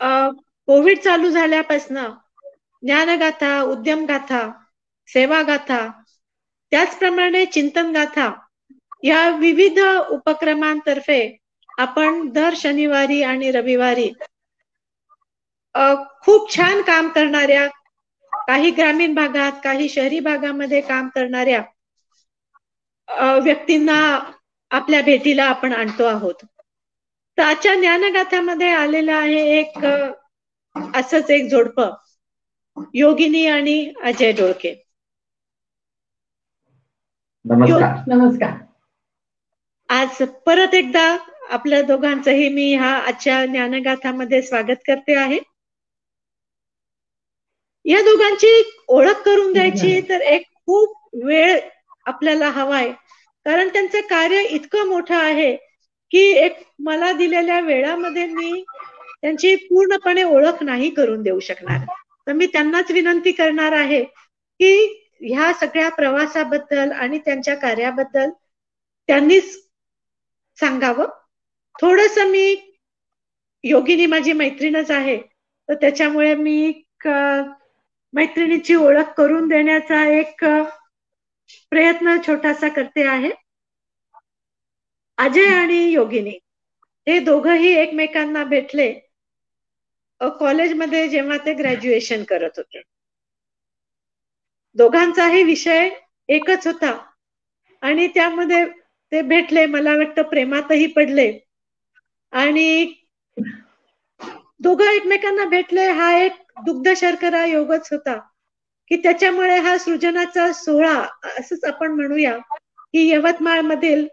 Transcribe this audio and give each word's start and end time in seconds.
Covid 0.00 0.98
चालू 0.98 1.30
झाल्यापासनं 1.30 2.12
ज्ञानगाथा 2.82 3.60
उद्यमगाथा 3.64 4.42
सेवागाथा 5.08 5.80
त्याचप्रमाणे 6.72 7.44
चिंतन 7.46 7.92
गाथा 7.92 8.30
या 9.04 9.28
विविध 9.36 9.78
उपक्रमांतर्फे 10.10 11.20
आपण 11.78 12.28
दर 12.32 12.54
शनिवारी 12.56 13.22
आणि 13.22 13.50
रविवारी 13.50 14.10
खूप 16.24 16.50
छान 16.50 16.82
काम 16.82 17.08
करणाऱ्या 17.08 17.66
काही 18.32 18.70
ग्रामीण 18.70 19.14
भागात 19.14 19.60
काही 19.64 19.88
शहरी 19.88 20.20
भागामध्ये 20.22 20.80
काम 20.82 21.08
करणाऱ्या 21.08 21.62
व्यक्तींना 23.38 23.98
आपल्या 24.70 25.00
भेटीला 25.02 25.44
आपण 25.44 25.72
आणतो 25.72 26.04
आहोत. 26.04 26.44
तर 27.40 27.44
आजच्या 27.44 27.74
ज्ञानगाथामध्ये 27.74 28.68
आलेलं 28.70 29.12
आहे 29.12 29.40
एक 29.50 29.84
असंच 30.94 31.30
एक 31.30 31.48
जोडप 31.50 31.80
योगिनी 32.94 33.46
आणि 33.48 33.76
अजय 34.02 34.32
डोळके. 34.32 34.74
नमस्कार. 37.44 38.52
आज 39.88 40.22
परत 40.46 40.74
एकदा 40.74 41.04
आपल्या 41.50 41.80
दोघांचंही 41.82 42.48
मी 42.50 42.72
हा 42.74 42.90
आजच्या 42.98 43.44
ज्ञानगाथामध्ये 43.46 44.42
स्वागत 44.42 44.82
करते 44.86 45.14
आहे. 45.16 45.38
या 47.84 48.00
दोघांची 48.02 48.48
ओळख 48.88 49.22
करून 49.24 49.52
द्यायची 49.52 50.00
तर 50.08 50.20
एक 50.28 50.46
खूप 50.56 50.96
वेळ 51.24 51.58
आपल्याला 52.06 52.48
हवाय 52.50 52.90
कारण 53.46 53.68
त्यांचं 53.68 54.00
कार्य 54.10 54.42
इतकं 54.48 54.86
मोठं 54.88 55.16
आहे 55.16 55.56
की 56.12 56.20
एक 56.38 56.58
मला 56.78 57.12
दिलेल्या 57.12 57.58
वेळामध्ये 57.60 58.26
मी 58.26 58.62
त्यांची 59.22 59.54
पूर्णपणे 59.56 60.22
ओळख 60.22 60.62
नाही 60.62 60.90
करून 60.90 61.22
देऊ 61.22 61.40
शकणार. 61.40 61.84
तर 62.26 62.32
मी 62.32 62.46
त्यांनाच 62.46 62.90
विनंती 62.90 63.32
करणार 63.32 63.72
आहे 63.72 64.02
की 64.04 64.72
ह्या 65.20 65.52
सगळ्या 65.52 65.88
प्रवासाबद्दल 65.88 66.92
आणि 66.92 67.18
त्यांच्या 67.18 67.54
कार्याबद्दल 67.56 68.30
त्यांनीच 69.08 69.54
सांगावं. 70.58 71.06
थोडस 71.74 72.18
मी 72.28 72.54
योगिनी 73.64 74.06
माझी 74.06 74.32
मैत्रीणच 74.32 74.90
आहे 74.90 75.16
तर 75.68 75.74
त्याच्यामुळे 75.74 76.34
मी 76.34 76.72
मैत्रिणीची 78.14 78.74
ओळख 78.74 79.12
करून 79.16 79.48
देण्याचा 79.48 80.04
एक 80.18 80.44
प्रयत्न 81.70 82.16
छोटासा 82.26 82.68
करते 82.68 83.02
आहे. 83.08 83.30
अजय 85.20 85.46
आणि 85.54 85.78
योगिनी 85.92 86.38
हे 87.06 87.18
दोघंही 87.20 87.72
एकमेकांना 87.76 88.44
भेटले 88.44 88.92
कॉलेजमध्ये 90.20 91.08
जेव्हा 91.08 91.36
ते 91.36 91.52
ग्रॅज्युएशन 91.54 92.24
करत 92.24 92.58
होते. 92.58 92.82
दोघांचाही 94.76 95.42
विषय 95.42 95.88
एकच 96.28 96.66
होता 96.66 96.92
आणि 97.82 98.06
त्यामध्ये 98.06 98.64
ते 99.12 99.22
भेटले 99.22 99.64
मला 99.66 99.96
वाटतं 99.96 100.22
प्रेमातही 100.22 100.86
पडले 100.86 101.30
आणि 102.32 102.94
दोघं 104.60 104.84
एकमेकांना 104.86 105.44
भेटले 105.44 105.86
हा 105.90 106.12
एक 106.18 106.32
दुग्ध 106.64 106.92
शर्करा 106.96 107.44
योगच 107.44 107.88
होता 107.92 108.18
की 108.90 108.96
त्याच्यामुळे 108.96 109.58
हा 109.58 109.76
सृजनाचा 109.78 110.52
सोहळा 110.52 110.94
असंच 111.38 111.64
आपण 111.64 111.92
म्हणूया 111.92 112.36
की 112.38 113.08
यवतमाळ 113.08 113.60
मधील 113.62 114.06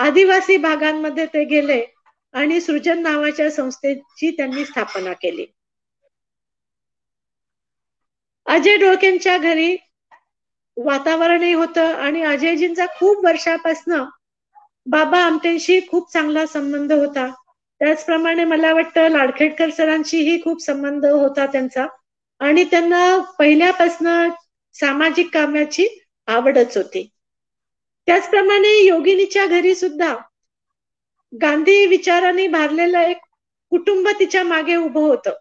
आदिवासी 0.00 0.56
भागांमध्ये 0.58 1.26
ते 1.26 1.44
गेले 1.46 1.80
आणि 2.34 2.60
सृजन 2.60 3.02
नावाच्या 3.02 3.50
संस्थेची 3.50 4.30
त्यांनी 4.30 4.64
स्थापना 4.64 5.12
केली. 5.12 5.46
अजय 8.46 8.76
डोळकेंच्या 8.76 9.36
घरी 9.38 9.76
वातावरणही 10.76 11.52
होतं 11.52 11.94
आणि 11.96 12.22
अजयजींचा 12.24 12.86
खूप 12.96 13.24
वर्षापासनं 13.24 14.04
बाबा 14.86 15.18
आमटेंशी 15.20 15.78
खूप 15.88 16.12
चांगला 16.12 16.44
संबंध 16.46 16.92
होता. 16.92 17.26
त्याचप्रमाणे 17.80 18.44
मला 18.44 18.72
वाटतं 18.72 19.08
लाडखेडकर 19.08 19.70
सरांशीही 19.70 20.40
खूप 20.42 20.62
संबंध 20.62 21.06
होता 21.06 21.46
त्यांचा 21.46 21.86
आणि 22.40 22.64
त्यांना 22.64 23.02
पहिल्यापासनं 23.38 24.28
सामाजिक 24.74 25.32
कामाची 25.32 25.86
आवडच 26.28 26.76
होती. 26.76 27.08
त्याचप्रमाणे 28.08 28.68
योगिनीच्या 28.78 29.46
घरी 29.46 29.74
सुद्धा 29.74 30.14
गांधी 31.32 31.86
विचाराने 31.86 32.46
भारलेलं 32.48 32.98
एक 32.98 33.18
कुटुंब 33.72 34.08
तिच्यामागे 34.20 34.76
उभं 34.76 35.00
होतं. 35.00 35.34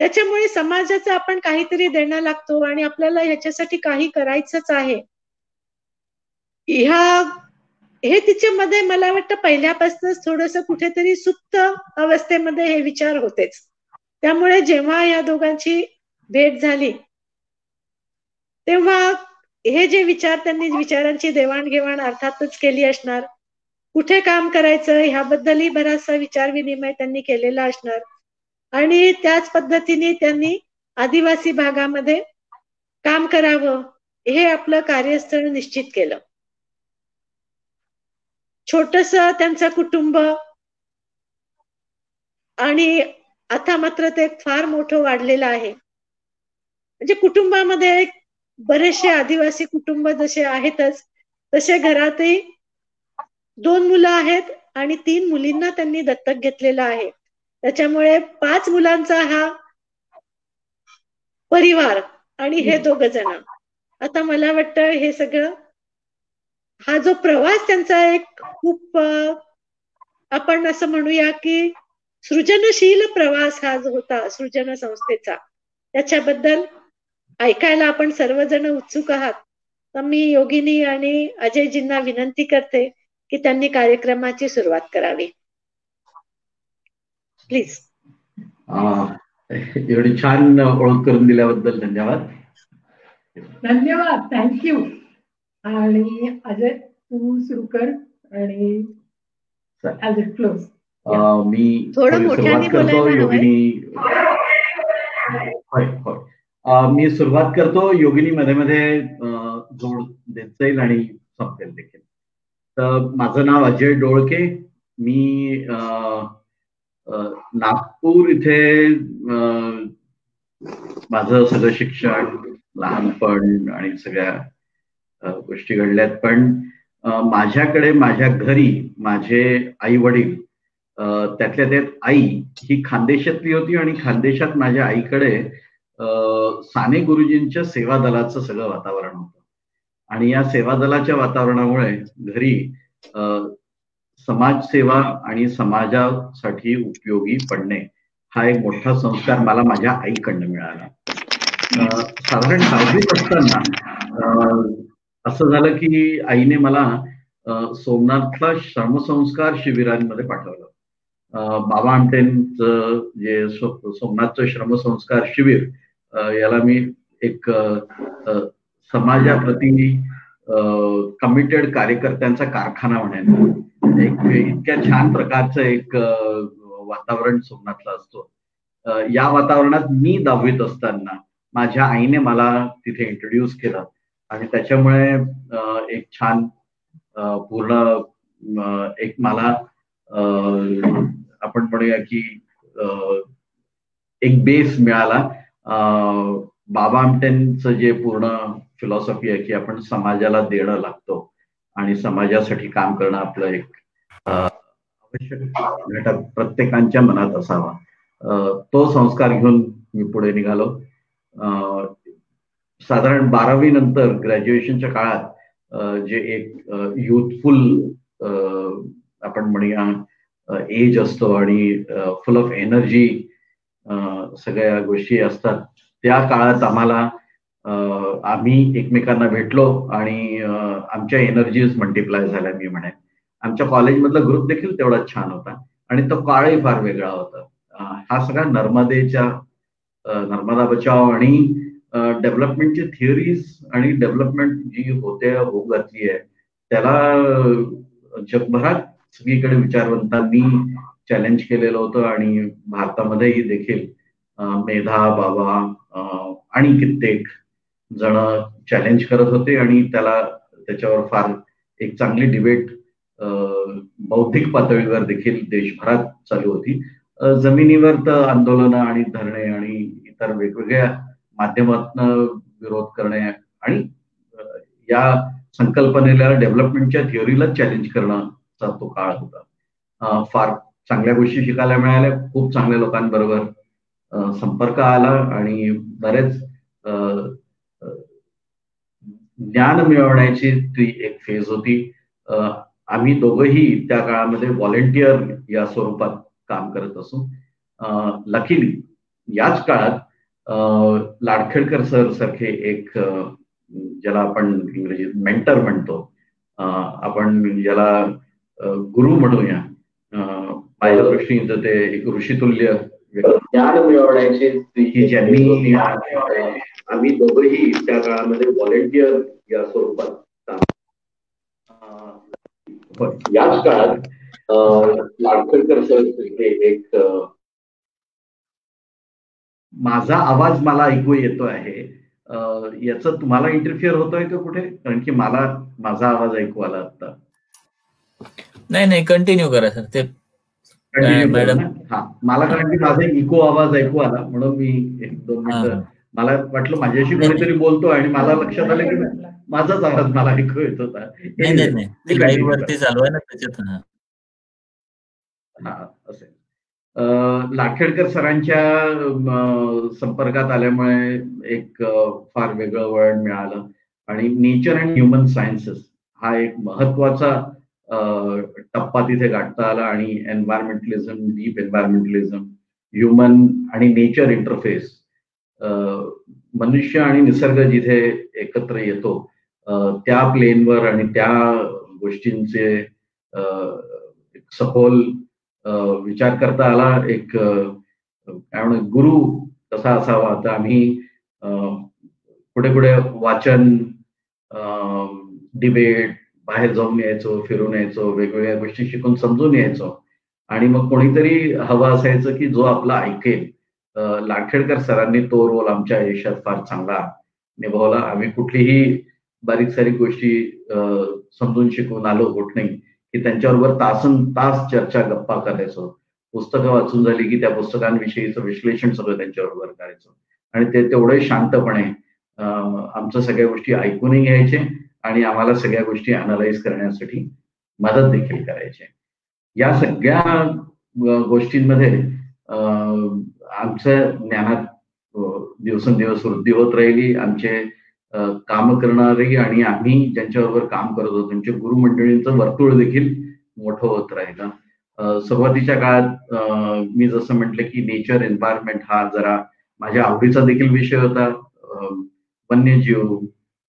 त्याच्यामुळे 0.00 0.48
समाजाचं 0.48 1.12
आपण 1.12 1.38
काहीतरी 1.40 1.88
देणं 1.88 2.20
लागतो 2.20 2.60
आणि 2.64 2.82
आपल्याला 2.82 3.22
ह्याच्यासाठी 3.22 3.76
काही 3.76 4.08
करायचंच 4.08 4.70
आहे. 4.70 5.00
ह्या 6.68 7.22
हे 8.02 8.18
तिच्यामध्ये 8.20 8.80
मला 8.82 9.10
वाटतं 9.12 9.34
पहिल्यापासूनच 9.34 10.24
थोडस 10.24 10.56
कुठेतरी 10.66 11.14
सुप्त 11.16 11.56
अवस्थेमध्ये 11.96 12.66
हे 12.66 12.80
विचार 12.82 13.16
होतेच. 13.16 13.60
त्यामुळे 14.22 14.60
जेव्हा 14.60 15.04
या 15.04 15.20
दोघांची 15.20 15.82
भेट 16.30 16.60
झाली 16.62 16.92
तेव्हा 18.66 19.12
हे 19.64 19.86
जे 19.86 20.02
विचार 20.04 20.38
त्यांनी 20.38 20.68
विचारांची 20.70 21.30
देवाणघेवाण 21.32 22.00
अर्थातच 22.00 22.58
केली 22.58 22.84
असणार? 22.84 23.24
कुठे 23.94 24.20
काम 24.20 24.48
करायचं? 24.50 24.98
ह्याबद्दलही 25.00 25.68
बराचसा 25.70 26.16
विचार 26.16 26.50
विनिमय 26.50 26.92
त्यांनी 26.92 27.20
केलेला 27.22 27.64
असणार. 27.64 27.98
आणि 28.72 29.12
त्याच 29.22 29.50
पद्धतीने 29.50 30.12
त्यांनी 30.12 30.56
आदिवासी 30.96 31.52
भागामध्ये 31.54 32.20
काम 33.04 33.26
करावं 33.26 33.82
हे 34.26 34.44
आपलं 34.46 34.80
कार्यस्थळ 34.82 35.48
निश्चित 35.50 35.84
केलं. 35.94 36.18
छोटस 38.68 39.10
त्यांचं 39.38 39.68
कुटुंब 39.68 40.16
आणि 42.58 43.00
आता 43.50 43.76
मात्र 43.76 44.08
ते 44.08 44.26
फार 44.40 44.64
मोठं 44.66 45.02
वाढलेलं 45.02 45.46
आहे. 45.46 45.72
म्हणजे 47.00 47.14
कुटुंबामध्ये 47.16 48.04
बरेचसे 48.62 49.08
आदिवासी 49.10 49.64
कुटुंब 49.66 50.08
जसे 50.16 50.44
आहेतच 50.46 51.02
तसे 51.52 51.78
घरातही 51.80 52.40
दोन 53.58 53.86
मुलं 53.88 54.08
आहेत 54.10 54.50
आणि 54.76 54.96
तीन 55.06 55.28
मुलींना 55.30 55.70
त्यांनी 55.72 56.00
दत्तक 56.02 56.40
घेतलेला 56.40 56.84
आहे. 56.84 57.10
त्याच्यामुळे 57.62 58.18
पाच 58.40 58.68
मुलांचा 58.68 59.20
हा 59.24 59.42
परिवार 61.52 62.00
आणि 62.38 62.60
हे 62.62 62.76
दोघ 62.80 63.02
जण. 63.04 63.32
आता 64.00 64.22
मला 64.24 64.52
वाटतं 64.52 64.90
हे 64.94 65.12
सगळं 65.14 65.54
हा 66.86 66.96
जो 66.98 67.12
प्रवास 67.22 67.66
त्यांचा 67.66 68.02
एक 68.06 68.42
खूप 68.52 68.98
आपण 70.32 70.66
असं 70.66 70.88
म्हणूया 70.88 71.30
की 71.38 71.56
सृजनशील 72.24 73.04
प्रवास 73.14 73.58
हा 73.64 73.76
जो 73.78 73.90
होता 73.92 74.28
सृजन 74.30 74.74
संस्थेचा 74.76 75.36
त्याच्याबद्दल 75.94 76.62
ऐकायला 77.40 77.86
आपण 77.86 78.10
सर्वजण 78.10 78.66
उत्सुक 78.66 79.10
आहात. 79.10 79.32
तर 79.94 80.00
मी 80.00 80.20
योगिनी 80.32 80.82
आणि 80.84 81.28
अजयजींना 81.38 81.98
विनंती 82.00 82.44
करते 82.44 82.88
की 83.30 83.36
त्यांनी 83.36 83.68
कार्यक्रमाची 83.68 84.48
सुरुवात 84.48 84.80
करावी. 84.92 85.26
प्लीज 87.50 87.78
एवढी 89.76 90.16
छान 90.16 90.60
ओळख 90.60 91.04
करून 91.06 91.26
दिल्याबद्दल 91.26 91.78
धन्यवाद. 91.80 92.26
धन्यवाद. 93.62 94.20
थँक्यू 94.34 94.78
आणि 95.64 96.38
अजय 96.44 96.76
तू 96.78 97.38
सुरू 97.38 97.66
कर 97.66 97.88
आणि 98.32 98.82
क्लोज 100.36 100.64
मी 101.46 101.90
करतो. 102.68 103.08
योगिनी 103.08 103.70
होय 105.72 105.84
होय. 105.96 106.21
मी 106.64 107.08
सुरुवात 107.10 107.52
करतो. 107.56 107.90
योगिनी 108.00 108.30
मध्ये 108.30 108.54
मध्ये 108.54 109.00
जोड 109.80 110.02
देत 110.34 110.48
जाईल 110.60 110.78
आणि 110.80 111.02
संपेल 111.38 111.70
देखील. 111.74 112.00
तर 112.76 112.98
माझं 113.16 113.46
नाव 113.46 113.64
अजय 113.64 113.92
डोळके. 114.00 114.46
मी 114.98 115.64
नागपूर 117.54 118.28
इथे 118.30 118.88
माझं 121.10 121.44
सगळं 121.44 121.72
शिक्षण 121.74 122.36
लहानपण 122.80 123.68
आणि 123.70 123.96
सगळ्या 123.98 125.32
गोष्टी 125.46 125.74
घडल्यात. 125.74 126.10
पण 126.22 126.52
माझ्याकडे 127.04 127.92
माझ्या 127.92 128.28
घरी 128.36 128.70
माझे 128.98 129.72
आई 129.80 129.96
वडील 129.96 130.34
त्यातल्या 131.38 131.68
त्यात 131.70 131.84
आई 132.02 132.20
ही 132.62 132.82
खानदेशातली 132.84 133.52
होती 133.52 133.76
आणि 133.76 133.92
खानदेशात 134.00 134.56
माझ्या 134.56 134.84
आईकडे 134.86 135.36
साने 135.98 137.00
गुरुजींच्या 137.04 137.64
सेवा 137.64 137.98
दलाचं 137.98 138.40
सगळं 138.40 138.68
वातावरण 138.68 139.14
होतं. 139.14 139.38
आणि 140.10 140.30
या 140.30 140.42
सेवा 140.44 140.74
दलाच्या 140.76 141.16
वातावरणामुळे 141.16 141.90
घरी 142.18 142.72
समाजसेवा 144.28 145.00
आणि 145.28 145.48
समाजासाठी 145.48 146.74
उपयोगी 146.84 147.36
पडणे 147.50 147.78
हा 148.32 148.44
एक 148.48 148.58
मोठा 148.62 148.94
संस्कार 148.98 149.38
मला 149.44 149.62
माझ्या 149.62 149.92
आईकडनं 149.92 150.46
मिळाला. 150.46 150.88
साधारण 151.74 152.60
सहावीत 152.60 153.12
असताना 153.12 153.60
असं 155.24 155.50
झालं 155.50 155.76
की 155.76 156.20
आईने 156.20 156.56
मला 156.56 156.84
सोमनाथला 157.74 158.52
श्रमसंस्कार 158.60 159.54
शिबिरांमध्ये 159.58 160.26
पाठवलं. 160.26 160.66
बाबा 161.68 161.92
आमटेंच 161.94 162.62
जे 163.20 163.48
सोमनाथचं 163.48 164.46
श्रमसंस्कार 164.46 165.22
शिबिर 165.26 165.64
याला 166.14 166.62
मी 166.64 166.76
एक 167.22 167.50
समाजाप्रती 168.92 169.96
कमिटेड 171.20 171.72
कार्यकर्त्यांचा 171.74 172.44
कारखाना 172.44 173.02
म्हणेन 173.02 174.00
एक 174.00 174.24
इतक्या 174.36 174.76
छान 174.84 175.12
प्रकारचं 175.12 175.60
एक 175.60 175.94
वातावरण 175.96 177.40
सोमनाथला 177.40 177.92
असतो. 177.92 178.28
या 179.14 179.28
वातावरणात 179.28 179.90
मी 179.90 180.16
दहावीत 180.24 180.60
असताना 180.60 181.16
माझ्या 181.54 181.84
आईने 181.84 182.18
मला 182.18 182.66
तिथे 182.86 183.08
इंट्रोड्यूस 183.08 183.54
केलं 183.60 183.84
आणि 184.30 184.46
त्याच्यामुळे 184.52 185.12
एक 185.96 186.06
छान 186.12 186.46
पूर्ण 187.48 188.92
एक 189.00 189.14
मला 189.18 189.54
आपण 191.42 191.66
म्हणूया 191.70 191.98
की 192.02 192.22
एक 194.22 194.42
बेस 194.44 194.76
मिळाला. 194.80 195.28
बाबा 195.66 197.00
आमटेंचं 197.00 197.72
जे 197.72 197.92
पूर्ण 197.92 198.28
फिलॉसॉफी 198.80 199.30
आहे 199.30 199.42
की 199.42 199.52
आपण 199.52 199.80
समाजाला 199.80 200.40
देणं 200.48 200.80
लागतो 200.80 201.28
आणि 201.76 201.96
समाजासाठी 201.96 202.68
काम 202.68 202.94
करणं 202.96 203.16
आपलं 203.18 203.46
एक 203.46 203.76
आवश्यक 204.26 205.42
घटक 205.90 206.20
प्रत्येकांच्या 206.34 207.00
मनात 207.00 207.36
असावा. 207.36 207.72
तो 208.72 208.90
संस्कार 208.92 209.32
घेऊन 209.32 209.62
मी 209.94 210.04
पुढे 210.12 210.32
निघालो. 210.32 210.68
साधारण 212.88 213.30
बारावी 213.30 213.70
नंतर 213.70 214.12
ग्रॅज्युएशनच्या 214.22 214.90
काळात 214.92 216.04
जे 216.06 216.20
एक 216.34 216.54
युथफुल 216.98 217.58
आपण 219.22 219.44
म्हणूया 219.50 220.64
एज 220.70 220.98
असतो 220.98 221.32
आणि 221.34 221.82
फुल 222.26 222.36
ऑफ 222.36 222.52
एनर्जी 222.52 223.06
सगळ्या 223.86 224.80
गोष्टी 224.86 225.18
असतात. 225.20 225.58
त्या 226.04 226.20
काळात 226.28 226.62
आम्हाला 226.62 227.08
आम्ही 228.24 228.78
एकमेकांना 228.78 229.28
भेटलो 229.28 229.64
आणि 229.94 230.40
आमच्या 230.42 231.18
एनर्जीज 231.20 231.76
मल्टिप्लाय 231.78 232.26
झाल्या 232.28 232.52
मी 232.54 232.68
म्हणेन. 232.68 232.90
आमच्या 233.42 233.66
कॉलेजमधला 233.66 234.20
ग्रुप 234.20 234.46
देखील 234.48 234.78
तेवढाच 234.78 235.08
छान 235.14 235.30
होता 235.30 235.54
आणि 235.90 236.02
तो 236.10 236.20
काळही 236.24 236.60
फार 236.62 236.80
वेगळा 236.80 237.08
होता. 237.08 237.44
हा 238.10 238.24
सगळा 238.26 238.44
नर्मदेच्या 238.44 239.24
नर्मदा 240.04 240.64
बचाव 240.66 241.10
आणि 241.10 241.36
डेव्हलपमेंटची 242.22 242.82
थिअरीज 242.92 243.44
आणि 243.74 243.90
डेव्हलपमेंट 243.92 244.52
जी 244.66 244.90
होते 245.00 245.34
होऊ 245.36 245.64
घातली 245.66 246.08
आहे 246.08 246.18
त्याला 246.70 246.92
जगभरात 248.32 248.80
सगळीकडे 249.14 249.56
विचारवंतांनी 249.56 250.40
चॅलेंज 251.08 251.42
केलेलं 251.42 251.78
होतं 251.78 252.04
आणि 252.04 252.48
भारतामध्येही 252.66 253.42
देखील 253.48 253.86
मेधा 254.66 255.08
बाबा 255.16 255.52
आणि 256.56 256.78
कित्येक 256.78 257.26
जण 257.90 258.16
चॅलेंज 258.70 259.04
करत 259.04 259.32
होते 259.32 259.56
आणि 259.56 259.82
त्याला 259.92 260.20
त्याच्यावर 260.68 261.06
फार 261.06 261.30
एक 261.80 261.98
चांगली 261.98 262.26
डिबेट 262.30 262.70
बौद्धिक 264.08 264.50
पातळीवर 264.52 265.04
देखील 265.04 265.40
देशभरात 265.50 266.04
चालू 266.28 266.52
होती. 266.52 266.80
जमिनीवर 267.42 267.94
तर 268.06 268.28
आंदोलन 268.28 268.74
आणि 268.74 269.02
धरणे 269.14 269.44
आणि 269.54 269.76
इतर 270.06 270.32
वेगवेगळ्या 270.36 270.90
माध्यमातून 271.38 272.08
विरोध 272.62 272.86
करणे 272.96 273.20
आणि 273.20 273.82
या 274.88 275.04
संकल्पनेला 275.58 276.30
डेव्हलपमेंटच्या 276.38 277.02
थिअरीला 277.02 277.52
चॅलेंज 277.54 277.88
करण्याचा 277.92 278.70
तो 278.80 278.88
काळ 278.88 279.12
होता. 279.16 280.24
फार 280.32 280.54
चांगल्या 280.88 281.14
गोष्टी 281.14 281.44
शिकायला 281.44 281.76
मिळाल्या 281.76 282.16
खूप 282.32 282.52
चांगल्या 282.52 282.78
लोकांबरोबर 282.78 284.32
संपर्क 284.40 284.78
आला 284.80 285.10
आणि 285.36 285.70
बरेच 286.00 286.42
ज्ञान 289.52 289.80
मिळवण्याची 289.86 290.50
ती 290.76 290.84
एक 291.06 291.18
फेज 291.26 291.48
होती. 291.48 291.92
आम्ही 292.28 293.18
दोघंही 293.20 293.88
त्या 293.88 293.98
काळामध्ये 294.06 294.48
व्हॉलेंटियर 294.48 295.20
या 295.50 295.66
स्वरूपात 295.66 296.16
काम 296.48 296.70
करत 296.72 296.96
असू. 296.96 297.26
लकीली 298.26 298.72
याच 299.28 299.64
काळात 299.66 299.98
लाडखेडकर 301.24 301.82
सर 301.84 302.10
सारखे 302.12 302.46
एक 302.70 302.90
ज्याला 302.96 304.20
आपण 304.20 304.60
इंग्रजीत 304.74 305.12
मेंटर 305.14 305.60
म्हणतो. 305.62 306.00
आपण 306.58 307.62
ज्याला 307.62 308.04
गुरु 308.94 309.14
म्हणूया. 309.18 309.62
दृष्टीने 310.82 311.56
ते 311.64 311.72
एक 311.94 312.06
ऋषितुल्य 312.14 312.72
ज्ञान 313.14 313.78
मिळवण्याचे 313.78 314.48
की 314.76 315.06
ज्यांनी 315.08 315.74
आम्ही 315.74 317.10
दोघंही 317.16 317.70
त्या 317.86 317.98
काळामध्ये 318.00 318.50
व्हॉलेंटियर 318.50 319.20
या 319.50 319.64
स्वरूपात 319.64 320.10
याच 323.34 323.62
काळात 323.64 323.96
लाडखेडकर 325.20 325.82
सर 325.84 326.00
हे 326.40 326.48
एक 326.68 326.96
माझा 329.74 330.16
आवाज 330.16 330.60
मला 330.62 330.84
ऐकू 330.84 331.14
येतो 331.14 331.44
आहे. 331.44 331.80
याच 332.86 333.06
तुम्हाला 333.20 333.48
इंटरफिअर 333.48 333.94
होतोय 333.94 334.24
का 334.28 334.36
कुठे? 334.42 334.60
कारण 334.60 334.98
की 335.04 335.10
मला 335.10 335.40
माझा 335.78 336.08
आवाज 336.08 336.36
ऐकू 336.38 336.62
आला 336.62 336.76
आता. 336.78 337.14
नाही 338.70 338.86
नाही 338.86 339.04
कंटिन्यू 339.04 339.50
करा 339.50 339.70
सर. 339.70 339.82
ते 339.94 340.02
मॅडम. 340.94 341.58
हा 341.90 342.00
मला 342.22 342.46
कारण 342.46 342.70
की 342.70 342.78
माझा 342.78 343.04
इको 343.18 343.40
आवाज 343.40 343.74
ऐकू 343.76 343.98
आला 343.98 344.20
म्हणून 344.22 344.56
मी 344.56 344.68
एक 345.02 345.24
दोन 345.26 345.44
मिनिट 345.44 345.72
मला 346.14 346.32
वाटलं 346.52 346.78
माझ्याशी 346.78 347.14
कोणीतरी 347.14 347.52
बोलतो 347.58 347.88
आणि 347.88 348.08
मला 348.08 348.34
लक्षात 348.34 348.70
आलं 348.70 348.88
की 348.88 348.96
माझाच 349.48 349.84
आवाज 349.84 350.10
मला 350.14 350.30
ऐकू 350.32 350.60
येत 350.60 350.80
होता. 350.80 351.04
वरती 352.42 352.76
चालू 352.76 353.02
आहे 353.02 353.10
ना 353.10 353.18
त्याच्यात 353.18 353.60
हा. 355.56 355.84
असेल 356.08 357.54
लाखेडकर 357.56 358.08
सरांच्या 358.08 358.60
संपर्कात 360.00 360.50
आल्यामुळे 360.50 361.14
एक 361.54 361.82
फार 362.34 362.52
वेगळं 362.52 362.86
वळण 362.86 363.22
मिळालं. 363.22 363.66
आणि 364.08 364.28
नेचर 364.28 364.78
अँड 364.78 364.90
ह्युमन 364.90 365.26
सायन्सेस 365.26 365.82
हा 366.22 366.36
एक 366.36 366.54
महत्त्वाचा 366.58 367.30
टप्पा 367.88 369.00
तिथे 369.08 369.28
गाठता 369.28 369.66
आला 369.66 369.82
आणि 369.82 370.10
एन्व्हायरमेंटलिझम 370.30 371.16
डीप 371.36 371.58
एन्व्हायरमेंटलिझम 371.58 372.44
ह्युमन 372.94 373.46
आणि 373.74 373.92
नेचर 373.94 374.30
इंटरफेस 374.30 374.90
मनुष्य 376.60 377.00
आणि 377.00 377.20
निसर्ग 377.20 377.62
जिथे 377.70 377.98
एकत्र 378.34 378.78
येतो 378.78 379.18
त्या 380.06 380.22
प्लेनवर 380.32 380.86
आणि 380.88 381.06
त्या 381.14 381.30
गोष्टींचे 382.00 382.82
सखोल 384.52 385.00
विचार 386.04 386.34
करता 386.36 386.64
आला. 386.72 387.06
एक 387.08 387.36
काय 387.36 388.64
म्हण 388.64 388.78
गुरु 388.92 389.20
कसा 389.72 389.94
असावा? 389.96 390.34
तर 390.44 390.48
आम्ही 390.48 391.00
पुढे 391.42 392.72
पुढे 392.74 392.92
वाचन 393.20 393.76
डिबेट 395.60 396.16
बाहेर 396.52 396.72
जाऊन 396.74 397.00
यायचो 397.00 397.40
फिरून 397.48 397.74
यायचो 397.74 398.10
वेगवेगळ्या 398.12 398.58
गोष्टी 398.58 398.86
शिकून 398.86 399.14
समजून 399.14 399.54
यायचो. 399.54 399.98
आणि 400.48 400.66
मग 400.68 400.88
कोणीतरी 400.88 401.52
हवं 401.52 401.94
असायचं 401.94 402.36
की 402.36 402.46
जो 402.46 402.62
आपला 402.62 402.94
ऐकेल. 403.02 403.50
लाखेडकर 404.26 404.78
सरांनी 404.78 405.22
तो 405.30 405.46
रोल 405.48 405.68
आमच्या 405.68 405.98
आयुष्यात 405.98 406.34
फार 406.44 406.58
चांगला 406.68 406.98
निभावला. 407.58 408.00
आम्ही 408.00 408.30
कुठलीही 408.30 409.00
बारीक 409.44 409.68
सारीक 409.68 409.96
गोष्टी 409.98 410.32
समजून 411.38 411.68
शिकून 411.72 412.06
आलो 412.06 412.24
होत 412.32 412.50
नाही 412.56 412.68
की 412.68 413.22
त्यांच्याबरोबर 413.22 413.74
तासन 413.80 414.24
तास 414.36 414.70
चर्चा 414.72 415.02
गप्पा 415.08 415.38
करायचो. 415.44 415.88
पुस्तकं 416.34 416.68
वाचून 416.70 417.04
झाली 417.04 417.28
की 417.28 417.40
त्या 417.40 417.50
पुस्तकांविषयीचं 417.54 418.42
विश्लेषण 418.42 418.92
सगळं 418.92 419.16
त्यांच्याबरोबर 419.16 419.66
करायचो. 419.66 420.16
आणि 420.54 420.64
ते 420.64 420.88
तेवढे 420.90 421.20
शांतपणे 421.20 421.82
आमचं 422.38 423.20
सगळ्या 423.20 423.46
गोष्टी 423.46 423.72
ऐकूनही 423.74 424.22
घ्यायचे. 424.22 424.58
आणि 425.04 425.22
आम्हाला 425.24 425.54
सगळ्या 425.54 425.82
गोष्टी 425.84 426.12
अनालाइज 426.12 426.62
करण्यासाठी 426.62 427.28
मदत 427.80 428.10
देखील 428.12 428.44
करायची 428.44 428.84
या 429.56 429.72
सगळ्या 429.80 430.42
गोष्टींमध्ये 431.28 431.90
आमच्या 433.58 434.10
ज्ञानात 434.10 434.64
दिवसेंदिवस 435.64 436.24
वृद्धी 436.26 436.52
होत 436.52 436.74
राहिली. 436.74 437.14
आमचे 437.14 437.62
काम 438.48 438.78
करणारे 438.78 439.34
आणि 439.36 439.62
आम्ही 439.62 440.12
ज्यांच्याबरोबर 440.14 440.64
काम 440.66 440.94
करत 440.94 441.08
होतो 441.08 441.28
त्यांच्या 441.28 441.54
गुरुमंडळींचं 441.54 442.36
वर्तुळ 442.38 442.76
देखील 442.78 443.12
मोठं 443.62 443.86
होत 443.86 444.12
राहिलं. 444.12 444.48
सुरुवातीच्या 445.20 445.78
काळात 445.80 446.34
मी 446.96 447.08
जसं 447.08 447.34
म्हटलं 447.34 447.62
की 447.62 447.84
नेचर 447.86 448.22
एन्व्हायरमेंट 448.22 448.80
हा 448.88 449.04
जरा 449.14 449.38
माझ्या 449.80 450.04
आवडीचा 450.04 450.44
देखील 450.44 450.70
विषय 450.70 450.96
होता. 450.96 451.28
वन्यजीव 452.50 453.18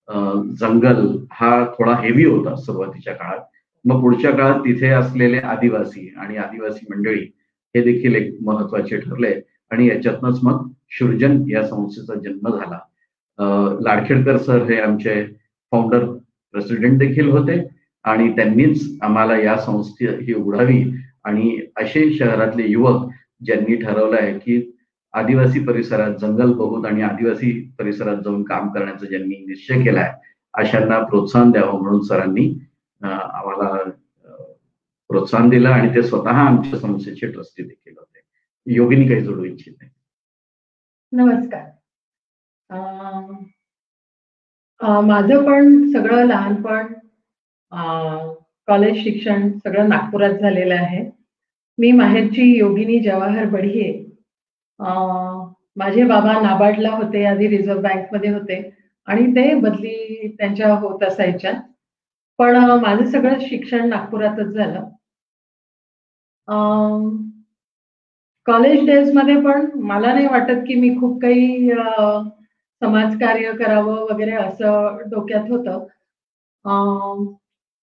जंगल 0.08 1.06
हा 1.32 1.66
थोडा 1.78 1.96
हेवी 2.02 2.26
होता 2.26 2.56
सुरुवातीच्या 2.56 3.14
काळात. 3.14 3.42
मग 3.86 4.02
पुढच्या 4.02 4.32
काळात 4.32 4.60
तिथे 4.60 4.90
असलेले 4.90 5.38
आदिवासी 5.38 6.14
आणि 6.18 6.38
आदिवासी 6.38 6.86
मंडळी 6.90 7.24
हे 7.76 7.84
देखील 7.84 8.16
एक 8.16 8.34
महत्त्वाचे 8.42 8.98
ठरले 8.98 9.34
आणि 9.72 9.88
याच्यातनच 9.88 10.40
मग 10.44 10.68
शुरजन 10.92 11.44
या 11.50 11.64
संस्थेचा 11.68 12.20
जन्म 12.20 12.50
झाला. 12.50 12.80
लाडखेडकर 13.82 14.38
सर 14.38 14.64
हे 14.64 14.80
आमचे 14.82 15.24
फाउंडर 15.72 16.06
प्रेसिडेंट 16.54 16.98
देखील 17.00 17.30
होते 17.30 17.60
आणि 18.06 18.30
त्यांनीच 18.36 18.82
आम्हाला 19.02 19.38
या 19.38 19.58
संस्थे 19.58 20.08
ही 20.26 20.34
उघडावी 20.34 20.84
आणि 21.24 21.60
असे 21.78 22.10
शहरातले 22.14 22.68
युवक 22.68 23.10
ज्यांनी 23.46 23.76
ठरवलं 23.76 24.16
आहे 24.16 24.34
की 24.40 24.60
आदिवासी 25.14 25.64
परिसरात 25.66 26.16
जंगल 26.20 26.54
बहुत 26.54 26.86
आणि 26.86 27.02
आदिवासी 27.02 27.52
परिसरात 27.80 28.18
जाऊन 28.24 28.44
काम 28.44 28.70
करण्याचा 28.74 29.08
ज्यांनी 29.08 29.36
निश्चय 29.48 29.84
केलाय 29.84 30.12
अशांना 30.54 31.00
प्रोत्साहन 31.06 31.52
द्यावं 31.52 31.82
म्हणून 31.82 32.02
सरांनी 32.02 32.48
आम्हाला 33.02 33.74
प्रोत्साहन 35.10 35.50
दिलं 35.50 35.70
आणि 35.70 35.96
ते 35.96 36.04
स्वतः 36.04 36.38
आमच्या 36.40 36.80
संस्थेचे 36.80 37.28
ट्रस्टी 37.32 37.64
देखील 37.64 37.94
होते. 37.98 38.20
योगिनी 38.68 39.08
काही 39.08 39.22
जोडू 39.22 39.44
इच्छित 39.44 39.74
नमस्कार. 41.12 41.70
माझं 44.82 45.46
पण 45.46 45.92
सगळं 45.92 46.26
लहानपण 46.28 46.94
कॉलेज 48.68 49.04
शिक्षण 49.04 49.50
सगळं 49.58 49.90
नागपुरात 49.90 50.34
झालेलं 50.34 50.76
आहे. 50.76 51.04
मी 51.78 51.92
माहेरची 51.92 52.44
योगिनी 52.58 53.00
जवाहर 53.00 53.46
बढिये 53.50 53.92
माझे 55.78 56.04
बाबा 56.04 56.40
नाबार्डला 56.42 56.90
होते 56.90 57.26
आधी 57.26 57.48
रिझर्व्ह 57.48 57.82
बँकमध्ये 57.82 58.30
होते 58.34 58.60
आणि 59.08 59.26
ते 59.36 59.54
बदली 59.56 60.28
त्यांच्या 60.40 60.74
होत 60.76 61.04
असायच्या. 61.04 61.54
पण 62.40 62.56
माझं 62.82 63.06
सगळं 63.06 63.40
शिक्षण 63.42 63.88
नागपुरातच 63.90 64.54
झालं. 64.54 64.84
कॉलेज 68.46 68.86
डेजमध्ये 68.86 69.40
पण 69.42 69.70
मला 69.82 70.14
नाही 70.14 70.28
वाटत 70.28 70.64
की 70.68 70.76
मी 70.76 70.90
खूप 71.00 71.22
काही 71.22 71.70
समाजकार्य 72.82 73.52
करावं 73.54 74.08
वगैरे 74.12 74.32
असं 74.32 74.98
डोक्यात 75.12 75.52
होतं. 75.52 75.86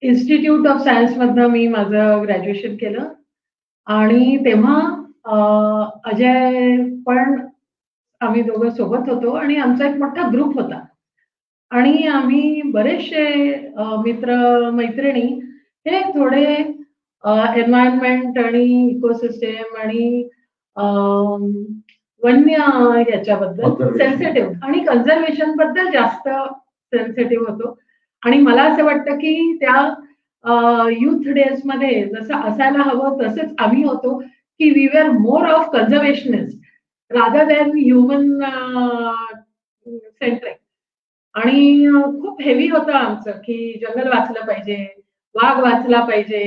इन्स्टिट्यूट 0.03 0.67
ऑफ 0.67 0.81
सायन्समधनं 0.85 1.47
मी 1.47 1.67
माझं 1.69 2.23
ग्रॅज्युएशन 2.23 2.77
केलं. 2.77 3.09
आणि 3.87 4.37
तेव्हा 4.45 5.00
अजय 5.25 6.77
पण 7.07 7.37
आम्ही 8.21 8.43
दोघं 8.43 8.71
सोबत 8.71 9.09
होतो 9.11 9.31
आणि 9.37 9.57
आमचा 9.57 9.87
एक 9.89 9.97
मोठा 9.99 10.29
ग्रुप 10.33 10.59
होता. 10.61 10.81
आणि 11.71 12.07
आम्ही 12.09 12.63
बरेचसे 12.73 13.25
मित्र 14.05 14.71
मैत्रिणी 14.75 15.27
हे 15.87 16.01
थोडे 16.15 16.45
एन्व्हायरमेंट 16.45 18.39
आणि 18.39 18.65
इकोसिस्टम 18.89 19.77
आणि 19.83 20.29
वन्य 22.23 22.57
याच्याबद्दल 23.11 23.97
सेन्सिटिव्ह 23.99 24.67
आणि 24.67 24.79
कन्झर्वेशनबद्दल 24.85 25.91
जास्त 25.93 26.29
सेन्सिटिव्ह 26.93 27.51
होतो. 27.51 27.77
आणि 28.23 28.39
मला 28.41 28.63
असं 28.63 28.85
वाटतं 28.85 29.17
की 29.19 29.57
त्या 29.61 30.89
युथ 30.93 31.29
डेजमध्ये 31.35 32.03
जसं 32.05 32.35
असायला 32.49 32.83
हवं 32.85 33.17
तसंच 33.21 33.55
आम्ही 33.59 33.83
होतो. 33.85 34.21
की 34.61 34.71
we 34.71 34.87
were 34.87 35.11
more 35.11 35.47
of 35.49 35.69
conservationist 35.73 36.59
rather 37.11 37.45
than 37.45 37.71
human 37.77 38.27
centric 39.87 40.57
आणि 41.35 41.87
खूप 42.23 42.41
हेवी 42.43 42.67
होतं 42.69 42.93
आमचं 42.93 43.39
की 43.45 43.57
जंगल 43.83 44.09
वाचलं 44.09 44.47
पाहिजे 44.47 44.77
वाघ 45.35 45.59
वाचला 45.61 46.01
पाहिजे 46.05 46.43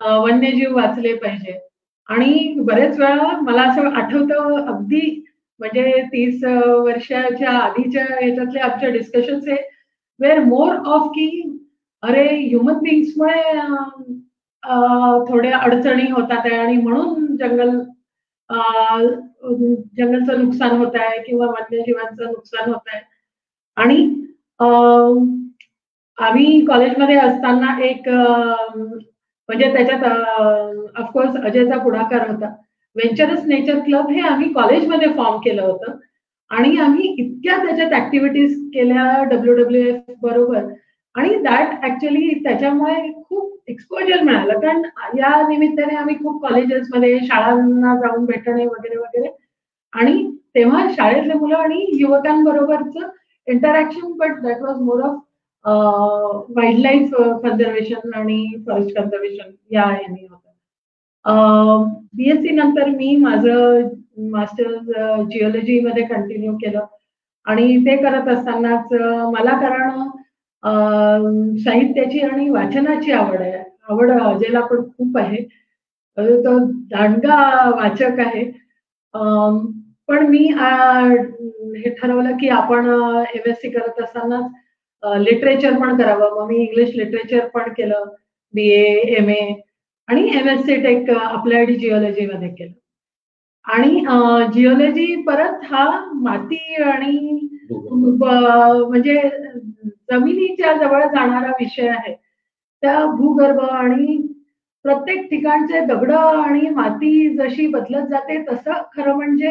वन्यजीव 0.00 0.74
वाचले 0.76 1.14
पाहिजे. 1.14 1.58
आणि 2.08 2.54
बरेच 2.58 2.98
वेळा 2.98 3.30
मला 3.40 3.62
असं 3.62 3.88
आठवतं 3.96 4.56
अगदी 4.66 5.20
म्हणजे 5.60 6.02
तीस 6.12 6.44
वर्षाच्या 6.44 7.50
आधीच्या 7.50 8.04
याच्यातले 8.22 8.60
आमच्या 8.60 8.88
डिस्कशन्स 8.90 9.48
हे 9.48 9.56
वेअर 10.20 10.38
मोर 10.44 10.74
ऑफ 10.86 11.08
की 11.14 11.28
अरे 12.02 12.26
ह्युमन 12.38 12.78
बिंग्समुळे 12.78 13.42
थोड्या 15.28 15.58
अडचणी 15.58 16.10
होतात 16.10 16.46
आहे 16.46 16.56
आणि 16.56 16.76
म्हणून 16.76 17.23
जंगल 17.38 17.78
जंगलचं 19.98 20.42
नुकसान 20.44 20.76
होत 20.78 20.96
आहे 20.96 21.22
किंवा 21.22 21.46
वन्यजीवांचं 21.46 22.24
नुकसान 22.24 22.70
होत 22.70 22.88
आहे. 22.92 23.00
आणि 23.76 23.96
आम्ही 26.18 26.64
कॉलेजमध्ये 26.66 27.16
असताना 27.18 27.78
एक 27.84 28.08
म्हणजे 28.08 29.72
त्याच्यात 29.72 30.04
ऑफकोर्स 30.98 31.36
अजयचा 31.36 31.78
पुढाकार 31.78 32.28
होता. 32.30 32.48
व्हेंचरस 32.96 33.44
नेचर 33.46 33.78
क्लब 33.84 34.10
हे 34.10 34.20
आम्ही 34.28 34.52
कॉलेजमध्ये 34.52 35.08
फॉर्म 35.16 35.38
केलं 35.44 35.62
होतं. 35.62 35.96
आणि 36.50 36.76
आम्ही 36.78 37.08
इतक्या 37.18 37.56
त्याच्यात 37.64 37.92
ऍक्टिव्हिटीज 37.92 38.54
केल्या 38.74 39.22
डब्ल्यू 39.30 39.54
डब्ल्यू 39.54 39.82
एफ 39.84 40.14
बरोबर. 40.22 40.64
आणि 41.14 41.34
दॅट 41.42 41.84
ऍक्च्युली 41.84 42.28
त्याच्यामुळे 42.44 43.10
खूप 43.22 43.53
एक्सपोजर 43.68 44.22
मिळालं. 44.22 44.58
कारण 44.60 44.82
या 45.18 45.30
निमित्ताने 45.48 45.96
आम्ही 45.96 46.14
खूप 46.16 46.42
कॉलेजेसमध्ये 46.42 47.18
शाळांना 47.26 47.94
जाऊन 48.00 48.24
भेटणे 48.26 48.66
वगैरे 48.66 48.96
वगैरे. 48.98 49.28
आणि 49.92 50.30
तेव्हा 50.54 50.86
शाळेतले 50.96 51.34
मुलं 51.34 51.56
आणि 51.56 51.84
युवकांबरोबरच 52.00 52.96
interaction 53.46 54.12
but 54.18 54.40
that 54.42 54.62
was 54.62 54.80
more 54.82 55.00
of 55.02 55.20
wildlife 56.80 57.14
conservation 57.42 58.14
आणि 58.14 58.44
फॉरेस्ट 58.66 58.96
कन्झर्वेशन 58.96 59.50
या 59.70 59.84
यांनी 59.92 60.26
होतं. 60.30 61.88
बीएससी 62.16 62.50
नंतर 62.50 62.88
मी 62.88 63.14
माझं 63.16 63.88
मास्टर्स 64.30 64.86
जिओलॉजी 65.30 65.80
मध्ये 65.80 66.04
कंटिन्यू 66.06 66.52
केलं. 66.56 66.84
आणि 67.46 67.76
ते 67.86 67.96
करत 67.96 68.28
असतानाच 68.28 68.92
मला 69.32 69.58
कारण 69.60 69.90
साहित्याची 70.64 72.20
आणि 72.20 72.48
वाचनाची 72.50 73.12
आवड 73.12 73.40
आहे. 73.40 73.62
आवड 73.88 74.10
अजयला 74.10 74.60
पण 74.60 74.82
खूप 74.88 75.18
आहे. 75.18 75.42
तो 76.18 76.58
दांडगा 76.90 77.36
वाचक 77.70 78.20
आहे. 78.20 78.44
पण 80.08 80.26
मी 80.26 80.38
हे 81.76 81.90
ठरवलं 81.94 82.36
की 82.40 82.48
आपण 82.48 82.86
एम 83.34 83.48
एस 83.50 83.56
सी 83.56 83.70
करत 83.70 84.02
असतानाच 84.02 84.50
लिटरेचर 85.20 85.78
पण 85.80 85.96
करावं. 85.98 86.40
मग 86.40 86.48
मी 86.48 86.56
इंग्लिश 86.64 86.90
लिटरेचर 86.96 87.46
पण 87.54 87.72
केलं. 87.76 88.04
बी 88.54 88.68
एम 89.18 89.28
ए 89.30 89.52
आणि 90.08 90.28
M 90.38 90.48
S 90.48 90.60
C 90.66 90.76
tech 90.82 91.10
applied 91.10 91.70
geology 91.78 92.26
मध्ये 92.26 92.48
केलं. 92.48 92.72
आणि 93.64 94.00
जिओलॉजी 94.54 95.14
परत 95.26 95.64
हा 95.64 95.84
माती 96.14 96.74
आणि 96.84 97.48
म्हणजे 97.70 99.16
जमिनीच्या 100.08 100.72
जवळ 100.76 101.04
जाणारा 101.06 101.50
विषय 101.60 101.88
आहे. 101.88 102.14
त्या 102.82 103.04
भूगर्भ 103.16 103.60
आणि 103.60 104.16
प्रत्येक 104.84 105.28
ठिकाणचे 105.30 105.80
दगड 105.86 106.10
आणि 106.12 106.68
माती 106.70 107.28
जशी 107.36 107.66
बदलत 107.66 108.08
जाते 108.10 108.42
तसं 108.48 108.82
खरं 108.96 109.14
म्हणजे 109.16 109.50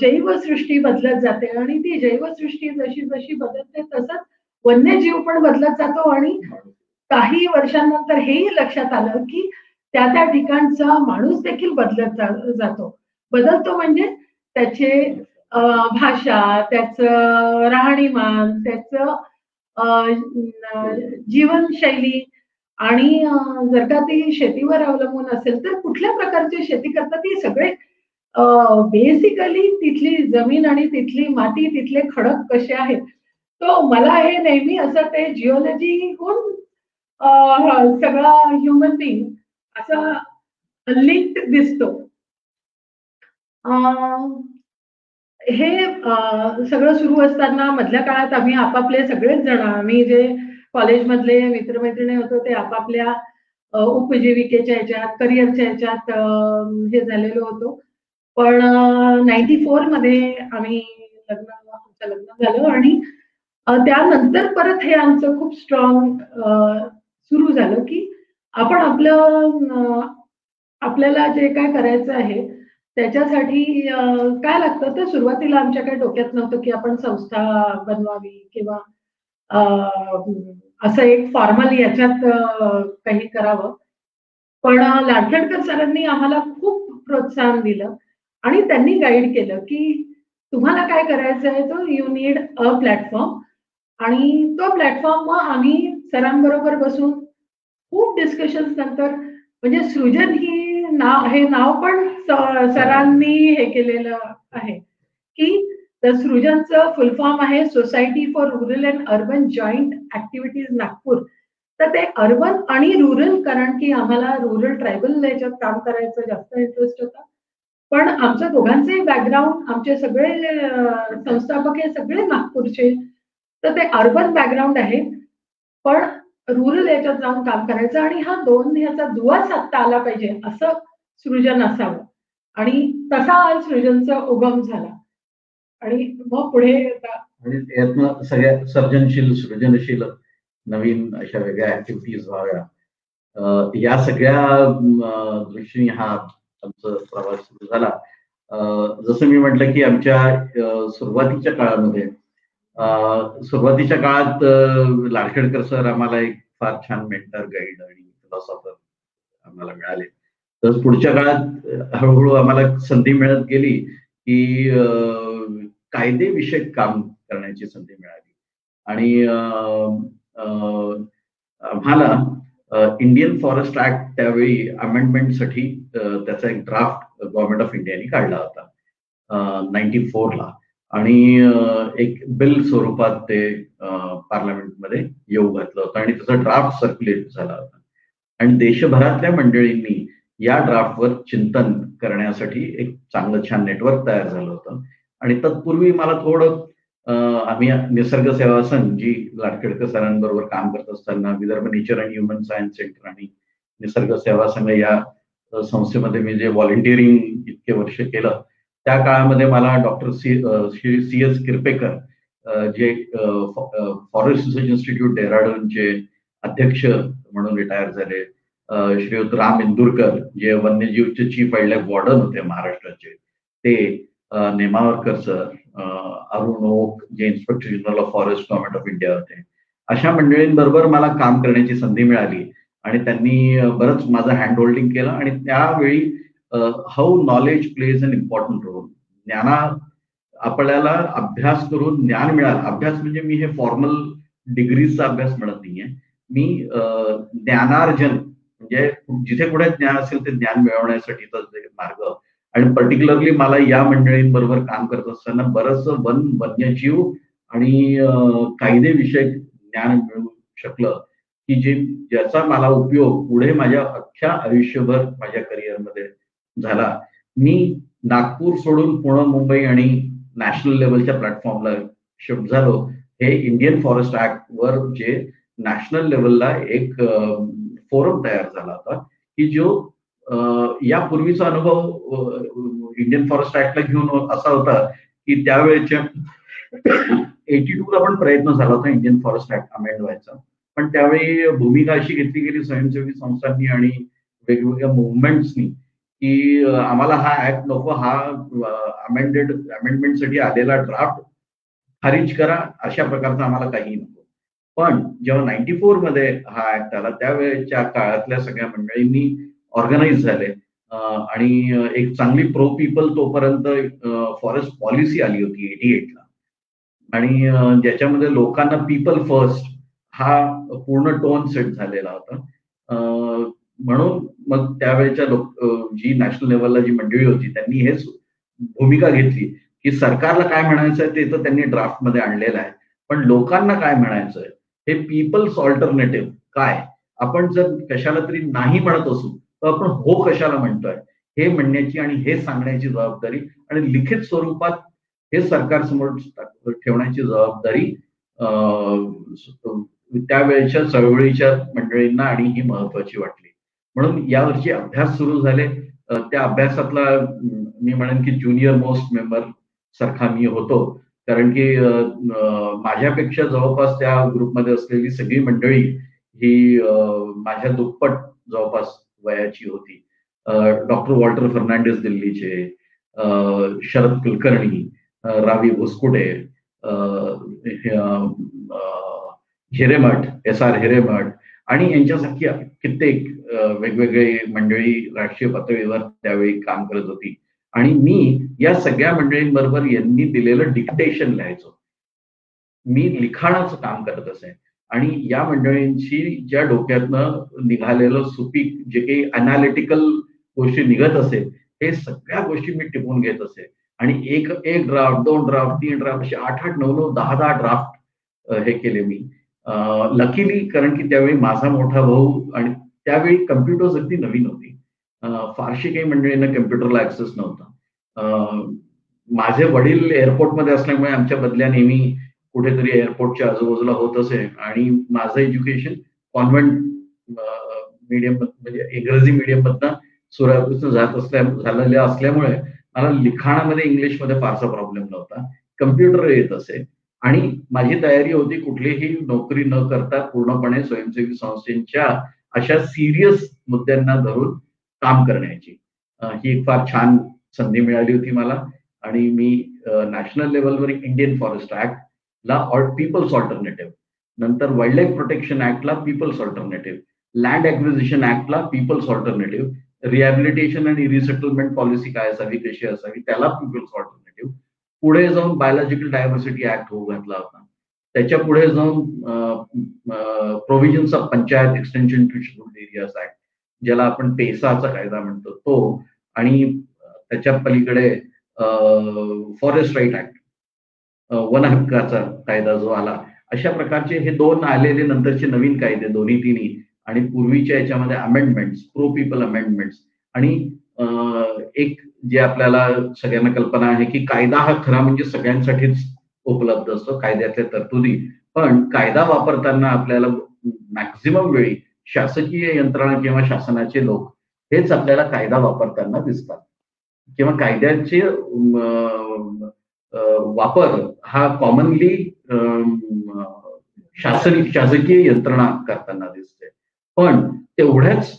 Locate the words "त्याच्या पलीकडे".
477.02-478.08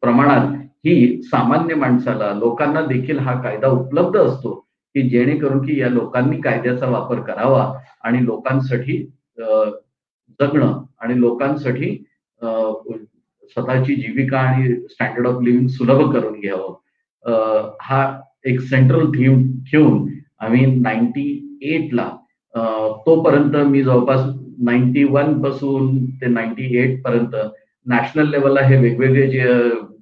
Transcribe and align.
प्रमाणात 0.00 0.46
ही 0.84 1.22
सामान्य 1.22 1.74
माणसाला 1.74 2.32
लोकांना 2.34 2.80
देखील 2.86 3.18
हा 3.18 3.40
कायदा 3.42 3.68
उपलब्ध 3.68 4.18
असतो. 4.18 4.65
की 4.96 5.08
जेणेकरून 5.08 5.58
की 5.66 5.80
या 5.80 5.88
लोकांनी 5.88 6.40
कायद्याचा 6.40 6.86
वापर 6.90 7.20
करावा 7.20 7.72
आणि 8.04 8.24
लोकांसाठी 8.24 8.96
जगणं 10.40 10.82
आणि 11.00 11.20
लोकांसाठी 11.20 11.94
स्वतःची 12.40 13.94
जीविका 13.94 14.38
आणि 14.40 14.74
स्टँडर्ड 14.90 15.26
ऑफ 15.26 15.42
लिव्हिंग 15.42 15.66
सुलभ 15.68 16.12
करून 16.12 16.40
घ्यावं. 16.40 16.74
हा 17.82 18.20
एक 18.44 18.60
सेंट्रल 18.60 19.10
थीम 19.10 19.42
ठेवून 19.70 20.06
आम्ही 20.38 20.64
नाईन्टी 20.80 21.58
एटला 21.74 22.08
तोपर्यंत 23.06 23.56
मी 23.66 23.82
जवळपास 23.82 24.20
नाईन्टी 24.64 25.04
वनपासून 25.04 26.04
ते 26.20 26.26
नाईन्टी 26.26 26.76
एट 26.78 27.02
पर्यंत 27.04 27.36
नॅशनल 27.86 28.30
लेवलला 28.30 28.60
हे 28.60 28.76
वेगवेगळे 28.80 29.26
जे 29.30 29.44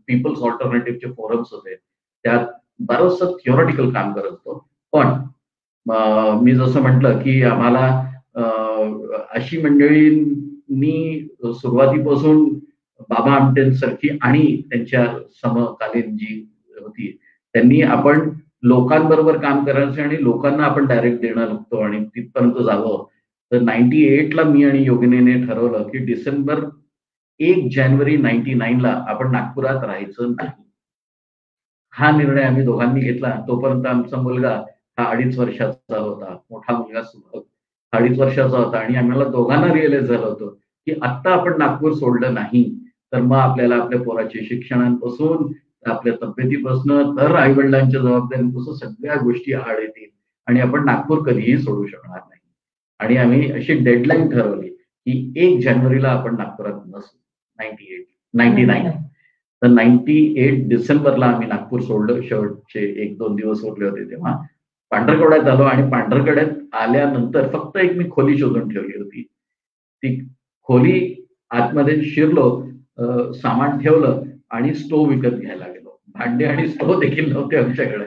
पीपल्स 0.06 0.38
ऑल्टरनेटिव्हचे 0.38 1.12
फोरम्स 1.12 1.48
होते 1.52 1.74
त्यात 1.74 2.46
बरंचसं 2.80 3.36
थिओरिटिकल 3.36 3.90
काम 3.90 4.12
करत 4.12 4.30
होतो. 4.30 4.66
पण 4.94 5.08
मी 6.42 6.54
जसं 6.54 6.80
म्हटलं 6.82 7.18
की 7.18 7.42
आम्हाला 7.42 7.86
अशी 9.34 9.60
मंडळींनी 9.62 11.28
सुरुवातीपासून 11.44 12.48
बाबा 13.08 13.32
आमटेंसारखी 13.34 14.08
आणि 14.22 14.44
त्यांच्या 14.70 15.06
समकालीन 15.42 16.16
जी 16.16 16.40
होती. 16.80 17.10
त्यांनी 17.54 17.80
आपण 17.82 18.28
लोकांबरोबर 18.68 19.36
काम 19.38 19.64
करायचं 19.64 20.02
आणि 20.02 20.22
लोकांना 20.22 20.64
आपण 20.64 20.86
डायरेक्ट 20.86 21.20
देणं 21.20 21.46
लागतो 21.46 21.80
आणि 21.84 22.04
तिथपर्यंत 22.04 22.62
जावं. 22.66 23.04
तर 23.52 23.60
नाईन्टी 23.62 24.02
एटला 24.14 24.42
मी 24.44 24.64
आणि 24.64 24.82
योगिनीने 24.84 25.34
ठरवलं 25.46 25.82
की 25.88 25.98
डिसेंबर 26.06 26.64
एक 27.40 27.68
जानेवारी 27.76 28.16
नाईन्टी 28.16 28.54
नाईनला 28.54 28.92
आपण 29.08 29.30
नागपुरात 29.32 29.84
राहायचं 29.84 30.30
नाही. 30.30 30.50
हा 31.92 32.10
निर्णय 32.16 32.42
आम्ही 32.42 32.64
दोघांनी 32.64 33.00
घेतला. 33.00 33.34
तोपर्यंत 33.48 33.86
आमचा 33.86 34.20
मुलगा 34.22 34.60
हा 34.98 35.04
अडीच 35.04 35.38
वर्षाचा 35.38 35.98
होता. 35.98 36.36
मोठा 36.50 36.76
मुलगा 36.78 37.02
सुद्धा 37.02 37.40
अडीच 37.98 38.18
वर्षाचा 38.18 38.58
होता 38.58 38.78
आणि 38.78 38.96
आम्हाला 38.96 39.24
दोघांना 39.24 39.74
रिअलाइज 39.74 40.04
झालं 40.04 40.26
होतं 40.26 40.48
की 40.86 40.94
आत्ता 41.02 41.30
आपण 41.30 41.58
नागपूर 41.58 41.92
सोडलं 41.92 42.34
नाही. 42.34 42.78
तर 43.12 43.20
मग 43.20 43.36
आपल्याला 43.36 43.76
आपल्या 43.76 44.00
पोराच्या 44.02 44.42
शिक्षणांपासून 44.44 45.52
आपल्या 45.90 46.14
तब्येतीपासून 46.22 47.16
तर 47.16 47.34
आई 47.34 47.52
वडिलांच्या 47.52 48.00
जबाबदारीपासून 48.00 48.74
सगळ्या 48.74 49.16
गोष्टी 49.16 49.52
आड 49.52 49.78
येतील. 49.78 50.08
आणि 50.46 50.60
आपण 50.60 50.84
नागपूर 50.84 51.18
कधीही 51.22 51.58
सोडू 51.58 51.86
शकणार 51.86 52.20
नाही. 52.28 52.40
आणि 52.98 53.16
आम्ही 53.16 53.52
अशी 53.52 53.74
डेडलाईन 53.74 54.28
ठरवली 54.28 54.68
की 54.68 55.32
एक 55.36 55.60
जानेवारीला 55.60 56.08
आपण 56.08 56.36
नागपुरात 56.36 56.72
नसू. 56.86 57.18
नाईन्टी 57.58 57.94
एट 57.94 58.06
नाईन्टी 58.34 58.64
नाईन 58.64 58.90
तर 59.62 59.66
नाईन्टी 59.66 60.34
एट 60.36 60.68
डिसेंबरला 60.68 61.26
आम्ही 61.26 61.48
नागपूर 61.48 61.80
सोडलं. 61.80 62.20
शेवटचे 62.22 63.02
एक 63.02 63.18
दोन 63.18 63.36
दिवस 63.36 63.62
उरले 63.64 63.88
होते 63.88 64.10
तेव्हा. 64.10 64.42
पांढरकवड्यात 64.94 65.48
आलो 65.48 65.62
आणि 65.64 65.88
पांढरकड्यात 65.90 66.74
आल्यानंतर 66.80 67.46
फक्त 67.52 67.76
एक 67.78 67.96
मी 67.96 68.04
खोली 68.10 68.36
शोधून 68.38 68.68
ठेवली 68.68 68.98
होती. 68.98 69.22
ती 69.22 70.18
खोली 70.68 70.98
आतमध्ये 71.50 72.02
शिरलो 72.04 72.50
सामान 73.34 73.78
ठेवलं 73.78 74.20
आणि 74.50 74.74
स्टोव 74.74 75.08
विकत 75.08 75.34
घ्यायला 75.36 75.64
गेलो 75.64 75.98
भांडे 76.14 76.44
आणि 76.44 76.68
स्टोव 76.68 77.00
देखील 77.00 77.32
नव्हते 77.32 77.56
आमच्याकडे. 77.56 78.04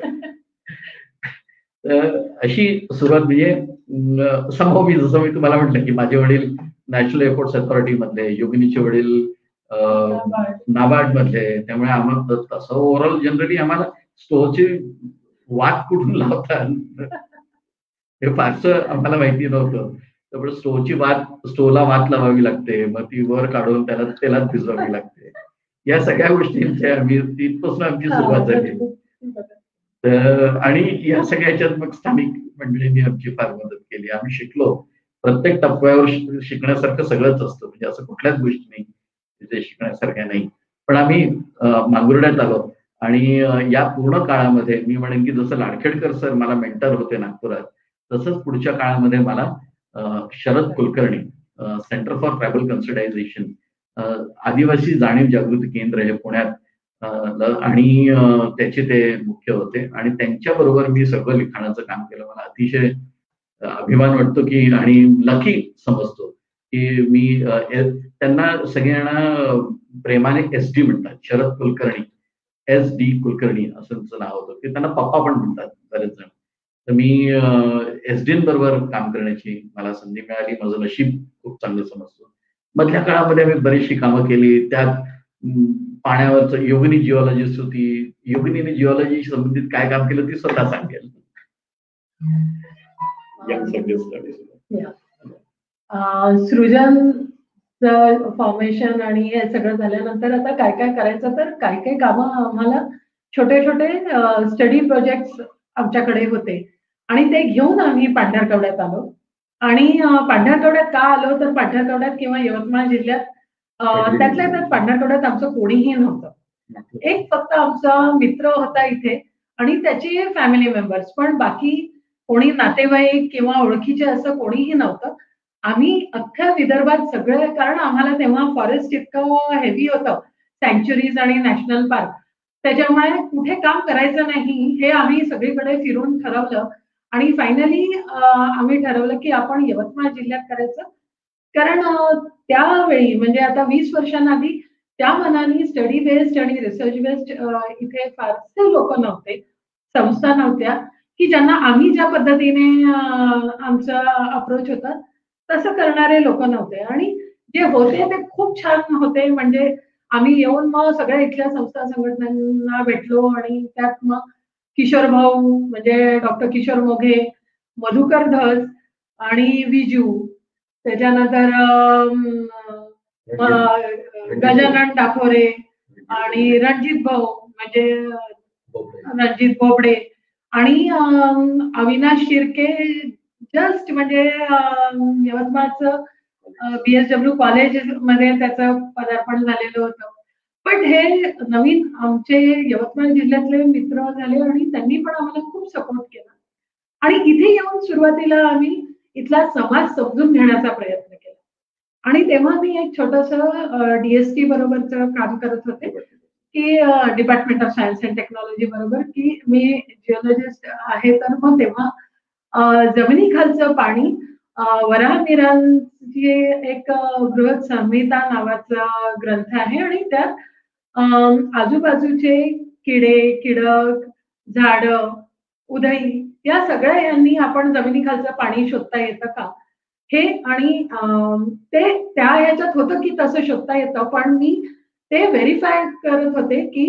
अशी 2.44 2.88
सुरुवात 2.94 3.22
म्हणजे 3.22 3.54
समोर 4.58 4.88
मी 4.88 4.96
जसं 5.00 5.22
मी 5.22 5.34
तुम्हाला 5.36 5.58
म्हटलं 5.58 5.86
की 5.86 5.92
माझे 5.92 6.18
वडील 6.18 6.56
नॅशनल 6.90 7.22
एअरपोर्ट 7.22 7.58
अथॉरिटी 7.58 7.98
मधले 7.98 8.32
योगिनीचे 8.34 8.80
वडील 8.80 9.12
नाबार्ड. 9.72 11.18
मधले 11.18 11.62
त्यामुळे 11.68 11.90
आम्हाला 11.92 12.42
तसं 12.52 12.76
ओव्हरऑल 12.76 13.20
जनरली 13.24 13.58
आम्हाला 13.58 13.84
स्टोवची 14.18 14.66
वाट 15.50 15.88
कुठून 15.90 16.16
लावतात 16.16 17.02
हे 18.22 18.34
फारसं 18.36 18.82
आम्हाला 18.90 19.18
माहिती 19.18 19.48
नव्हतं. 19.48 19.92
त्यामुळे 20.32 20.52
स्टोवची 20.56 20.94
वात 20.94 21.48
स्टोवला 21.48 21.82
वात 21.84 22.10
लावावी 22.12 22.44
लागते. 22.44 22.86
मग 22.86 23.04
ती 23.04 23.26
वर 23.26 23.46
काढून 23.52 23.86
त्याला 23.86 24.10
तेलात 24.22 24.48
भिजवावी 24.52 24.92
लागते. 24.92 25.32
या 25.86 26.00
सगळ्या 26.04 26.30
गोष्टींच्या 26.30 27.00
आम्ही 27.00 27.22
तिथपासून 27.34 27.84
आमची 27.84 28.10
सुरुवात 28.10 28.48
झाली. 28.48 28.72
तर 30.04 30.48
आणि 30.58 31.10
या 31.10 31.24
सगळ्याच्यात 31.24 31.78
मग 31.78 31.92
स्थानिक 31.92 32.30
मंडळींनी 32.60 33.02
आमची 33.02 33.30
फार 33.32 33.54
मदत 33.54 33.82
केली. 33.92 34.08
आम्ही 34.14 34.34
शिकलो. 34.34 34.76
प्रत्येक 35.24 35.62
टप्प्यावर 35.62 36.06
शिकण्यासारखं 36.44 37.04
सगळंच 37.04 37.42
असतं. 37.42 37.68
म्हणजे 37.68 37.88
असं 37.88 38.06
कुठल्याच 38.06 38.40
गोष्टी 38.40 38.66
नाही 38.70 38.84
तिथे 39.42 39.62
शिकण्यासारख्या 39.62 40.26
नाही. 40.26 40.48
पण 40.88 40.96
आम्ही 40.96 41.30
मांगुर्ड्यात 41.62 42.40
आलो. 42.40 42.77
आणि 43.02 43.38
या 43.74 43.88
पूर्ण 43.88 44.24
काळामध्ये 44.26 44.82
मी 44.88 44.98
म्हणेन 44.98 45.24
की 45.26 45.32
जसं 45.32 45.58
लाडखेडकर 45.58 46.12
सर 46.12 46.34
मला 46.34 46.54
मेंटर 46.54 46.94
होते 46.96 47.18
नागपुरात 47.18 47.64
तसंच 48.12 48.42
पुढच्या 48.44 48.74
काळामध्ये 48.74 49.20
मला 49.20 49.52
Sharad 50.34 50.72
Kulkarni 50.74 51.18
centre 51.82 52.16
for 52.22 52.38
tribal 52.38 52.68
conscientisation 52.70 53.52
आदिवासी 54.46 54.94
जाणीव 55.00 55.28
जागृती 55.32 55.70
केंद्र 55.70 56.00
हे 56.00 56.12
पुण्यात 56.14 56.52
आणि 57.64 58.08
त्याचे 58.58 58.82
ते 58.90 59.00
मुख्य 59.26 59.54
होते. 59.54 59.86
आणि 59.96 60.10
त्यांच्या 60.10 60.54
बरोबर 60.54 60.88
मी 60.88 61.06
सगळं 61.06 61.38
लिखाणाचं 61.38 61.82
काम 61.82 62.04
केलं. 62.04 62.26
मला 62.26 62.44
अतिशय 62.44 62.90
अभिमान 63.62 64.10
वाटतो 64.10 64.46
की 64.46 64.72
आणि 64.74 64.96
लकी 65.26 65.62
समजतो 65.86 66.30
की 66.74 67.02
मी 67.10 67.26
त्यांना 68.20 68.48
सगळ्यांना 68.74 69.56
प्रेमाने 70.04 70.42
एस 70.58 70.72
डी 70.76 70.82
म्हणतात. 70.82 71.16
शरद 71.24 71.58
कुलकर्णी. 71.58 72.04
एस 72.68 72.92
डी 72.92 73.20
कुलकर्णी 73.22 73.66
असं 73.66 73.96
त्यांचं 73.96 74.18
नाव 74.20 74.40
होतं. 74.40 74.60
ते 74.64 74.72
त्यांना 74.72 74.88
पप्पा 74.88 75.24
पण 75.26 75.34
म्हणतात 75.34 75.68
बरेच 75.92 76.10
जण. 76.10 76.28
तर 76.88 76.92
मी 76.92 77.32
एस 78.06 78.26
डी 78.26 78.40
बरोबर 78.40 78.78
काम 78.78 79.12
करण्याची 79.12 79.72
मला 79.76 79.94
संधी 79.94 80.22
मिळाली. 80.22 80.56
माझं 80.64 80.84
नशीब 80.84 81.24
खूप 81.44 81.62
चांगलं 81.62 81.84
समजतो. 81.84 82.32
मधल्या 82.76 83.02
काळामध्ये 83.02 83.44
आम्ही 83.44 83.60
बरीचशी 83.60 83.96
कामं 83.96 84.28
केली. 84.28 84.70
त्यात 84.70 84.96
पाण्यावरच 86.04 86.54
योगिनी 86.54 87.00
जिओलॉजिस्ट 87.00 87.60
होती. 87.60 88.12
योगिनीने 88.26 88.76
जिओलॉजी 88.76 89.24
संबंधित 89.24 89.64
काय 89.64 89.90
काम 89.90 90.08
केलं 90.08 90.28
ती 90.28 90.36
स्वतः 90.36 90.70
सांगेल. 90.70 91.10
सृजन 96.48 97.12
फॉर्मेशन 97.82 99.02
आणि 99.02 99.22
हे 99.34 99.42
सगळं 99.52 99.76
झाल्यानंतर 99.76 100.32
आता 100.34 100.56
काय 100.58 100.72
काय 100.78 100.94
करायचं 100.96 101.38
तर 101.38 101.50
काय 101.62 101.76
काय 101.86 101.98
कामं 102.00 102.32
आम्हाला 102.46 102.82
छोटे 103.34 103.66
छोटे 103.66 103.88
स्टडी 104.50 104.80
प्रोजेक्ट 104.88 105.42
आमच्याकडे 105.78 106.26
होते. 106.26 106.58
आणि 107.10 107.24
ते 107.34 107.42
घेऊन 107.44 107.80
आम्ही 107.80 108.08
पांढरकवड्यात 108.14 108.80
आलो. 108.80 109.10
आणि 109.62 109.88
पांढरकवड्यात 110.30 110.86
का 110.94 111.00
आलो 111.12 111.40
तर 111.40 111.54
पांढरकवड्यात 111.54 112.16
किंवा 112.20 112.40
यवतमाळ 112.40 112.88
जिल्ह्यात 112.88 113.20
त्यातल्या 114.18 114.48
त्यात 114.52 114.70
पांढरकवड्यात 114.72 115.26
आमचं 115.26 115.54
कोणीही 115.54 115.94
नव्हतं. 115.94 116.30
एक 117.04 117.28
फक्त 117.32 117.54
आमचा 117.54 118.00
मित्र 118.18 118.52
होता 118.56 118.86
इथे 118.86 119.20
आणि 119.60 119.76
त्याचे 119.84 120.28
फॅमिली 120.36 120.70
मेंबर्स 120.70 121.12
पण 121.18 121.38
बाकी 121.38 121.76
कोणी 122.30 122.52
नातेवाईक 122.52 123.30
किंवा 123.32 123.62
ओळखीचे 123.62 124.06
असं 124.06 124.38
कोणीही 124.38 124.74
नव्हतं. 124.74 125.14
आम्ही 125.64 126.10
अख्ख्या 126.14 126.50
विदर्भात 126.54 127.06
सगळं 127.14 127.54
कारण 127.56 127.80
आम्हाला 127.80 128.18
तेव्हा 128.20 128.46
फॉरेस्ट 128.56 128.94
इतकं 128.94 129.60
हेवी 129.64 129.88
होतं 129.88 130.20
सँच्युरीज 130.62 131.18
आणि 131.20 131.34
नॅशनल 131.34 131.88
पार्क 131.90 132.12
त्याच्यामुळे 132.64 133.10
कुठे 133.28 133.56
काम 133.62 133.80
करायचं 133.88 134.28
नाही 134.28 134.68
हे 134.82 134.92
आम्ही 134.92 135.26
सगळीकडे 135.26 135.76
फिरून 135.78 136.18
ठरवलं. 136.20 136.68
आणि 137.12 137.32
फायनली 137.38 137.84
आम्ही 138.14 138.82
ठरवलं 138.84 139.18
की 139.18 139.32
आपण 139.32 139.66
यवतमाळ 139.70 140.12
जिल्ह्यात 140.14 140.42
करायचं. 140.50 140.82
कारण 141.56 141.82
त्यावेळी 142.50 143.14
म्हणजे 143.16 143.40
आता 143.40 143.64
वीस 143.64 143.92
वर्षांआधी 143.94 144.60
त्या 145.00 145.14
मनाने 145.14 145.66
स्टडी 145.68 146.00
बेस्ड 146.00 146.38
आणि 146.40 146.60
रिसर्च 146.60 146.98
बेस्ड 147.02 147.32
इथे 147.82 148.10
फारसे 148.18 148.72
लोक 148.72 149.00
नव्हते 149.00 149.38
संस्था 149.96 150.34
नव्हत्या 150.36 150.76
की 151.20 151.28
ज्यांना 151.28 151.54
आम्ही 151.68 151.90
ज्या 151.90 152.08
पद्धतीने 152.08 152.92
आमचा 153.64 154.00
अप्रोच 154.34 154.70
होता 154.70 155.00
तसं 155.50 155.74
करणारे 155.74 156.24
लोक 156.24 156.42
नव्हते. 156.42 156.82
आणि 156.84 157.14
जे 157.56 157.64
होते 157.64 158.06
ते 158.12 158.22
खूप 158.32 158.62
छान 158.64 158.96
होते. 158.96 159.28
म्हणजे 159.30 159.76
आम्ही 160.12 160.34
येऊन 160.40 160.70
मग 160.70 160.92
सगळ्या 160.98 161.20
इथल्या 161.22 161.50
संस्था 161.52 161.86
संघटनांना 161.88 162.84
भेटलो 162.84 163.28
आणि 163.38 163.66
त्यात 163.76 163.94
मग 164.04 164.20
किशोर 164.78 165.06
भाऊ 165.12 165.58
म्हणजे 165.60 166.18
डॉक्टर 166.20 166.50
किशोर 166.52 166.80
मोघे 166.84 167.24
मधुकर 167.78 168.26
धस 168.30 168.64
आणि 169.20 169.64
विजू. 169.70 170.26
त्याच्यानंतर 170.86 171.50
गजानन 174.42 174.90
डाकोरे 174.96 175.46
आणि 176.10 176.58
रणजित 176.60 177.02
भाऊ 177.04 177.26
म्हणजे 177.48 177.92
रणजित 178.76 179.56
बोबडे 179.62 179.96
आणि 180.54 180.88
अविनाश 181.78 182.20
शिर्के 182.20 182.68
जस्ट 183.58 183.92
म्हणजे 183.92 184.24
यवतमाळचं 185.30 186.04
बीएसडब्ल्यू 186.84 187.36
कॉलेजमध्ये 187.38 188.32
त्याचं 188.40 188.80
पदार्पण 188.98 189.44
झालेलं 189.44 189.82
होतं. 189.82 190.06
पण 190.66 190.84
हे 190.86 191.32
नवीन 191.50 191.88
आमचे 192.04 192.40
यवतमाळ 192.72 193.12
जिल्ह्यातले 193.14 193.64
मित्र 193.64 194.10
झाले 194.12 194.40
आणि 194.42 194.72
त्यांनी 194.72 194.98
पण 195.04 195.16
आम्हाला 195.20 195.50
खूप 195.52 195.68
सपोर्ट 195.72 196.02
केला. 196.14 196.34
आणि 197.02 197.16
इथे 197.26 197.52
येऊन 197.54 197.80
सुरुवातीला 197.86 198.42
आम्ही 198.48 198.76
इथला 199.16 199.46
समाज 199.50 199.90
समजून 199.96 200.32
घेण्याचा 200.34 200.74
प्रयत्न 200.74 201.16
केला. 201.16 201.36
आणि 202.04 202.24
तेव्हा 202.30 202.60
मी 202.62 202.78
एक 202.84 202.98
छोटस 202.98 203.34
डीएसटी 204.02 204.46
बरोबरच 204.46 205.14
काम 205.18 205.38
करत 205.38 205.62
होते 205.66 205.90
की 205.90 206.76
department 207.16 207.64
of 207.64 207.72
science 207.72 208.06
and 208.06 208.16
technology 208.16 208.66
बरोबर 208.66 209.02
की 209.02 209.40
मी 209.48 209.82
जिओलॉजिस्ट 209.90 210.68
आहे 210.88 211.18
तर 211.18 211.36
मग 211.44 211.60
तेव्हा 211.60 211.90
जमिनीखालचं 212.98 213.74
पाणी 213.76 214.12
वराहमिरांची 214.90 216.30
एक 216.70 216.92
बृहत 217.36 217.62
संहिता 217.64 218.20
नावाचा 218.34 218.86
ग्रंथ 219.24 219.58
आहे 219.60 219.80
आणि 219.80 220.02
त्यात 220.12 220.36
आजूबाजूचे 221.60 222.42
किडे 222.86 223.20
किडक 223.44 224.06
झाड 224.48 224.86
उदई 225.70 226.22
या 226.46 226.66
सगळ्या 226.68 227.02
यांनी 227.02 227.36
आपण 227.38 227.74
जमिनीखालचं 227.74 228.32
पाणी 228.32 228.68
शोधता 228.70 229.00
येतं 229.00 229.28
का? 229.28 229.50
हे 230.12 230.22
आणि 230.46 230.84
ते 231.74 231.82
त्या 232.16 232.28
ह्याच्यात 232.28 232.78
होतं 232.78 233.02
की 233.02 233.10
तसं 233.20 233.44
शोधता 233.48 233.78
येतं 233.78 234.04
पण 234.10 234.38
मी 234.38 234.54
ते 235.12 235.26
व्हेरीफाय 235.32 235.84
करत 236.04 236.36
होते 236.36 236.60
की 236.68 236.86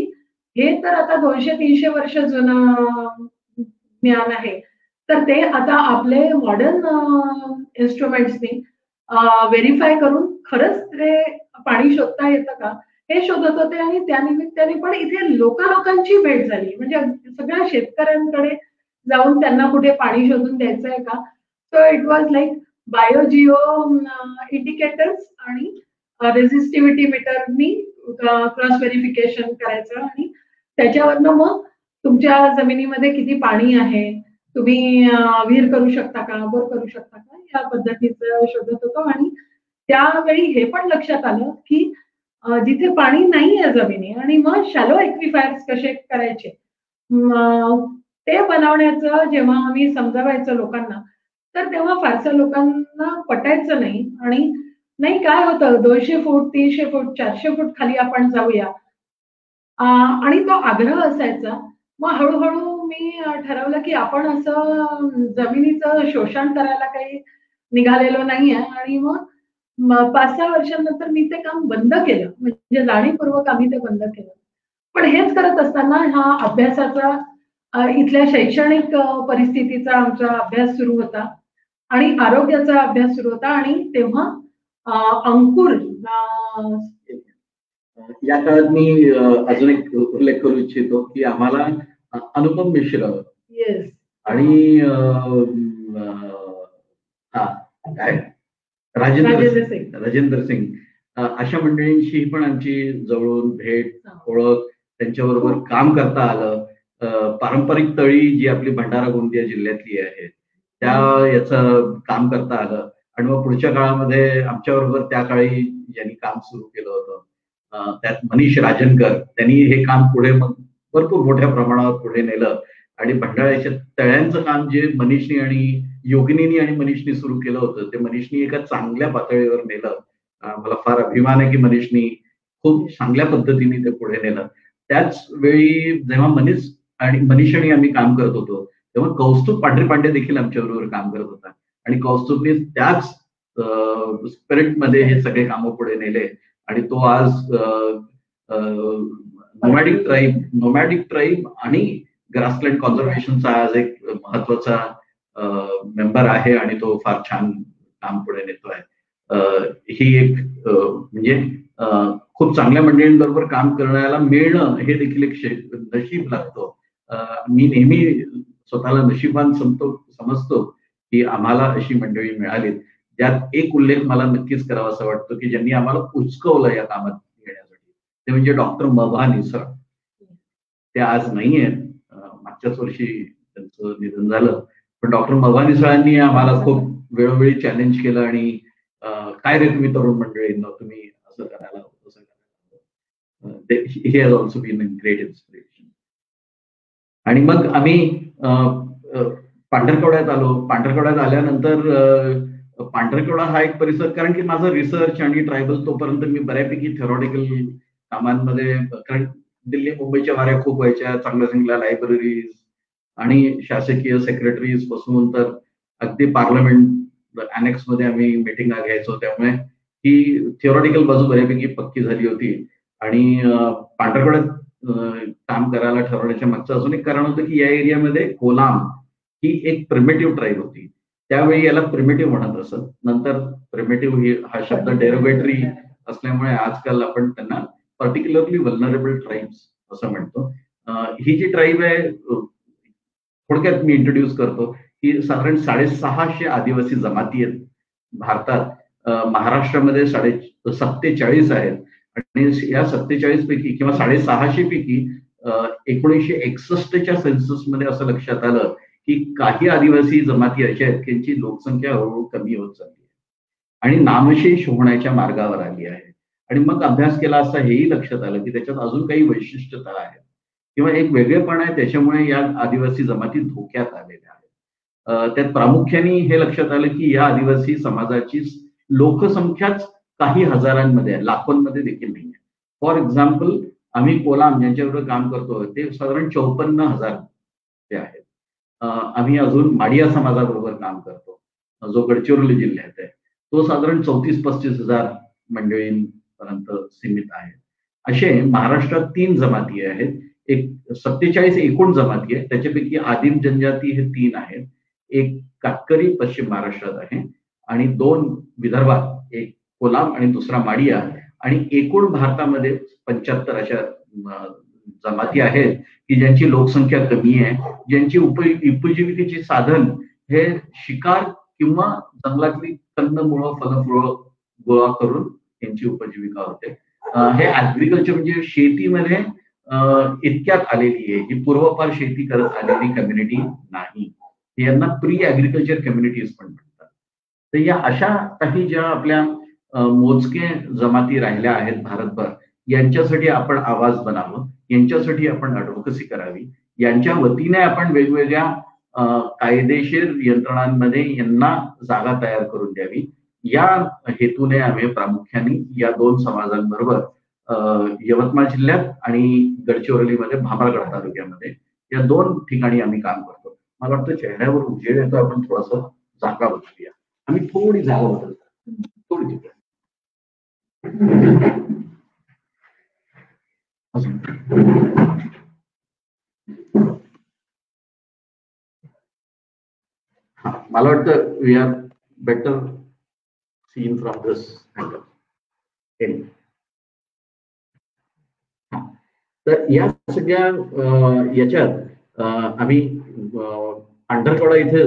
हे 0.57 0.77
तर 0.83 0.95
आता 0.95 1.17
दोनशे 1.17 1.53
तीनशे 1.53 1.89
वर्ष 1.89 2.17
जुनं 2.19 2.75
ज्ञान 3.59 4.33
आहे. 4.33 4.61
तर 5.09 5.23
ते 5.25 5.41
आता 5.43 5.75
आपले 5.91 6.29
मॉडर्न 6.35 6.83
इन्स्ट्रुमेंट्सनी 7.81 8.61
व्हेरीफाय 9.09 9.95
करून 10.01 10.27
खरंच 10.47 10.83
ते 10.93 11.23
पाणी 11.67 11.95
शोधता 11.97 12.29
येतं 12.29 12.55
का? 12.55 12.73
हे 13.11 13.21
शोधत 13.27 13.59
होते 13.63 13.79
आणि 13.79 13.99
त्यानिमित्ताने 14.07 14.75
पण 14.81 14.95
इथे 14.95 15.37
लोकांची 15.37 16.17
भेट 16.25 16.49
झाली. 16.49 16.75
म्हणजे 16.79 16.97
सगळ्या 17.31 17.67
शेतकऱ्यांकडे 17.71 18.55
जाऊन 19.07 19.41
त्यांना 19.41 19.71
कुठे 19.71 19.91
पाणी 20.01 20.29
शोधून 20.29 20.57
द्यायचं 20.57 20.89
आहे 20.89 21.03
का 21.05 21.21
so 21.73 21.85
it 21.95 22.05
was 22.07 22.31
like 22.33 22.53
biogeo 22.89 23.55
indicators 24.53 25.27
आणि 25.41 25.71
रेझिस्टिव्हिटी 26.21 27.07
मीटरनी 27.07 27.75
क्रॉस 28.21 28.73
व्हेरिफिकेशन 28.81 29.53
करायचं 29.55 30.01
आणि 30.01 30.33
त्याच्यावरनं 30.79 31.33
मग 31.37 31.61
तुमच्या 32.05 32.47
जमिनीमध्ये 32.59 33.13
किती 33.13 33.39
पाणी 33.41 33.79
आहे? 33.79 34.07
तुम्ही 34.59 35.09
विहीर 35.49 35.73
करू 35.73 35.91
शकता 35.91 36.23
का? 36.27 36.37
बोर 36.53 36.69
करू 36.69 36.87
शकता 36.87 37.17
का? 37.17 37.37
या 37.55 37.67
पद्धतीचं 37.69 38.45
शोधत 38.49 38.85
होतो 38.85 39.09
आणि 39.09 39.29
त्यावेळी 39.89 40.43
हे 40.53 40.65
पण 40.71 40.89
लक्षात 40.93 41.25
आलं 41.25 41.51
की 41.67 41.93
जिथे 42.67 42.89
पाणी 42.95 43.25
नाही 43.27 43.57
आहे 43.59 43.73
जमिनी 43.73 44.13
आणि 44.23 44.37
मग 44.37 44.63
शॅलो 44.73 44.99
एक्विफायर्स 45.01 45.65
कसे 45.69 45.93
करायचे? 46.11 46.49
ते 48.27 48.41
बनवण्याचं 48.49 49.31
जेव्हा 49.31 49.57
आम्ही 49.67 49.93
समजावायचं 49.93 50.55
लोकांना 50.57 51.01
तर 51.55 51.71
तेव्हा 51.73 51.95
फारसं 51.95 52.33
लोकांना 52.37 53.21
पटायचं 53.29 53.81
नाही 53.81 54.05
आणि 54.23 54.53
नाही 54.99 55.19
काय 55.19 55.45
होतं? 55.45 55.81
दोनशे 55.83 56.21
फूट 56.23 56.49
तीनशे 56.49 56.85
फूट 56.85 57.17
चारशे 57.19 57.55
फूट 57.57 57.71
खाली 57.79 57.97
आपण 57.97 58.29
जाऊया. 58.31 58.67
आणि 59.79 60.43
तो 60.45 60.53
आग्रह 60.53 61.01
असायचा. 61.01 61.59
मग 62.01 62.11
हळूहळू 62.11 62.78
मी 62.89 63.11
ठरवलं 63.47 63.83
की 63.83 63.93
आपण 63.95 64.27
असं 64.29 65.09
जमिनीचं 65.37 66.11
शोषण 66.11 66.53
करायला 66.55 66.87
काही 66.93 67.19
निघालेलो 67.73 68.23
नाहीये. 68.23 68.55
आणि 68.55 68.99
मग 68.99 70.13
पाच 70.15 70.37
सहा 70.37 70.47
वर्षांनंतर 70.53 71.09
मी 71.11 71.23
ते 71.33 71.41
काम 71.43 71.67
बंद 71.69 71.95
केलं. 72.07 72.31
म्हणजे 72.41 72.85
जाणीवपूर्वक 72.87 73.49
आम्ही 73.49 73.67
ते 73.73 73.79
बंद 73.79 74.03
केलं. 74.05 74.31
पण 74.95 75.05
हेच 75.05 75.35
करत 75.35 75.61
असताना 75.61 75.97
हा 76.15 76.37
अभ्यासाचा 76.49 77.89
इथल्या 77.97 78.25
शैक्षणिक 78.27 78.95
परिस्थितीचा 79.29 79.97
आमचा 79.97 80.27
अभ्यास 80.39 80.71
सुरू 80.77 81.01
होता. 81.01 81.25
आणि 81.91 82.17
आरोग्याचा 82.21 82.81
अभ्यास 82.81 83.15
सुरू 83.17 83.31
होता. 83.31 83.49
आणि 83.49 83.75
तेव्हा 83.95 84.25
अंकुर 85.27 85.73
या 88.23 88.41
काळात 88.45 88.71
मी 88.71 89.11
अजून 89.49 89.71
एक 89.71 89.95
उल्लेख 89.95 90.41
करू 90.43 90.57
इच्छितो 90.57 91.03
की 91.05 91.25
आम्हाला 91.25 91.67
अनुपम 92.13 92.71
मिश्र. 92.73 93.05
आणि 94.27 94.79
हा 97.35 97.45
काय? 97.87 98.17
राजेंद्र 98.97 99.65
सिंग. 99.65 99.95
राजेंद्र 99.95 100.43
सिंग. 100.43 100.67
अशा 101.17 101.59
मंडळींशी 101.59 102.25
पण 102.25 102.45
आमची 102.45 102.93
जवळून 103.07 103.57
भेट 103.57 104.01
ओळख 104.27 104.67
त्यांच्याबरोबर 105.01 105.53
काम 105.71 105.95
करता 105.97 106.23
आलं. 106.23 106.65
पारंपरिक 107.41 107.97
तळी 107.99 108.21
जी 108.39 108.47
आपली 108.49 108.71
भंडारा 108.71 109.11
गोंदिया 109.11 109.45
जिल्ह्यातली 109.45 109.99
आहे 110.01 110.27
त्या 110.83 111.27
याचं 111.35 111.99
काम 112.09 112.29
करता 112.31 112.55
आलं. 112.55 112.89
आणि 113.17 113.27
मग 113.27 113.43
पुढच्या 113.43 113.73
काळामध्ये 113.75 114.41
आमच्याबरोबर 114.41 115.03
त्या 115.03 115.23
काळी 115.23 115.49
ज्यांनी 115.95 116.15
काम 116.15 116.39
सुरू 116.45 116.63
केलं 116.63 116.91
होतं 116.91 117.97
त्यात 118.03 118.15
मनीष 118.25 118.59
राजनकर 118.59 119.19
त्यांनी 119.37 119.55
हे 119.55 119.83
काम 119.85 120.03
पुढे 120.15 120.33
मग 120.33 120.53
भरपूर 120.95 121.25
मोठ्या 121.25 121.49
प्रमाणावर 121.55 121.97
पुढे 122.03 122.23
नेलं. 122.23 122.57
आणि 122.99 123.13
भंडाळ्याच्या 123.13 123.73
तळ्यांचं 123.99 124.43
काम 124.43 124.69
जे 124.69 124.83
मनीषनी 124.97 125.39
आणि 125.39 125.83
योगिनीनी 126.05 126.59
आणि 126.59 126.77
मनीषनी 126.77 127.15
सुरू 127.15 127.39
केलं 127.41 127.59
होतं 127.59 127.89
ते 127.93 127.99
मनीषनी 127.99 128.41
एका 128.43 128.61
चांगल्या 128.61 129.09
पातळीवर 129.09 129.63
नेलं. 129.67 129.99
मला 130.43 130.75
फार 130.87 131.03
अभिमान 131.05 131.41
आहे 131.41 131.51
की 131.51 131.57
मनीषनी 131.57 132.09
खूप 132.65 132.91
चांगल्या 132.91 133.27
पद्धतीने 133.27 133.85
ते 133.85 133.91
पुढे 133.91 134.21
नेलं. 134.23 134.47
त्याच 134.91 135.27
वेळी 135.41 135.99
जेव्हा 136.01 136.29
मनीष 136.29 136.69
आणि 137.01 137.21
मनीष 137.21 137.55
आणि 137.57 137.71
आम्ही 137.71 137.93
काम 137.93 138.17
करत 138.17 138.37
होतो 138.37 138.65
तेव्हा 138.65 139.11
कौस्तुभ 139.17 139.61
पांढरे 139.63 139.87
पांडे 139.89 140.11
देखील 140.13 140.37
आमच्याबरोबर 140.37 140.87
काम 140.89 141.11
करत 141.11 141.25
होता. 141.25 141.51
आणि 141.87 141.99
कौस्तुभने 142.01 142.55
त्याच 142.75 143.05
स्पिरिटमध्ये 144.33 145.03
हे 145.03 145.21
सगळे 145.23 145.45
कामं 145.45 145.75
पुढे 145.77 145.95
नेले. 145.95 146.29
आणि 146.69 146.83
तो 146.83 147.05
आज 147.07 147.31
नोमॅडिक 149.63 150.03
ट्राईब 150.05 150.37
नोमॅडिक 150.53 151.01
ट्राईब 151.11 151.49
आणि 151.65 151.81
ग्रासलँड 152.35 152.79
कॉन्झर्वेशनचा 152.81 153.51
आज 153.63 153.77
एक 153.77 153.95
महत्त्वाचा 154.05 154.77
मेंबर 155.97 156.29
आहे 156.29 156.57
आणि 156.57 156.75
तो 156.81 156.97
फार 157.05 157.21
छान 157.31 157.51
काम 158.03 158.19
पुढे 158.25 158.45
नेतोय 158.47 158.81
ही 159.93 160.15
एक 160.17 160.37
म्हणजे 160.69 161.41
खूप 162.35 162.55
चांगल्या 162.57 162.83
मंडळींबरोबर 162.83 163.45
काम 163.47 163.75
करण्याला 163.77 164.19
मिळणं 164.19 164.77
हे 164.77 164.95
देखील 164.99 165.23
एक 165.23 165.33
नशीब 165.95 166.29
लागतो. 166.33 166.75
मी 167.51 167.67
नेहमी 167.69 168.05
स्वतःला 168.71 169.03
नशिबान 169.03 169.53
समतो 169.53 169.91
समजतो 170.21 170.63
की 171.13 171.23
आम्हाला 171.25 171.65
अशी 171.73 171.95
मंडळी 171.95 172.31
मिळाली 172.39 172.71
ज्यात 173.19 173.55
एक 173.57 173.75
उल्लेख 173.75 174.05
मला 174.07 174.25
नक्कीच 174.25 174.67
करावा 174.69 174.89
असं 174.89 175.07
वाटतो 175.07 175.39
की 175.39 175.51
ज्यांनी 175.51 175.73
आम्हाला 175.73 176.01
उचकवलं 176.15 176.75
या 176.75 176.85
कामात. 176.85 177.13
ते 178.29 178.33
म्हणजे 178.33 178.53
डॉक्टर 178.53 178.85
मभा 178.87 179.27
निसळ 179.27 179.63
ते 180.95 181.01
आज 181.01 181.33
नाही 181.35 181.61
आहेत 181.61 181.77
मागच्याच 182.43 182.79
वर्षी 182.79 183.07
त्यांचं 183.25 183.95
निधन 184.01 184.29
झालं. 184.29 184.61
पण 185.03 185.11
डॉक्टर 185.11 185.35
मभा 185.35 185.63
निसळांनी 185.69 186.17
आम्हाला 186.21 186.53
खूप 186.65 186.83
वेळोवेळी 187.19 187.55
चॅलेंज 187.61 188.01
केलं 188.03 188.21
आणि 188.21 188.51
काय 189.45 189.59
रे 189.59 189.69
तुम्ही 189.69 189.95
तरुण 189.95 190.19
मंडळींना 190.19 190.71
तुम्ही 190.81 191.01
असं 191.29 191.45
करायला 191.45 191.81
तसं 191.81 192.21
करायला 192.21 193.81
हे 194.05 194.21
has 194.21 194.33
also 194.33 194.61
been 194.61 194.87
great 195.03 195.21
inspiration 195.21 195.89
आणि 197.27 197.41
मग 197.45 197.67
आम्ही 197.75 197.99
पांढरकवड्यात 199.73 200.29
आलो. 200.29 200.67
पांढरकवड्यात 200.69 201.19
आल्यानंतर 201.19 201.81
पांढरकवडा 202.93 203.45
हा 203.45 203.61
एक 203.63 203.77
परिसर 203.79 204.11
कारण 204.13 204.33
की 204.33 204.43
माझा 204.43 204.71
रिसर्च 204.73 205.21
आणि 205.21 205.45
ट्रायबल 205.45 205.85
तोपर्यंत 205.87 206.25
मी 206.25 206.39
बऱ्यापैकी 206.41 206.97
थेरॉटिकल 206.99 207.45
कामांमध्ये 208.13 208.77
कारण 208.93 209.25
दिल्ली 209.67 209.91
मुंबईच्या 209.91 210.35
वाऱ्या 210.35 210.61
खूप 210.63 210.77
व्हायच्या 210.77 211.17
चांगल्या 211.17 211.49
चांगल्या 211.49 211.79
लायब्ररीज 211.79 212.51
आणि 213.19 213.59
शासकीय 213.63 214.19
सेक्रेटरीजपासून 214.19 215.31
तर 215.35 215.51
अगदी 216.01 216.27
पार्लमेंट 216.33 217.41
अनेक्समध्ये 217.57 218.07
आम्ही 218.07 218.37
मिटिंग 218.37 218.73
घ्यायचो 218.73 219.17
त्यामुळे 219.17 219.51
ही 220.05 220.49
थिओरॉटिकल 220.63 221.05
बाजू 221.07 221.27
बऱ्यापैकी 221.29 221.67
पक्की 221.67 222.03
झाली 222.03 222.27
होती. 222.27 222.67
आणि 223.01 223.41
पांढरकवड्यात 223.99 224.47
काम 225.49 225.71
करायला 225.73 226.01
ठरवण्याच्या 226.01 226.49
मागचं 226.49 226.75
अजून 226.75 226.95
एक 226.95 227.05
कारण 227.07 227.27
होतं 227.27 227.45
की 227.45 227.61
या 227.61 227.69
एरियामध्ये 227.71 228.29
कोलाम 228.41 228.79
ही 229.43 229.61
एक 229.71 229.87
प्रिमेटिव्ह 229.89 230.35
ट्राईब 230.37 230.63
होती. 230.63 230.87
त्यावेळी 231.31 231.67
याला 231.67 231.81
प्रिमेटिव्ह 231.81 232.33
म्हणत 232.33 232.57
असत. 232.61 232.75
नंतर 233.05 233.39
प्रिमेटिव्ह 233.73 234.23
ही 234.23 234.33
हा 234.53 234.61
शब्द 234.71 234.91
डेरोगेटरी 234.99 235.63
असल्यामुळे 236.09 236.51
आजकाल 236.51 237.03
आपण 237.03 237.31
त्यांना 237.31 237.65
पर्टिक्युलरली 238.01 238.59
वल्नरेबल 238.59 239.19
ट्राईब्स 239.19 239.57
असं 239.91 240.11
म्हणतो. 240.11 240.49
ही 241.21 241.37
जी 241.39 241.51
ट्राईब 241.53 241.83
आहे 241.83 242.11
थोडक्यात 243.51 243.85
मी 243.85 243.93
इंट्रोड्यूस 243.95 244.37
करतो 244.37 244.71
की 245.03 245.21
साधारण 245.23 245.57
साडेसहाशे 245.57 246.47
आदिवासी 246.47 246.95
जमाती 246.95 247.45
आहेत 247.45 247.61
भारतात. 248.13 248.71
महाराष्ट्रामध्ये 249.33 250.07
साडे 250.07 250.31
सत्तेचाळीस 250.73 251.51
आहेत. 251.53 251.77
आणि 252.17 252.71
या 252.71 252.85
सत्तेचाळीस 252.87 253.47
पैकी 253.49 253.77
किंवा 253.77 253.93
साडेसहाशे 253.97 254.63
पैकी 254.69 254.97
एकोणीसशे 255.87 256.35
एकसष्टच्या 256.47 257.17
सेन्ससमध्ये 257.21 257.87
असं 257.89 258.07
लक्षात 258.07 258.45
आलं 258.45 258.75
की 259.09 259.15
काही 259.39 259.69
आदिवासी 259.69 260.21
जमाती 260.25 260.65
अशा 260.65 260.85
आहेत 260.85 261.01
त्यांची 261.05 261.39
लोकसंख्या 261.41 261.93
हळूहळू 261.93 262.25
कमी 262.33 262.55
होत 262.55 262.75
चालली 262.75 262.93
आहे. 262.93 263.07
आणि 263.83 263.97
नामशेष 264.05 264.69
होण्याच्या 264.69 265.13
मार्गावर 265.13 265.63
आली 265.63 265.87
आहे. 265.87 266.08
आणि 266.51 266.61
मग 266.61 266.83
अभ्यास 266.85 267.19
केला 267.21 267.39
असता 267.39 267.59
हेही 267.59 267.91
लक्षात 267.91 268.23
आलं 268.23 268.45
की 268.45 268.53
त्याच्यात 268.53 268.79
अजून 268.79 269.07
काही 269.07 269.23
वैशिष्ट्यता 269.29 270.01
आहेत. 270.01 270.21
किंवा 270.77 270.91
एक 270.91 271.11
वेगळेपण 271.13 271.61
आहे 271.61 271.75
त्याच्यामुळे 271.77 272.29
या 272.29 272.39
आदिवासी 272.63 273.05
जमाती 273.05 273.41
धोक्यात 273.41 273.95
आलेल्या 273.95 274.33
आहेत. 274.33 275.35
त्यात 275.35 275.53
प्रामुख्याने 275.53 276.19
हे 276.29 276.41
लक्षात 276.41 276.71
आलं 276.73 276.89
की 276.89 277.15
या 277.15 277.25
आदिवासी 277.27 277.77
समाजाची 277.79 278.41
लोकसंख्याच 278.91 279.87
काही 280.21 280.45
हजारांमध्ये 280.45 281.15
आहे 281.15 281.25
लाखोंमध्ये 281.27 281.83
देखील 281.83 282.13
नाही 282.13 282.25
आहे. 282.25 282.43
फॉर 282.83 282.99
एक्झाम्पल 282.99 283.59
आम्ही 283.95 284.19
कोलाम 284.25 284.63
यांच्याबरोबर 284.63 285.07
काम 285.09 285.31
करतो 285.31 285.65
ते 285.77 285.91
साधारण 285.93 286.29
चौपन्न 286.31 286.81
हजार 286.81 287.17
ते 287.91 287.97
आहेत. 287.97 288.23
आम्ही 288.83 289.39
अजून 289.39 289.75
माडिया 289.77 290.09
समाजाबरोबर 290.13 290.75
काम 290.75 290.99
करतो 291.01 291.41
जो 291.83 292.03
गडचिरोली 292.07 292.55
जिल्ह्यात 292.57 292.99
आहे. 292.99 293.09
तो 293.09 293.67
साधारण 293.67 294.03
चौतीस 294.03 294.43
पस्तीस 294.45 294.81
हजार 294.81 295.13
पर्यंत 296.41 296.71
सीमित 296.93 297.33
आहे. 297.33 297.53
असे 298.05 298.41
महाराष्ट्रात 298.43 299.07
तीन 299.17 299.35
जमाती 299.37 299.85
आहेत. 299.87 300.21
एक 300.49 300.93
सत्तेचाळीस 300.97 301.57
एकूण 301.59 301.93
जमाती 301.93 302.35
आहेत 302.35 302.47
त्याच्यापैकी 302.49 302.97
आदिम 302.97 303.39
जनजाती 303.45 303.91
हे 303.93 304.09
तीन 304.09 304.37
आहेत. 304.37 304.67
एक 305.11 305.39
कातकरी 305.63 306.13
पश्चिम 306.17 306.49
महाराष्ट्रात 306.49 306.93
आहे 307.03 307.23
आणि 307.69 307.87
दोन 307.97 308.25
विदर्भात 308.63 309.35
एक 309.35 309.55
कोलाम 309.81 310.13
आणि 310.13 310.31
दुसरा 310.33 310.59
माडिया 310.65 311.03
आणि 311.45 311.65
एकूण 311.73 312.07
भारतामध्ये 312.13 312.77
पंच्याहत्तर 313.07 313.57
अशा 313.57 313.83
जमाती 315.05 315.41
आहेत 315.41 315.77
की 316.09 316.15
ज्यांची 316.15 316.51
लोकसंख्या 316.51 317.05
कमी 317.07 317.35
आहे. 317.43 317.57
ज्यांची 317.89 318.19
उप 318.19 318.41
उपजीविकेचे 318.41 319.43
साधन 319.43 319.85
हे 320.31 320.45
शिकार 320.75 321.23
किंवा 321.59 321.95
जंगलातली 322.17 322.73
कंदमुळं 322.97 323.55
फलफुळं 323.55 324.15
गोळा 324.67 324.93
करून 324.93 325.29
यांची 325.63 325.89
उपजीविका 325.89 326.43
होते. 326.43 326.71
हे 327.37 327.47
ऍग्रिकल्चर 327.61 328.13
म्हणजे 328.13 328.43
शेतीमध्ये 328.45 329.17
इतक्यात 330.29 330.75
आलेली 330.75 331.13
आहे. 331.13 331.23
ही 331.31 331.43
पूर्वपार 331.45 331.91
शेती 331.95 332.27
करत 332.27 332.57
आलेली 332.63 332.93
कम्युनिटी 332.95 333.37
नाही. 333.37 334.13
यांना 334.59 334.87
प्री 335.03 335.19
ऍग्रिकल्चर 335.27 335.81
कम्युनिटीज 335.81 336.35
पण 336.37 336.47
म्हणतात. 336.47 336.87
तर 337.53 337.59
या 337.59 337.77
अशा 337.85 338.15
काही 338.41 338.67
ज्या 338.69 338.83
आपल्या 338.85 339.23
मोजके 339.75 340.49
जमाती 340.79 341.19
राहिल्या 341.21 341.53
आहेत 341.53 341.83
भारतभर 341.83 342.29
यांच्यासाठी 342.69 343.29
आपण 343.29 343.59
आवाज 343.59 343.99
बनावं 344.05 344.47
यांच्यासाठी 344.71 345.27
आपण 345.29 345.57
अडवोकसी 345.59 346.05
करावी. 346.07 346.45
यांच्या 346.79 347.15
वतीने 347.19 347.59
आपण 347.59 347.93
वेगवेगळ्या 347.93 348.45
कायदेशीर 349.41 350.13
यंत्रणांमध्ये 350.25 351.05
यांना 351.17 351.55
जागा 351.89 352.19
तयार 352.23 352.43
करून 352.49 352.73
द्यावी. 352.73 353.05
या 353.45 353.67
हेतूने 354.09 354.59
आम्ही 354.59 354.93
प्रामुख्याने 354.93 355.57
या 355.81 355.91
दोन 355.91 356.17
समाजांबरोबर 356.25 357.01
यवतमाळ 358.01 358.49
जिल्ह्यात 358.49 358.89
आणि 359.03 359.55
गडचिरोलीमध्ये 359.69 360.41
भामरागड 360.41 360.93
तालुक्यामध्ये 360.93 361.55
या 361.93 362.03
दोन 362.07 362.39
ठिकाणी 362.45 362.81
आम्ही 362.81 363.01
काम 363.01 363.23
करतो. 363.23 363.57
मला 363.81 363.97
वाटतं 363.97 364.17
चेहऱ्यावर 364.17 364.63
उजेड 364.63 364.97
येतो 364.97 365.17
आपण 365.17 365.43
थोडस 365.43 365.69
जागा 366.23 366.49
बदलूया. 366.49 366.91
आम्ही 367.29 367.47
थोडी 367.47 367.83
जागा 367.83 368.09
बदलतो. 368.09 368.45
थोडी 369.11 369.37
मला 380.71 380.89
वाटतं 380.89 381.33
we 381.45 381.55
are 381.57 381.73
better 382.19 382.59
seen 383.79 383.97
from 383.97 384.21
this 384.23 384.47
angle 384.77 384.99
तर 389.47 389.65
या 389.71 389.89
सगळ्या 390.15 390.47
याच्यात 391.37 392.21
आम्ही 392.61 392.81
पांढरकडा 393.35 394.57
इथे 394.57 394.87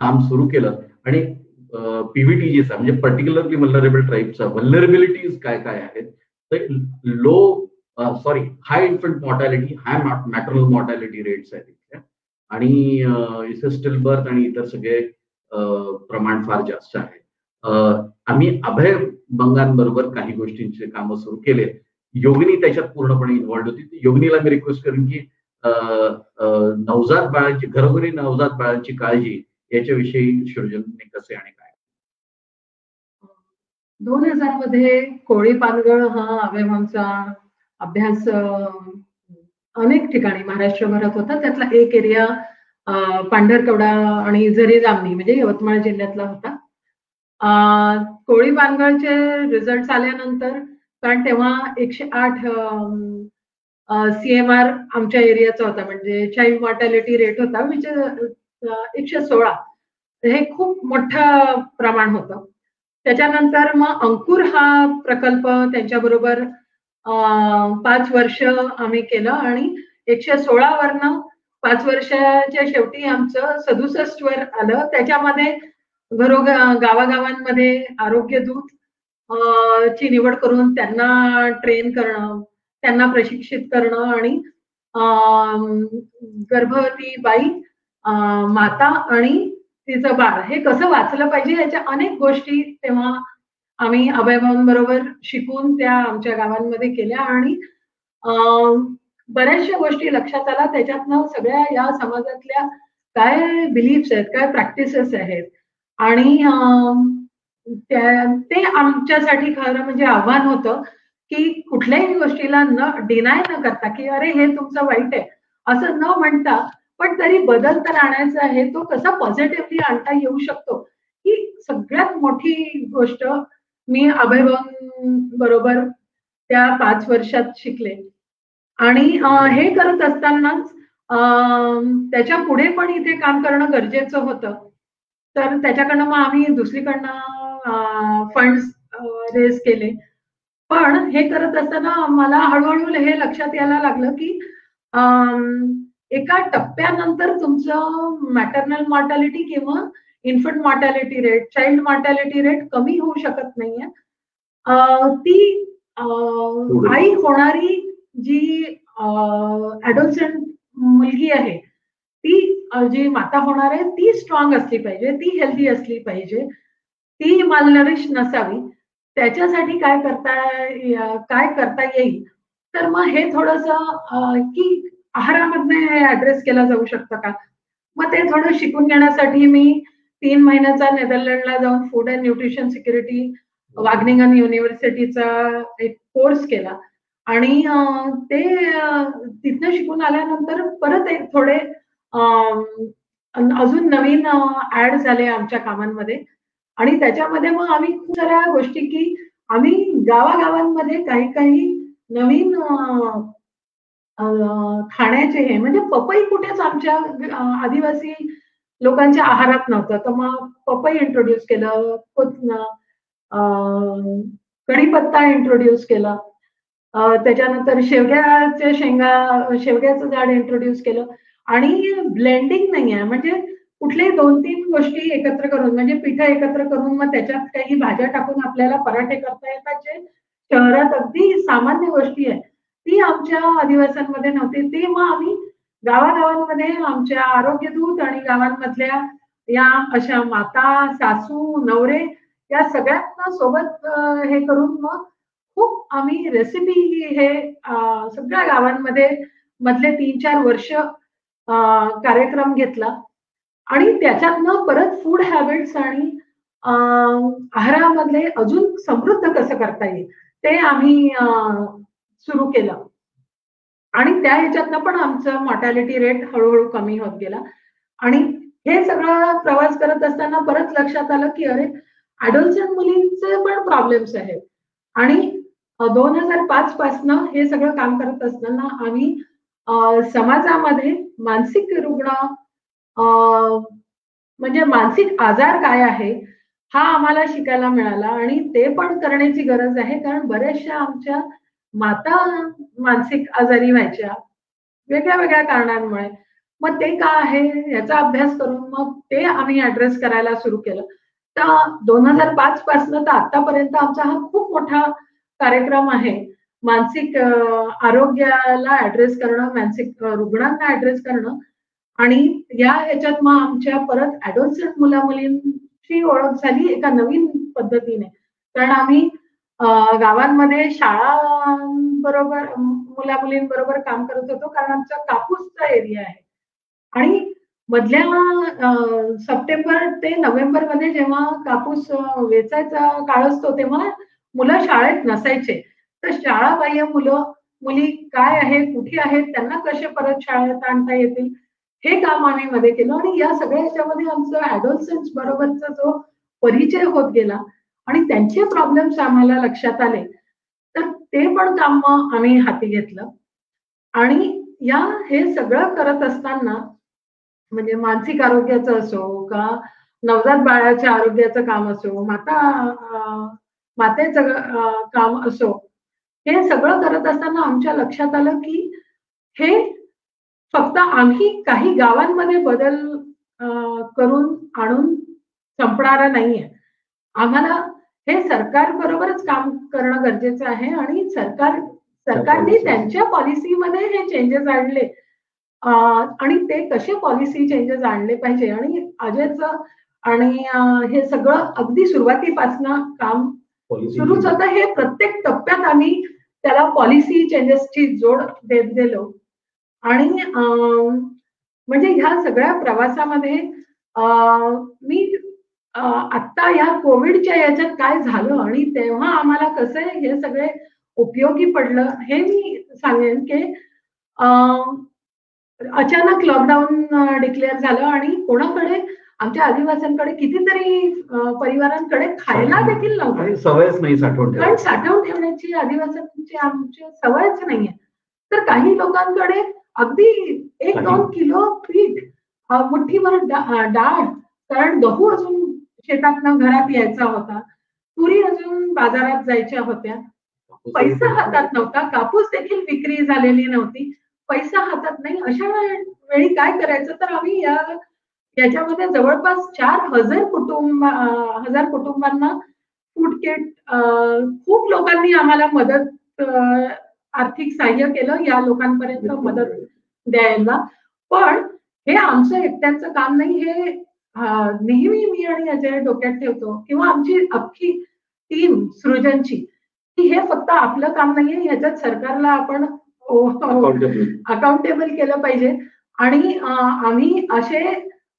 काम 0.00 0.18
सुरू 0.28 0.46
केलं. 0.48 0.76
आणि 1.06 1.22
पीव्हीटीजीचा 2.14 2.76
म्हणजे 2.76 2.92
पर्टिक्युलरली 3.00 3.56
वल्नरेबल 3.62 4.06
ट्राईबचा 4.06 4.46
वल्नरेबिलिटीज 4.54 5.38
काय 5.42 5.58
काय 5.62 5.80
आहेत? 5.80 6.10
तर 6.52 6.66
low 7.04 7.66
sorry 8.24 8.40
high 8.68 8.86
infant 8.86 9.24
mortality 9.24 9.74
high 9.86 10.02
maternal 10.02 10.68
mortality 10.72 11.22
rates 11.22 11.52
आहेत 11.54 11.64
इथे 11.68 11.98
आणि 12.50 12.70
इथे 13.50 13.70
स्टिल 13.70 13.96
बर्थ 14.02 14.28
आणि 14.28 14.44
इतर 14.46 14.64
सगळे 14.66 15.00
प्रमाण 16.08 16.42
फार 16.46 16.62
जास्त 16.68 16.96
आहे. 16.96 17.18
आम्ही 17.64 18.48
अभय 18.64 18.94
बंगांबरोबर 19.38 20.08
काही 20.14 20.32
गोष्टींचे 20.36 20.86
कामं 20.90 21.16
सुरू 21.16 21.36
केले 21.46 21.66
योगिनी 22.14 22.56
त्याच्यात 22.60 22.88
पूर्णपणे 22.94 23.34
इन्व्हॉल्ड 23.34 23.68
होती. 23.68 23.98
योगिनीला 24.02 24.40
मी 24.42 24.50
रिक्वेस्ट 24.50 24.84
करेन 24.84 25.06
की 25.06 25.18
नवजात 26.86 27.28
बाळाची 27.32 27.66
घरोघरी 27.66 28.10
नवजात 28.10 28.50
बाळाची 28.58 28.96
काळजी 28.96 29.42
याच्याविषयी 29.72 30.44
सृजनने 30.46 31.08
कसे 31.14 31.34
आणि 31.34 31.50
काय? 31.50 31.70
दोन 34.00 34.24
हजारमध्ये 34.24 35.00
कोळी 35.26 35.52
पानगळ 35.58 36.06
हा 36.08 36.38
अवयवांचा 36.48 37.04
अभ्यास 37.80 38.28
अनेक 39.76 40.10
ठिकाणी 40.12 40.42
महाराष्ट्रभरात 40.44 41.16
होता. 41.16 41.40
त्यातला 41.40 41.64
एक 41.78 41.94
एरिया 41.94 42.26
पांढरकवडा 43.30 43.90
आणि 44.26 44.48
जरी 44.54 44.80
जामणी 44.80 45.14
म्हणजे 45.14 45.38
यवतमाळ 45.38 45.78
जिल्ह्यातला 45.82 46.28
होता. 46.28 46.56
कोळी 47.40 48.50
पानगळचे 48.56 49.16
रिझल्ट 49.50 49.90
आल्यानंतर 49.92 50.58
कारण 51.02 51.24
तेव्हा 51.24 51.52
एकशे 51.78 52.08
आठ 52.14 52.38
सीएमआर 54.14 54.70
आमच्या 54.94 55.20
एरियाचा 55.20 55.64
होता. 55.66 55.84
म्हणजे 55.84 56.26
चाईल्ड 56.36 56.60
मॉर्टॅलिटी 56.60 57.16
रेट 57.16 57.40
होता 57.40 57.62
विच 57.68 57.86
एकशे 58.96 59.20
सोळा. 59.26 59.52
हे 60.22 60.44
खूप 60.50 60.84
मोठं 60.86 61.60
प्रमाण 61.78 62.14
होतं. 62.16 62.44
त्याच्यानंतर 63.06 63.74
मग 63.76 64.02
अंकुर 64.04 64.42
हा 64.44 64.64
प्रकल्प 65.04 65.46
त्यांच्याबरोबर 65.72 66.42
पाच 67.84 68.12
वर्ष 68.12 68.42
आम्ही 68.42 69.00
केलं 69.02 69.30
आणि 69.30 69.74
एकशे 70.12 70.38
सोळा 70.38 70.70
वरनं 70.76 71.20
पाच 71.62 71.84
वर्षाच्या 71.86 72.62
शेवटी 72.68 73.04
आमचं 73.06 73.58
सदुसष्ट 73.60 74.22
वर 74.22 74.42
आलं. 74.60 74.86
त्याच्यामध्ये 74.92 75.52
घरो 76.10 76.40
गावागावांमध्ये 76.42 77.84
आरोग्य 78.00 78.38
दूत 78.40 78.68
ची 79.98 80.08
निवड 80.08 80.34
करून 80.36 80.74
त्यांना 80.74 81.48
ट्रेन 81.62 81.90
करणं 81.92 82.40
त्यांना 82.82 83.06
प्रशिक्षित 83.12 83.60
करणं 83.72 84.12
आणि 84.14 84.36
गर्भवती 86.50 87.14
बाई 87.22 87.48
माता 88.54 88.88
आणि 89.14 89.38
तिचं 89.88 90.16
बाळ. 90.16 90.40
हे 90.48 90.60
कसं 90.62 90.88
वाचलं 90.90 91.28
पाहिजे 91.30 91.60
याच्या 91.62 91.80
अनेक 91.92 92.12
गोष्टी 92.18 92.62
तेव्हा 92.82 93.12
आम्ही 93.78 94.08
अभयभावांबरोबर 94.10 95.00
शिकून 95.24 95.74
त्या 95.78 95.92
आमच्या 95.92 96.36
गावांमध्ये 96.36 96.88
केल्या 96.94 97.20
आणि 97.26 97.54
बऱ्याचशा 99.28 99.78
गोष्टी 99.78 100.12
लक्षात 100.12 100.48
आल्या. 100.48 100.66
त्याच्यातनं 100.72 101.26
सगळ्या 101.36 101.64
या 101.74 101.86
समाजातल्या 101.98 102.66
काय 103.16 103.66
बिलीफ्स 103.72 104.12
आहेत 104.12 104.24
काय 104.34 104.50
प्रॅक्टिसेस 104.52 105.14
आहेत 105.14 105.44
आणि 105.98 106.36
ते 107.90 108.62
आमच्यासाठी 108.76 109.52
खरं 109.54 109.84
म्हणजे 109.84 110.04
आव्हान 110.04 110.46
होतं 110.46 110.82
की 111.32 111.50
कुठल्याही 111.70 112.14
गोष्टीला 112.14 112.62
न 112.62 112.90
डिनाय 113.08 113.42
न 113.50 113.60
करता 113.62 113.88
की 113.94 114.08
अरे 114.08 114.30
हे 114.32 114.46
तुमचं 114.56 114.84
वाईट 114.86 115.14
आहे 115.14 115.28
असं 115.66 115.98
न 116.00 116.12
म्हणता 116.18 116.56
पण 117.00 117.18
तरी 117.18 117.38
बदल 117.46 117.78
तर 117.86 117.96
आणायचा 117.98 118.44
आहे 118.46 118.64
तो 118.74 118.82
कसा 118.86 119.10
पॉझिटिव्हली 119.18 119.78
आणता 119.88 120.16
येऊ 120.18 120.38
शकतो? 120.38 120.76
ही 121.24 121.34
सगळ्यात 121.68 122.16
मोठी 122.18 122.52
गोष्ट 122.92 123.24
मी 123.88 124.08
अभयभवन 124.10 125.18
बरोबर 125.38 125.80
त्या 126.50 126.66
पाच 126.80 127.08
वर्षात 127.08 127.50
शिकले. 127.58 127.94
आणि 128.78 129.00
हे 129.52 129.68
करत 129.74 130.02
असतानाच 130.02 130.70
त्याच्या 132.10 132.36
पुढे 132.46 132.68
पण 132.76 132.90
इथे 132.90 133.16
काम 133.20 133.42
करणं 133.44 133.72
गरजेचं 133.72 134.18
होतं. 134.20 134.54
तर 135.36 135.56
त्याच्याकडनं 135.62 136.04
मग 136.04 136.16
आम्ही 136.16 136.44
दुसरीकडनं 136.54 138.28
फंड्स 138.34 138.64
रेज 139.34 139.58
केले. 139.66 139.90
पण 140.70 140.96
हे 141.10 141.28
करत 141.28 141.56
असताना 141.56 141.94
मला 142.10 142.38
हळूहळू 142.50 142.92
हे 142.94 143.18
लक्षात 143.20 143.54
यायला 143.54 143.78
लागलं 143.82 144.12
की 144.12 144.28
एका 146.10 146.38
टप्प्यानंतर 146.52 147.32
तुमचं 147.40 148.16
मॅटर्नल 148.34 148.84
मॉर्टॅलिटी 148.88 149.42
किंवा 149.44 149.80
infant 150.24 150.62
mortality 150.62 151.20
rate 151.20 151.46
child 151.54 151.80
mortality 151.82 152.42
rate 152.42 152.68
कमी 152.72 152.98
होऊ 152.98 153.12
शकत 153.22 153.56
नाहीये. 153.56 153.88
ती 155.16 155.60
आई 156.90 157.08
होणारी 157.14 157.74
जी 158.24 158.64
ऍडोसेंट 159.88 160.34
मुलगी 160.76 161.30
आहे 161.30 161.58
ती 162.24 162.40
जी 162.92 163.08
माता 163.08 163.38
होणार 163.38 163.72
आहे 163.72 163.82
ती 163.96 164.12
स्ट्रॉंग 164.12 164.54
असली 164.54 164.78
पाहिजे 164.78 165.10
ती 165.16 165.38
हेल्दी 165.38 165.66
असली 165.68 165.98
पाहिजे. 166.02 166.46
ती 167.20 167.42
मालनरिश 167.42 168.06
नसावी. 168.10 168.60
त्याच्यासाठी 169.16 169.78
काय 169.78 170.00
करता 170.02 170.34
काय 171.30 171.46
करता 171.56 171.84
येईल? 171.84 172.22
तर 172.74 172.88
मग 172.90 173.08
हे 173.08 173.24
थोडस 173.32 173.64
की 174.54 174.88
आहारामधनं 175.14 176.06
ऍड्रेस 176.10 176.42
केला 176.44 176.64
जाऊ 176.68 176.84
शकतं 176.84 177.16
का? 177.16 177.32
मग 177.96 178.12
ते 178.12 178.22
थोडं 178.30 178.56
शिकून 178.58 178.86
घेण्यासाठी 178.86 179.46
मी 179.46 179.82
तीन 180.22 180.42
महिन्याचा 180.42 180.88
नेदरलँडला 180.94 181.56
जाऊन 181.58 181.86
food 181.88 182.08
and 182.10 182.20
nutrition 182.20 182.68
security 182.68 183.32
Wageningen 183.76 184.36
युनिव्हर्सिटीचा 184.36 185.62
एक 185.80 185.96
कोर्स 186.14 186.46
केला. 186.46 186.76
आणि 187.26 187.60
ते 188.30 188.42
तिथनं 189.44 189.70
शिकून 189.70 190.00
आल्यानंतर 190.02 190.66
परत 190.82 191.08
एक 191.10 191.22
थोडे 191.32 191.58
अजून 192.14 193.88
नवीन 193.90 194.26
ऍड 194.76 194.94
झाले 194.96 195.26
आमच्या 195.26 195.58
कामांमध्ये. 195.58 196.22
आणि 196.78 196.98
त्याच्यामध्ये 197.00 197.50
मग 197.50 197.70
आम्ही 197.74 197.98
खूप 197.98 198.16
साऱ्या 198.16 198.40
गोष्टी 198.52 198.80
की 198.90 199.14
आम्ही 199.54 199.72
गावागावांमध्ये 200.08 201.02
काही 201.04 201.30
काही 201.32 201.70
नवीन 202.10 202.54
खाण्याचे 204.92 205.44
हे 205.44 205.58
म्हणजे 205.58 205.80
पपई 205.92 206.24
कुठेच 206.24 206.60
आमच्या 206.60 206.96
आदिवासी 207.62 208.12
लोकांच्या 208.80 209.24
आहारात 209.24 209.68
नव्हतं. 209.68 209.98
तर 210.04 210.10
मग 210.10 210.46
पपई 210.66 210.96
इंट्रोड्यूस 211.00 211.44
केलं 211.48 211.96
कढीपत्ता 214.68 215.24
इंट्रोड्यूस 215.30 215.86
केला. 215.86 216.16
त्याच्यानंतर 217.24 217.80
शेवग्याच्या 217.84 218.70
शेंगा 218.78 219.12
शेवग्याचं 219.64 220.08
झाड 220.10 220.30
इंट्रोड्यूस 220.30 220.82
केलं. 220.82 221.06
आणि 221.48 221.92
ब्लेंडिंग 222.14 222.70
नाही 222.70 222.92
आहे 222.92 223.02
म्हणजे 223.02 223.40
कुठल्याही 223.80 224.16
दोन 224.16 224.40
तीन 224.40 224.62
गोष्टी 224.72 225.10
एकत्र 225.12 225.48
करून 225.48 225.74
म्हणजे 225.74 225.94
पिठं 225.98 226.24
एकत्र 226.24 226.64
करून 226.66 226.96
मग 226.96 227.12
त्याच्यात 227.12 227.46
काही 227.54 227.74
भाज्या 227.78 228.06
टाकून 228.10 228.44
आपल्याला 228.46 228.76
पराठे 228.82 229.16
करता 229.16 229.50
येतात 229.50 229.80
जे 229.84 230.00
शहरात 230.50 230.94
अगदी 230.94 231.32
सामान्य 231.40 231.88
गोष्टी 231.90 232.30
आहे 232.30 232.40
ती 232.40 232.98
आमच्या 233.00 233.38
आदिवासांमध्ये 233.60 234.30
नव्हती. 234.32 234.60
ती 234.62 234.86
मग 234.86 235.00
आम्ही 235.02 235.34
गावागावांमध्ये 235.84 236.66
आमच्या 236.86 237.22
आरोग्य 237.28 237.68
दूत 237.68 238.00
आणि 238.00 238.20
गावांमधल्या 238.20 239.00
या 239.48 239.68
अशा 239.94 240.22
माता 240.22 240.92
सासू 240.92 241.64
नवरे 241.64 242.00
या 242.50 242.62
सगळ्यांना 242.68 243.30
सोबत 243.30 243.86
हे 244.28 244.40
करून 244.46 244.76
मग 244.80 245.02
खूप 245.56 245.94
आम्ही 245.94 246.28
रेसिपी 246.30 246.80
हे 247.10 247.28
सगळ्या 248.10 248.44
गावांमध्ये 248.46 249.08
मधले 249.60 249.90
तीन 249.92 250.18
चार 250.18 250.44
वर्ष 250.44 250.70
कार्यक्रम 251.48 252.54
घेतला. 252.54 252.94
आणि 253.66 253.92
त्याच्यातनं 254.00 254.64
परत 254.66 255.02
फूड 255.02 255.22
हॅबिट्स 255.22 255.76
आणि 255.76 256.10
आहारामधले 256.62 258.22
अजून 258.36 258.74
समृद्ध 258.86 259.32
कसं 259.32 259.56
करता 259.58 259.86
येईल 259.86 260.06
ते 260.44 260.56
आम्ही 260.58 261.08
सुरू 262.28 262.50
केलं. 262.50 262.82
आणि 263.94 264.22
त्या 264.22 264.34
ह्याच्यातनं 264.36 264.78
पण 264.84 264.94
आमचं 264.96 265.42
मॉर्टॅलिटी 265.44 265.98
रेट 265.98 266.24
हळूहळू 266.34 266.68
कमी 266.70 266.98
होत 266.98 267.16
गेला. 267.20 267.40
आणि 268.00 268.18
हे 268.66 268.82
सगळं 268.84 269.38
प्रवास 269.42 269.78
करत 269.78 270.02
असताना 270.04 270.38
परत 270.46 270.72
लक्षात 270.78 271.10
आलं 271.10 271.28
की 271.36 271.44
अरे 271.44 271.64
ऍडोल्संट 272.20 272.70
मुलींचे 272.70 273.36
पण 273.44 273.62
प्रॉब्लेम्स 273.68 274.14
आहेत. 274.16 274.40
आणि 274.96 275.30
दोन 275.80 276.16
हजार 276.16 276.44
पाच 276.46 276.76
पासनं 276.76 277.24
हे 277.32 277.46
सगळं 277.48 277.76
काम 277.76 277.98
करत 277.98 278.22
असताना 278.24 278.68
आम्ही 278.86 279.14
समाजामध्ये 279.68 280.92
मानसिक 281.24 281.72
रुग्ण 281.82 282.10
म्हणजे 284.40 284.64
मानसिक 284.64 285.20
आजार 285.22 285.60
काय 285.62 285.82
आहे 285.82 286.12
हा 286.72 286.80
आम्हाला 286.94 287.24
शिकायला 287.28 287.68
मिळाला 287.68 288.06
आणि 288.14 288.38
ते 288.54 288.66
पण 288.74 288.98
करण्याची 289.00 289.42
गरज 289.42 289.78
आहे. 289.78 289.98
कारण 289.98 290.26
बऱ्याचशा 290.28 290.74
आमच्या 290.76 291.20
माता 291.74 292.16
मानसिक 292.78 293.30
आजारी 293.40 293.70
व्हायच्या 293.72 294.12
वेगळ्या 294.90 295.16
वेगळ्या 295.16 295.42
कारणांमुळे. 295.44 296.08
मग 296.60 296.80
ते 296.80 296.94
का 296.98 297.08
आहे 297.20 297.42
याचा 297.72 297.96
अभ्यास 297.98 298.36
करून 298.38 298.56
मग 298.70 298.92
ते 299.10 299.24
आम्ही 299.24 299.60
ऍड्रेस 299.62 300.00
करायला 300.00 300.34
सुरू 300.34 300.56
केलं. 300.58 300.82
तर 301.36 301.76
दोन 301.86 302.06
हजार 302.06 302.34
पाच 302.36 302.62
पासन 302.64 303.02
तर 303.06 303.10
आतापर्यंत 303.10 303.76
आमचा 303.76 304.02
हा 304.02 304.18
खूप 304.32 304.50
मोठा 304.52 304.82
कार्यक्रम 305.40 305.90
आहे. 305.90 306.14
मानसिक 306.64 307.16
आरोग्याला 307.16 308.76
ऍड्रेस 308.84 309.18
करणं 309.20 309.52
मानसिक 309.54 310.02
रुग्णांना 310.04 310.72
ऍड्रेस 310.74 311.02
करणं 311.04 311.38
आणि 311.98 312.22
या 312.58 312.72
ह्याच्यात 312.72 313.22
मग 313.22 313.40
आमच्या 313.40 313.78
परत 313.86 314.26
ऍडोन्संट 314.28 314.78
मुला 314.80 315.00
मुलींची 315.04 316.02
ओळख 316.02 316.44
झाली 316.44 316.72
एका 316.72 316.90
नवीन 316.90 317.26
पद्धतीने. 317.56 318.08
कारण 318.54 318.70
आम्ही 318.70 319.08
गावांमध्ये 320.00 320.70
शाळांबरोबर 320.70 322.46
मुला 322.56 323.16
मुलींबरोबर 323.22 323.78
काम 323.80 324.04
करत 324.06 324.30
होतो 324.30 324.48
कारण 324.48 324.72
आमचा 324.72 324.96
कापूसचा 325.08 325.66
एरिया 325.74 326.00
आहे. 326.00 326.14
आणि 326.92 327.24
मधल्या 327.68 328.02
सप्टेंबर 329.26 329.86
ते 330.02 330.14
नोव्हेंबरमध्ये 330.16 330.92
जेव्हा 330.92 331.24
कापूस 331.44 331.90
वेचायचा 332.30 332.88
काळ 333.08 333.26
असतो 333.28 333.56
तेव्हा 333.58 333.88
मुलं 334.34 334.64
शाळेत 334.66 335.04
नसायचे. 335.06 335.62
तर 336.04 336.10
शाळाबाह्य 336.14 336.82
मुलं 336.84 337.22
मुली 337.62 337.86
काय 338.14 338.38
आहे 338.38 338.64
कुठे 338.72 338.98
आहेत 339.00 339.32
त्यांना 339.34 339.58
कसे 339.60 339.86
परत 339.88 340.20
शाळेत 340.22 340.64
आणता 340.68 340.94
येतील? 340.94 341.28
हे 341.84 342.00
काम 342.00 342.24
आम्ही 342.26 342.44
मध्ये 342.50 342.70
केलं 342.70 342.94
आणि 342.94 343.18
या 343.20 343.32
सगळ्या 343.34 343.60
ह्याच्यामध्ये 343.62 344.06
आमचं 344.10 344.44
ऍडोल्सन्स 344.54 345.10
बरोबरचा 345.14 345.72
जो 345.72 345.90
परिचय 346.42 346.84
होत 346.84 347.10
गेला 347.12 347.38
आणि 347.88 348.00
त्यांचे 348.08 348.44
प्रॉब्लेम्स 348.44 348.98
आम्हाला 348.98 349.34
लक्षात 349.44 349.80
आले 349.80 350.02
तर 350.74 350.90
ते 350.90 351.26
पण 351.36 351.54
काम 351.56 351.80
आम्ही 351.86 352.36
हाती 352.38 352.66
घेतलं. 352.66 353.08
आणि 353.94 354.40
या 354.60 354.78
हे 355.10 355.22
सगळं 355.34 355.74
करत 355.74 356.02
असताना 356.02 356.54
म्हणजे 357.52 357.74
मानसिक 357.74 358.20
आरोग्याचं 358.22 358.78
असो 358.78 359.24
का 359.26 359.46
नवजात 360.02 360.38
बाळाच्या 360.38 360.92
आरोग्याचं 360.92 361.44
काम 361.44 361.68
असो 361.72 362.04
माता 362.06 362.40
मातेचं 363.78 364.30
काम 364.94 365.20
असो 365.28 365.52
हे 366.26 366.42
सगळं 366.48 366.82
करत 366.82 367.06
असताना 367.06 367.42
आमच्या 367.42 367.72
लक्षात 367.74 368.14
आलं 368.14 368.38
की 368.40 368.60
हे 369.36 369.52
फक्त 370.54 370.78
आम्ही 370.78 371.28
काही 371.46 371.74
गावांमध्ये 371.74 372.36
बदल 372.42 372.76
करून 373.96 374.34
आणून 374.60 374.94
संपणारा 375.58 376.06
नाहीये. 376.08 376.48
आम्हाला 377.14 377.54
हे 378.06 378.22
सरकार 378.22 378.70
बरोबरच 378.72 379.24
काम 379.26 379.50
करणं 379.72 380.02
गरजेचं 380.04 380.46
आहे 380.46 380.72
आणि 380.74 381.08
सरकार 381.10 381.60
सरकारने 382.06 382.58
त्यांच्या 382.64 383.04
पॉलिसीमध्ये 383.04 383.86
हे 383.86 384.06
चेंजेस 384.08 384.48
आणले. 384.48 384.88
आणि 385.62 386.36
ते 386.48 386.68
कसे 386.68 386.94
पॉलिसी 387.02 387.48
चेंजेस 387.48 387.82
आणले 387.82 388.14
पाहिजे 388.14 388.50
आणि 388.50 388.88
अजयच 389.00 389.40
आणि 390.04 390.44
हे 390.92 391.06
सगळं 391.06 391.44
अगदी 391.56 391.86
सुरुवातीपासून 391.86 392.82
काम 393.00 393.30
सुरूच 393.90 394.26
होतं 394.26 394.44
हे 394.46 394.64
प्रत्येक 394.74 395.16
टप्प्यात 395.24 395.64
आम्ही 395.66 396.02
त्याला 396.44 396.64
पॉलिसी 396.70 397.28
चेंजेसची 397.28 397.86
जोड 397.98 398.22
देत 398.44 398.72
गेलो. 398.76 399.10
आणि 399.84 400.08
म्हणजे 401.68 401.88
ह्या 401.90 402.20
सगळ्या 402.22 402.52
प्रवासामध्ये 402.60 403.36
मी 404.82 405.04
आता 405.74 406.50
या 406.56 406.66
कोविडच्या 406.80 407.36
याच्यात 407.36 407.70
काय 407.78 408.00
झालं 408.02 408.40
आणि 408.42 408.64
तेव्हा 408.74 409.08
आम्हाला 409.10 409.48
कसं 409.54 409.88
हे 409.94 410.20
सगळे 410.20 410.48
उपयोगी 410.96 411.50
पडलं 411.52 411.86
हे 412.08 412.20
मी 412.22 412.56
सांगेन 412.74 413.24
की 413.24 413.42
अचानक 415.60 416.24
लॉकडाऊन 416.24 416.84
डिक्लेअर 417.20 417.58
झालं 417.58 417.84
आणि 417.86 418.14
कोणाकडे 418.26 418.80
आमच्या 419.20 419.44
आदिवासींकडे 419.44 420.12
कितीतरी 420.16 420.88
परिवारांकडे 421.40 422.06
खायला 422.18 422.60
देखील 422.66 422.96
नव्हतं. 422.98 423.34
सवयच 423.34 423.80
नाही 423.80 423.96
साठवून 423.96 424.32
कारण 424.38 424.56
साठवून 424.56 425.02
ठेवण्याची 425.04 425.52
आदिवासींची 425.54 426.36
आमची 426.36 426.84
सवयच 427.04 427.42
नाहीये. 427.46 427.72
तर 428.32 428.44
काही 428.44 428.76
लोकांकडे 428.78 429.42
अगदी 429.76 430.08
एक 430.60 430.78
दोन 430.78 431.06
किलो 431.10 431.44
पीठ 431.68 432.02
मुठ्ठीभर 432.70 433.16
डाळ 433.24 434.04
कारण 434.50 434.78
गहू 434.80 435.08
अजून 435.10 435.52
शेतातनं 435.86 436.38
घरात 436.38 436.70
यायचा 436.70 437.04
होता. 437.04 437.40
तुरी 437.98 438.22
अजून 438.22 438.72
बाजारात 438.74 439.22
जायच्या 439.26 439.60
होत्या. 439.62 439.94
पैसा 440.74 441.08
हातात 441.14 441.52
नव्हता. 441.52 441.88
कापूस 441.88 442.26
देखील 442.32 442.60
विक्री 442.70 443.04
झालेली 443.06 443.46
नव्हती. 443.46 443.90
पैसा 444.28 444.60
हातात 444.64 445.00
नाही. 445.00 445.20
अशा 445.26 445.48
वेळी 446.10 446.28
काय 446.34 446.58
करायचं? 446.60 446.92
तर 447.00 447.12
आम्ही 447.12 447.42
या 447.42 447.56
याच्यामध्ये 448.36 448.86
जवळपास 448.94 449.46
चार 449.58 449.86
हजार 449.92 450.24
कुटुंब 450.30 450.84
हजार 450.84 451.70
कुटुंबांना 451.70 452.28
फूड 452.96 453.14
किट 453.22 453.46
खूप 454.46 454.70
लोकांनी 454.70 455.12
आम्हाला 455.12 455.46
मदत 455.52 456.22
आर्थिक 457.14 457.52
सहाय्य 457.52 457.86
केलं 457.92 458.22
या 458.26 458.40
लोकांपर्यंत 458.40 459.10
मदत 459.22 459.50
द्यायला. 460.06 460.56
पण 461.10 461.42
हे 461.86 461.94
आमचं 461.96 462.36
एकट्याचं 462.36 462.92
काम 462.92 463.16
नाही 463.16 463.38
हे 463.40 463.72
नेहमी 464.16 465.04
मी 465.10 465.24
आणि 465.24 465.48
अजय 465.50 465.78
डोक्यात 465.84 466.12
ठेवतो 466.20 466.56
किंवा 466.68 466.86
आमची 466.88 467.26
अख्खी 467.34 467.70
टीम 468.30 468.66
सृजनची 468.76 469.36
की 469.98 470.08
हे 470.08 470.20
फक्त 470.28 470.50
आपलं 470.50 470.92
काम 470.92 471.12
नाहीये 471.14 471.40
ह्याच्यात 471.42 471.76
सरकारला 471.78 472.28
आपण 472.30 472.64
अकाउंटेबल 474.26 474.88
केलं 474.96 475.20
पाहिजे. 475.22 475.56
आणि 475.98 476.38
आम्ही 476.42 477.26
असे 477.32 477.60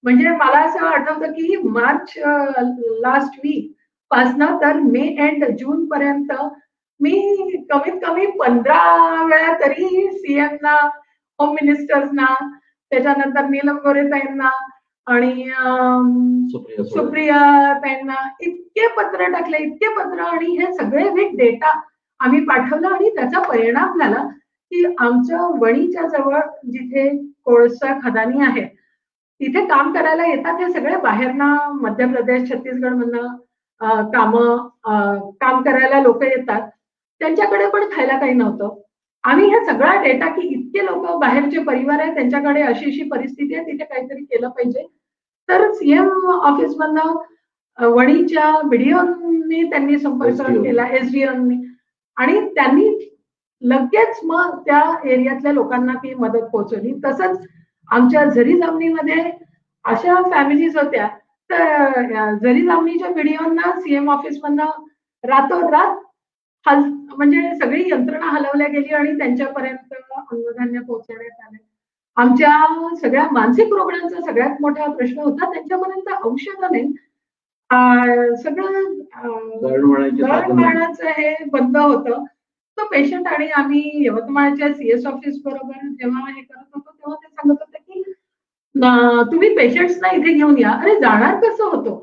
म्हणजे 0.05 0.29
मला 0.29 0.59
असं 0.59 0.85
आठवतं 0.85 1.31
की 1.31 1.55
मार्च 1.65 2.13
लास्ट 3.01 3.39
वीक 3.43 3.71
पासनं 4.11 4.57
तर 4.61 4.79
मे 4.81 5.07
एंड 5.19 5.45
जून 5.59 5.85
पर्यंत 5.85 6.31
मी 6.99 7.13
कमीत 7.71 7.99
कमी 8.03 8.25
पंधरा 8.39 9.23
वेळा 9.23 9.53
तरी 9.59 10.07
सीएमना 10.11 10.75
होम 11.39 11.51
मिनिस्टर्सना 11.51 12.33
त्याच्यानंतर 12.91 13.47
नीलम 13.49 13.77
गोरे 13.77 14.03
ताईंना 14.11 14.49
आणि 15.07 15.49
सुप्रिया 16.85 17.41
ताईंना 17.83 18.15
इतके 18.41 18.87
पत्र 18.97 19.31
टाकले 19.31 19.57
इतके 19.57 19.93
पत्र 19.95 20.21
आणि 20.23 20.55
हे 20.57 20.71
सगळे 20.73 21.09
बिग 21.09 21.35
डेटा 21.37 21.73
आम्ही 22.19 22.43
पाठवला 22.45 22.89
आणि 22.89 23.09
त्याचा 23.09 23.41
परिणाम 23.41 23.99
झाला 23.99 24.23
की 24.71 24.85
आमच्या 24.99 25.47
वणीच्या 25.61 26.07
जवळ 26.07 26.39
जिथे 26.65 27.09
कोळसा 27.43 27.99
खदानी 28.03 28.41
आहेत 28.43 28.67
तिथे 29.41 29.65
काम 29.67 29.93
करायला 29.93 30.25
येतात 30.27 30.59
हे 30.59 30.69
सगळे 30.71 30.95
बाहेरना 31.01 31.53
मध्य 31.81 32.05
प्रदेश 32.07 32.49
छत्तीसगड 32.49 32.93
मधनं 32.95 33.27
काम 34.11 34.35
काम 35.41 35.61
करायला 35.63 35.99
लोक 36.01 36.23
येतात. 36.23 36.69
त्यांच्याकडे 37.21 37.67
पण 37.69 37.83
खायला 37.91 38.17
काही 38.19 38.33
नव्हतं. 38.33 38.79
आम्ही 39.23 39.49
हा 39.49 39.63
सगळा 39.65 39.93
डेटा 40.03 40.27
की 40.35 40.47
इतके 40.47 40.85
लोक 40.85 41.05
बाहेरचे 41.19 41.63
परिवार 41.63 41.99
आहेत 41.99 42.13
त्यांच्याकडे 42.15 42.61
अशी 42.61 42.85
अशी 42.85 43.03
परिस्थिती 43.11 43.55
आहे 43.55 43.65
तिथे 43.67 43.83
काहीतरी 43.83 44.23
केलं 44.23 44.49
पाहिजे. 44.49 44.85
तर 45.49 45.71
सीएम 45.73 46.27
ऑफिस 46.31 46.75
मधनं 46.77 47.89
वणीच्या 47.93 48.51
बीडीओनी 48.69 49.63
त्यांनी 49.69 49.97
संपर्क 49.99 50.41
केला 50.41 50.87
एसडीओनी 50.97 51.55
आणि 52.17 52.39
त्यांनी 52.55 52.87
लगेच 53.61 54.19
मग 54.23 54.57
त्या 54.65 54.81
एरियातल्या 55.09 55.51
लोकांना 55.53 55.93
ती 55.93 56.13
मदत 56.15 56.47
पोहोचवली. 56.51 56.93
तसंच 57.05 57.45
आमच्या 57.89 58.23
झरी 58.25 58.57
जमिनीमध्ये 58.59 59.21
अशा 59.85 60.21
फॅमिलीज 60.31 60.77
होत्या. 60.77 61.07
तर 61.49 62.33
झरी 62.33 62.61
जमिनीच्या 62.61 63.09
व्हिडिओना 63.09 63.71
सीएम 63.79 64.09
ऑफिस 64.11 64.39
मधनं 64.43 64.83
रातोरात 65.23 65.95
हल 66.65 66.79
म्हणजे 67.17 67.41
सगळी 67.61 67.83
यंत्रणा 67.89 68.29
हलवल्या 68.29 68.67
गेली 68.67 68.93
आणि 68.95 69.17
त्यांच्यापर्यंत 69.17 69.93
अन्नधान्य 69.93 70.79
पोहोचवण्यात 70.79 71.45
आले. 71.47 71.57
आमच्या 72.17 72.95
सगळ्या 73.01 73.27
मानसिक 73.31 73.73
रुग्णांचा 73.73 74.21
सगळ्यात 74.21 74.61
मोठा 74.61 74.85
प्रश्न 74.91 75.19
होता 75.19 75.51
त्यांच्यापर्यंत 75.53 76.09
औषध 76.25 76.63
नाही. 76.71 76.91
सगळं 78.43 78.93
दळणवळणाचं 79.61 81.07
हे 81.17 81.33
बंद 81.51 81.77
होतं. 81.77 82.23
तो 82.77 82.85
पेशंट 82.91 83.27
आणि 83.27 83.47
आम्ही 83.55 84.05
यवतमाळच्या 84.05 84.73
सीएस 84.73 85.05
ऑफिस 85.07 85.41
बरोबर 85.43 85.87
जेव्हा 85.89 86.31
हे 86.31 86.41
करत 86.41 86.75
होतो 86.75 86.91
तेव्हा 86.91 87.15
ते 87.15 87.27
सांगत 87.27 87.61
होते 87.61 87.74
तुम्ही 88.75 89.49
पेशंट्सना 89.55 90.09
इथे 90.15 90.33
घेऊन 90.33 90.57
या. 90.59 90.69
अरे 90.71 90.99
जाणार 90.99 91.35
कसं 91.43 91.63
होतो? 91.75 91.95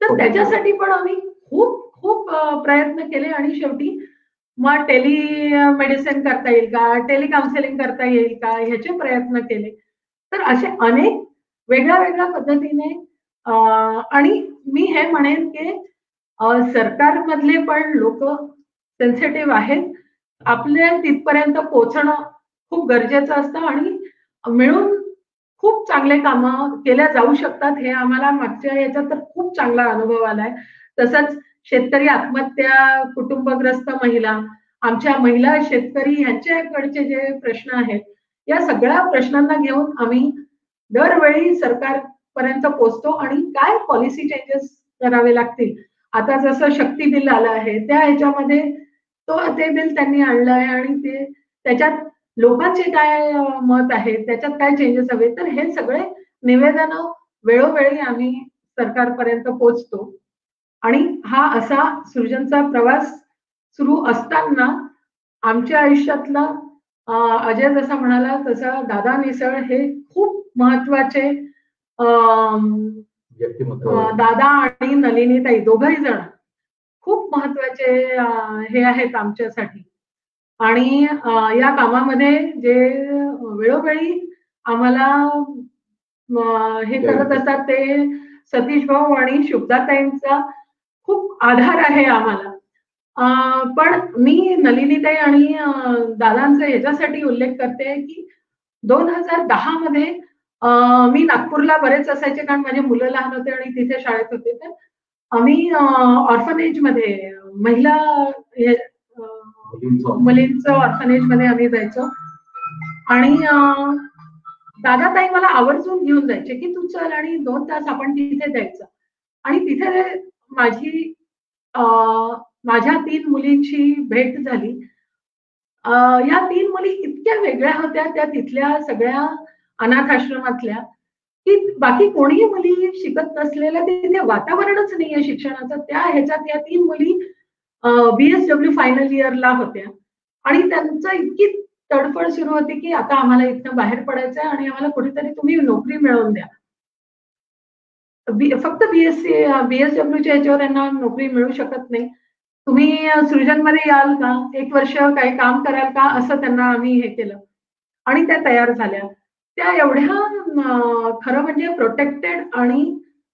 तर 0.00 0.16
त्याच्यासाठी 0.18 0.72
पण 0.76 0.92
आम्ही 0.92 1.14
खूप 1.50 1.80
खूप 2.02 2.30
प्रयत्न 2.64 3.06
केले 3.10 3.28
आणि 3.30 3.54
शेवटी 3.54 3.98
मग 4.58 4.82
टेली 4.88 5.16
मेडिसिन 5.78 6.20
करता 6.22 6.50
येईल 6.50 6.66
का? 6.74 6.98
टेलिकाउन्सिलिंग 7.08 7.78
करता 7.78 8.04
येईल 8.06 8.34
का? 8.42 8.50
ह्याचे 8.58 8.96
प्रयत्न 8.98 9.40
केले. 9.40 9.70
तर 10.32 10.42
असे 10.52 10.66
अनेक 10.86 11.22
वेगळ्या 11.68 11.98
वेगळ्या 12.00 12.26
पद्धतीने 12.32 12.92
आणि 14.16 14.40
मी 14.72 14.82
हे 14.92 15.06
म्हणेन 15.10 15.48
की 15.50 15.70
सरकारमधले 16.72 17.62
पण 17.66 17.92
लोक 17.98 18.24
सेन्सिटिव्ह 19.00 19.54
आहेत. 19.54 19.82
आपल्या 20.46 20.96
तिथपर्यंत 21.02 21.58
पोहोचणं 21.60 22.22
खूप 22.72 22.88
गरजेचं 22.88 23.34
असतं 23.34 23.66
आणि 23.68 23.96
मिळून 24.44 25.01
खूप 25.62 25.86
चांगले 25.88 26.18
कामं 26.20 26.76
केल्या 26.76 27.06
जाऊ 27.12 27.34
शकतात 27.34 27.76
हे 27.78 27.90
आम्हाला 27.92 28.30
मागच्या 28.30 28.80
याच्यात 28.80 29.04
तर 29.10 29.18
खूप 29.34 29.54
चांगला 29.56 29.84
अनुभव 29.84 30.22
आलाय. 30.24 30.50
तसंच 30.98 31.36
शेतकरी 31.70 32.08
आत्महत्या 32.08 33.02
कुटुंबग्रस्त 33.14 33.90
महिला 34.02 34.38
आमच्या 34.82 35.16
महिला 35.18 35.54
शेतकरी 35.62 36.14
ह्यांच्याकडचे 36.14 37.04
जे 37.04 37.38
प्रश्न 37.38 37.76
आहेत 37.78 38.00
या 38.48 38.60
सगळ्या 38.60 39.00
प्रश्नांना 39.10 39.56
घेऊन 39.56 39.90
आम्ही 39.98 40.30
दरवेळी 40.90 41.54
सरकारपर्यंत 41.54 42.66
पोहोचतो 42.68 43.10
आणि 43.16 43.40
काय 43.52 43.76
पॉलिसी 43.88 44.28
चेंजेस 44.28 44.68
करावे 45.00 45.34
लागतील? 45.34 45.74
आता 46.12 46.36
जसं 46.40 46.72
शक्ती 46.72 47.10
बिल 47.12 47.28
आलं 47.28 47.50
आहे 47.50 47.78
त्या 47.86 47.98
ह्याच्यामध्ये 47.98 48.60
तो 49.28 49.38
ते 49.58 49.68
बिल 49.70 49.94
त्यांनी 49.94 50.22
आणलं 50.22 50.52
आहे 50.52 50.66
आणि 50.68 50.94
ते 50.98 51.24
त्याच्यात 51.64 51.98
लोकांचे 52.36 52.90
काय 52.90 53.32
मत 53.62 53.92
आहे 53.92 54.14
त्याच्यात 54.26 54.52
काय 54.58 54.76
चेंजेस 54.76 55.08
हवे 55.12 55.28
तर 55.36 55.46
हे 55.48 55.70
सगळे 55.72 56.00
निवेदन 56.42 56.92
वेळोवेळी 57.44 57.98
आम्ही 57.98 58.32
सरकारपर्यंत 58.78 59.48
पोचतो. 59.50 60.10
आणि 60.82 60.98
हा 61.26 61.46
असा 61.58 61.82
सृजनचा 62.06 62.60
प्रवास 62.70 63.12
सुरू 63.78 64.02
असताना 64.10 64.66
आमच्या 65.42 65.80
आयुष्यातला 65.80 66.46
अजय 67.48 67.68
जसा 67.74 67.94
म्हणाला 67.94 68.36
तसा 68.46 68.80
दादा 68.82 69.16
मिसळ 69.16 69.54
हे 69.62 69.78
खूप 70.14 70.42
महत्त्वाचे 70.56 71.30
दादा 74.16 74.46
आणि 74.58 74.94
नलिनीताई 74.94 75.58
दोघही 75.60 75.96
जण 75.96 76.18
खूप 77.06 77.34
महत्त्वाचे 77.36 77.92
हे 78.70 78.82
आहेत 78.84 79.14
आमच्यासाठी. 79.16 79.82
आणि 80.66 81.02
या 81.60 81.74
कामामध्ये 81.76 82.36
जे 82.62 82.74
वेळोवेळी 83.58 84.18
आम्हाला 84.66 85.06
हे 86.88 86.98
करत 87.06 87.32
असतात 87.38 87.62
ते 87.68 87.78
सतीश 88.52 88.84
भाऊ 88.86 89.14
आणि 89.14 89.42
शुभदाताईंचा 89.48 90.40
खूप 91.08 91.42
आधार 91.44 91.78
आहे 91.88 92.04
आम्हाला. 92.04 92.50
पण 93.76 94.00
मी 94.22 94.54
नलिनीताई 94.58 95.16
आणि 95.16 95.46
दादांचा 96.18 96.66
याच्यासाठी 96.66 97.22
उल्लेख 97.22 97.56
करते 97.58 97.94
की 98.02 98.26
दोन 98.84 99.08
हजार 99.08 99.46
दहा 99.46 99.78
मध्ये 99.78 100.04
मी 101.12 101.22
नागपूरला 101.24 101.76
बरेच 101.82 102.08
असायचे 102.08 102.44
कारण 102.46 102.60
माझे 102.60 102.80
मुलं 102.80 103.10
लहान 103.10 103.32
होते 103.36 103.50
आणि 103.50 103.70
तिथे 103.76 104.00
शाळेत 104.00 104.32
होते. 104.32 104.52
तर 104.54 104.70
आम्ही 105.32 105.70
ऑर्फनेजमध्ये 105.72 107.30
महिला 107.64 107.96
मुलींचं. 109.74 110.72
ऑर्फनेजमध्ये 110.72 111.46
आम्ही 111.46 111.68
जायचो. 111.68 112.08
आणि 113.10 113.36
दादा 114.82 115.14
ताई 115.14 115.28
मला 115.30 115.46
आवर्जून 115.58 116.04
घेऊन 116.04 116.26
जायचे 116.26 116.54
की 116.58 116.74
तू 116.74 116.86
चल 116.86 117.12
आणि 117.12 117.36
दोन 117.44 117.64
तास 117.70 117.86
आपण 117.88 118.12
तिथे 118.16 118.50
द्यायचं 118.52 118.84
आणि 119.44 119.58
तिथे 119.68 120.02
माझी 120.56 121.12
माझ्या 121.74 122.96
तीन 123.06 123.28
मुलींची 123.30 123.94
भेट 124.08 124.38
झाली. 124.40 124.70
या 126.30 126.46
तीन 126.50 126.70
मुली 126.70 126.90
इतक्या 126.90 127.40
वेगळ्या 127.40 127.72
होत्या 127.76 128.04
त्या 128.14 128.24
तिथल्या 128.24 128.76
सगळ्या 128.82 129.26
अनाथ 129.78 130.10
आश्रमातल्या 130.10 130.76
की 131.46 131.74
बाकी 131.80 132.08
कोणीही 132.10 132.44
मुली 132.44 132.90
शिकत 132.94 133.38
नसलेल्या 133.38 133.82
तिथे 133.82 134.20
वातावरणच 134.26 134.92
नाहीये 134.92 135.22
शिक्षणाचं. 135.24 135.80
त्या 135.80 136.00
ह्याच्यात 136.00 136.48
या 136.48 136.60
तीन 136.60 136.84
मुली 136.86 137.18
बीएसडब्ल्यू 137.84 138.72
फायनल 138.76 139.12
इयरला 139.12 139.50
होत्या. 139.56 139.90
आणि 140.44 140.68
त्यांचं 140.70 141.14
इतकी 141.14 141.46
तडफड 141.92 142.28
सुरू 142.28 142.50
होती 142.50 142.78
की 142.80 142.92
आता 142.92 143.14
आम्हाला 143.14 143.48
इथनं 143.48 143.76
बाहेर 143.76 144.02
पडायचं 144.02 144.40
आहे 144.40 144.48
आणि 144.48 144.66
आम्हाला 144.66 144.88
कुठेतरी 144.88 145.32
तुम्ही 145.32 145.56
नोकरी 145.56 145.96
मिळवून 145.96 146.32
द्या. 146.32 146.46
फक्त 148.62 148.84
बीएससी 148.90 149.44
बीएसडब्ल्यूच्या 149.68 150.34
याच्यावर 150.34 150.60
यांना 150.60 150.88
नोकरी 150.90 151.28
मिळू 151.28 151.52
शकत 151.52 151.90
नाही. 151.90 152.08
तुम्ही 152.66 153.08
सृजनमध्ये 153.28 153.88
याल 153.88 154.14
का? 154.14 154.32
एक 154.54 154.74
वर्ष 154.74 154.96
काही 154.96 155.36
काम 155.38 155.62
कराल 155.64 155.92
का? 155.92 156.08
असं 156.18 156.40
त्यांना 156.40 156.64
आम्ही 156.64 156.92
हे 157.00 157.08
केलं. 157.08 157.38
आणि 158.06 158.26
त्या 158.26 158.36
तयार 158.44 158.72
झाल्या. 158.72 159.00
त्या 159.58 159.72
एवढ्या 159.76 161.18
खरं 161.24 161.40
म्हणजे 161.42 161.74
प्रोटेक्टेड 161.74 162.44
आणि 162.54 162.84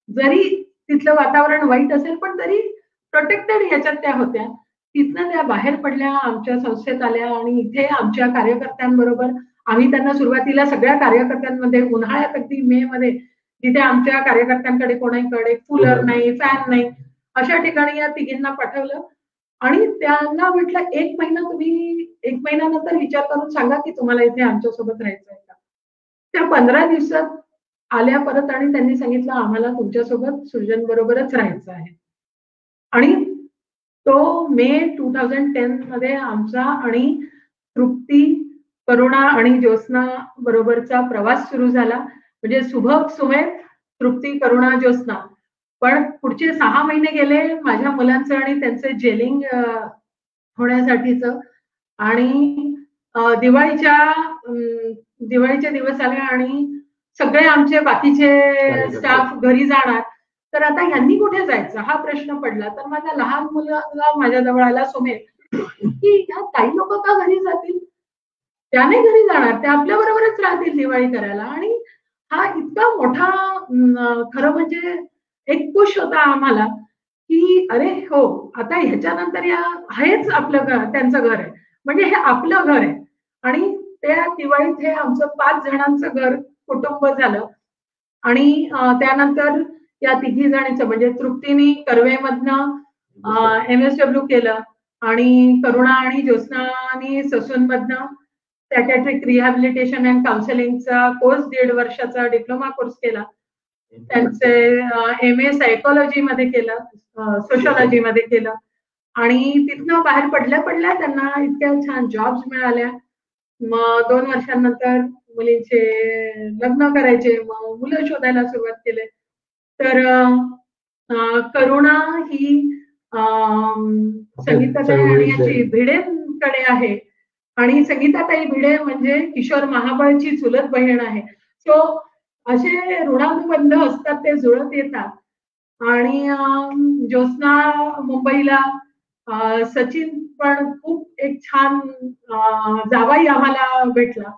जरी 0.09 0.43
तिथलं 0.89 1.15
वातावरण 1.15 1.63
वाईट 1.69 1.93
असेल 1.93 2.17
पण 2.17 2.39
तरी 2.39 2.61
प्रोटेक्टेड 3.13 3.63
ह्याच्यात 3.63 3.95
त्या 3.95 4.13
होत्या. 4.15 4.47
तिथनं 4.95 5.31
त्या 5.31 5.43
बाहेर 5.43 5.75
पडल्या 5.77 6.11
आमच्या 6.23 6.59
संस्थेत 6.61 7.03
आल्या 7.03 7.27
आणि 7.29 7.61
इथे 7.61 7.85
आमच्या 7.87 8.27
कार्यकर्त्यांबरोबर 8.27 9.31
आम्ही 9.67 9.91
त्यांना 9.91 10.13
सुरुवातीला 10.13 10.65
सगळ्या 10.67 10.95
कार्यकर्त्यांमध्ये 10.99 11.83
उन्हाळ्यात 11.93 12.35
अगदी 12.35 12.61
मे 12.63 12.85
मध्ये 12.85 13.11
जिथे 13.63 13.81
आमच्या 13.81 14.21
कार्यकर्त्यांकडे 14.21 14.95
कोणाकडे 14.99 15.55
कूलर 15.55 16.01
नाही 16.05 16.33
फॅन 16.39 16.71
नाही 16.71 16.89
अशा 17.37 17.57
ठिकाणी 17.63 17.99
या 17.99 18.07
तिघींना 18.09 18.51
पाठवलं. 18.51 19.01
आणि 19.61 19.87
त्यांना 19.87 20.49
म्हटलं 20.49 20.91
एक 20.93 21.17
महिना 21.19 21.41
तुम्ही 21.41 22.07
एक 22.23 22.35
महिन्यानंतर 22.35 22.97
विचार 22.97 23.23
करून 23.23 23.49
सांगा 23.51 23.77
की 23.77 23.91
तुम्हाला 23.91 24.23
इथे 24.23 24.43
आमच्यासोबत 24.43 25.01
राहायचं 25.03 25.31
आहे 25.31 25.41
का? 25.49 25.55
त्या 26.35 26.45
पंधरा 26.45 26.87
दिवसात 26.87 27.37
आल्या 27.91 28.19
परत 28.21 28.51
आणि 28.51 28.73
त्यांनी 28.73 28.97
सांगितलं 28.97 29.33
आम्हाला 29.33 29.69
तुमच्यासोबत 29.69 30.47
सृजन 30.47 30.85
बरोबरच 30.85 31.35
राहायचं 31.35 31.73
आहे. 31.73 31.98
आणि 32.93 33.15
तो 34.07 34.47
मे 34.49 34.79
टू 34.99 35.13
थाउजंड 35.15 35.55
टेन 35.55 35.79
मध्ये 35.89 36.15
आमचा 36.17 36.63
आणि 36.63 37.07
तृप्ती 37.77 38.23
करुणा 38.89 39.21
आणि 39.29 39.59
ज्योत्ना 39.61 40.05
बरोबरचा 40.39 41.01
प्रवास 41.09 41.49
सुरू 41.51 41.69
झाला. 41.71 41.99
म्हणजे 42.43 42.61
सुभग 42.63 43.07
सुमेध 43.17 43.49
तृप्ती 44.01 44.39
करुणा 44.39 44.71
ज्योत्ना 44.81 45.15
पण 45.83 46.03
पुढचे 46.23 46.53
सहा 46.53 46.83
महिने 46.83 47.11
गेले 47.13 47.43
माझ्या 47.61 47.91
मुलांचं 47.91 48.35
आणि 48.37 48.61
त्यांचे 48.61 48.93
जेलिंग 49.01 49.43
होण्यासाठीच. 50.59 51.25
आणि 51.99 52.75
दिवाळीच्या 53.41 53.97
दिवाळीचे 55.29 55.71
दिवस 55.71 56.01
आले 56.01 56.21
आणि 56.33 56.67
सगळे 57.21 57.45
आमचे 57.49 57.81
बाकीचे 57.81 58.91
स्टाफ 58.93 59.35
घरी 59.43 59.67
जाणार. 59.67 60.01
तर 60.53 60.63
आता 60.63 60.89
यांनी 60.91 61.17
कुठे 61.19 61.45
जायचं? 61.47 61.81
हा 61.81 61.97
प्रश्न 62.03 62.37
पडला. 62.41 62.69
तर 62.77 62.87
माझ्या 62.89 63.17
लहान 63.17 63.47
मुलाला 63.53 64.13
माझ्या 64.19 64.41
जवळ 64.41 64.63
आला 64.63 64.85
सोमेल 64.85 65.19
की 65.53 66.17
ह्या 66.31 66.45
काही 66.57 66.77
लोक 66.77 66.93
का 67.07 67.19
घरी 67.19 67.39
जातील? 67.45 67.79
त्याने 68.73 69.01
घरी 69.03 69.23
जाणार. 69.29 69.63
ते 69.63 69.67
आपल्या 69.69 69.97
बरोबरच 69.99 70.41
राहतील 70.41 70.77
दिवाळी 70.77 71.13
करायला. 71.13 71.43
आणि 71.45 71.73
हा 72.31 72.45
इतका 72.57 72.89
मोठा 72.97 73.31
खरं 74.35 74.53
म्हणजे 74.53 74.97
एक 75.49 75.71
पुश 75.75 75.99
होता 75.99 76.19
आम्हाला 76.23 76.67
की 77.31 77.67
अरे 77.71 77.89
हो 78.11 78.21
आता 78.59 78.77
ह्याच्यानंतर 78.81 79.45
या 79.45 79.63
हेच 79.99 80.29
आपलं 80.31 80.65
घर 80.65 80.85
त्यांचं 80.93 81.19
घर 81.19 81.35
आहे. 81.35 81.51
म्हणजे 81.87 82.05
हे 82.05 82.15
आपलं 82.15 82.65
घर 82.67 82.79
आहे. 82.79 82.95
आणि 83.45 83.77
त्या 84.03 84.27
दिवाळीत 84.37 84.81
हे 84.83 84.93
आमचं 84.93 85.27
पाच 85.39 85.65
जणांचं 85.65 86.09
घर 86.15 86.35
कुटुंब 86.69 87.07
झालं. 87.09 87.47
आणि 88.23 88.69
त्यानंतर 89.01 89.63
या 90.03 90.13
तिघी 90.15 90.49
जणीचं 90.49 90.87
म्हणजे 90.87 91.11
तृप्तीने 91.19 91.73
कर्वेमधनं 91.87 92.77
एम 93.73 93.83
एस 93.87 93.99
डब्ल्यू 93.99 94.21
केलं 94.27 94.59
आणि 95.03 95.61
करुणा 95.65 95.95
आणि 95.95 96.23
ज्योत्नानी 96.23 97.23
ससूनमधनं 97.25 98.07
सॅकॅट्रिक 98.71 99.25
रिहॅबिलिटेशन 99.27 100.07
अँड 100.09 100.25
काउन्सिलिंगचा 100.27 101.09
कोर्स 101.21 101.45
दीड 101.49 101.71
वर्षाचा 101.73 102.27
डिप्लोमा 102.27 102.69
कोर्स 102.71 102.95
केला. 103.03 103.23
त्यांचे 104.11 104.51
एम 105.29 105.41
ए 105.41 105.53
सायकोलॉजी 105.53 106.21
मध्ये 106.21 106.49
केलं 106.51 106.79
सोशॉलॉजी 107.41 108.01
मध्ये 108.01 108.23
केलं. 108.23 108.55
आणि 109.17 109.53
तिथनं 109.69 110.03
बाहेर 110.05 110.29
पडल्या 110.31 110.61
पडल्या 110.63 110.93
त्यांना 110.95 111.43
इतक्या 111.45 111.73
छान 111.87 112.09
जॉब्स 112.09 112.43
मिळाल्या. 112.51 112.91
मग 113.61 114.01
दोन 114.09 114.27
वर्षांनंतर 114.27 115.01
मुलींचे 115.37 115.81
लग्न 116.63 116.93
करायचे 116.95 117.37
मग 117.39 117.77
मुलं 117.81 118.05
शोधायला 118.07 118.45
सुरुवात 118.49 118.79
केली. 118.87 119.07
तर 119.81 120.01
करुणा 121.55 121.99
ही 122.31 122.55
संगीताताई 124.47 124.97
आणि 125.03 125.29
याची 125.31 125.63
भिडेकडे 125.71 126.63
आहे. 126.73 126.97
आणि 127.57 127.85
संगीताताई 127.85 128.45
भिडे 128.47 128.77
म्हणजे 128.79 129.19
किशोर 129.35 129.65
महाबळची 129.71 130.37
चुलत 130.37 130.69
बहीण 130.73 131.01
आहे. 131.01 131.21
सो 131.67 131.81
असे 132.47 133.05
ऋणानुबंध 133.07 133.75
असतात 133.75 134.19
ते 134.25 134.37
जुळत 134.41 134.75
येतात. 134.75 135.09
आणि 135.81 136.27
ज्योत्ना 137.09 137.55
मुंबईला 138.05 138.59
सचिन 139.75 140.09
पण 140.39 140.71
खूप 140.83 141.21
एक 141.25 141.41
छान 141.45 141.79
जावाई 142.91 143.27
आम्हाला 143.27 143.83
भेटला. 143.95 144.31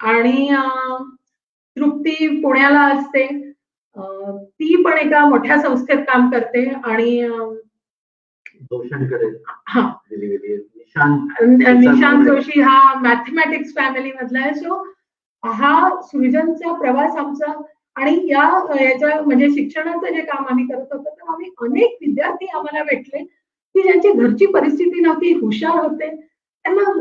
आणि 0.00 0.48
तृप्ती 1.76 2.26
पुण्याला 2.42 2.80
असते. 2.94 3.26
ती 3.96 4.82
पण 4.82 4.98
एका 4.98 5.24
मोठ्या 5.28 5.58
संस्थेत 5.62 5.98
काम 5.98 6.30
करते 6.30 6.64
आणि 6.84 7.20
हा. 9.68 9.90
निशांत. 10.96 12.24
जोशी 12.24 12.60
हा 12.60 12.94
मॅथमॅटिक्स 13.00 13.74
फॅमिली 13.74 14.12
मधला 14.12 14.40
आहे. 14.40 14.54
सो 14.54 14.82
हा 15.44 15.88
सृजनचा 16.02 16.72
प्रवास 16.72 17.16
आमचा 17.16 17.52
आणि 17.96 18.14
या 18.28 18.44
याच्या 18.80 19.20
म्हणजे 19.22 19.48
शिक्षणाचं 19.50 20.14
जे 20.14 20.20
काम 20.20 20.46
आम्ही 20.48 20.64
करत 20.66 20.92
होतो 20.92 21.10
तर 21.10 21.32
आम्ही 21.32 21.50
अनेक 21.62 21.96
विद्यार्थी 22.00 22.46
आम्हाला 22.46 22.82
भेटले 22.82 23.22
की 23.24 23.82
ज्यांची 23.82 24.12
घरची 24.12 24.46
परिस्थिती 24.46 25.00
नव्हती 25.00 25.32
हुशार 25.32 25.78
होते. 25.78 26.08
त्यांना 26.64 26.92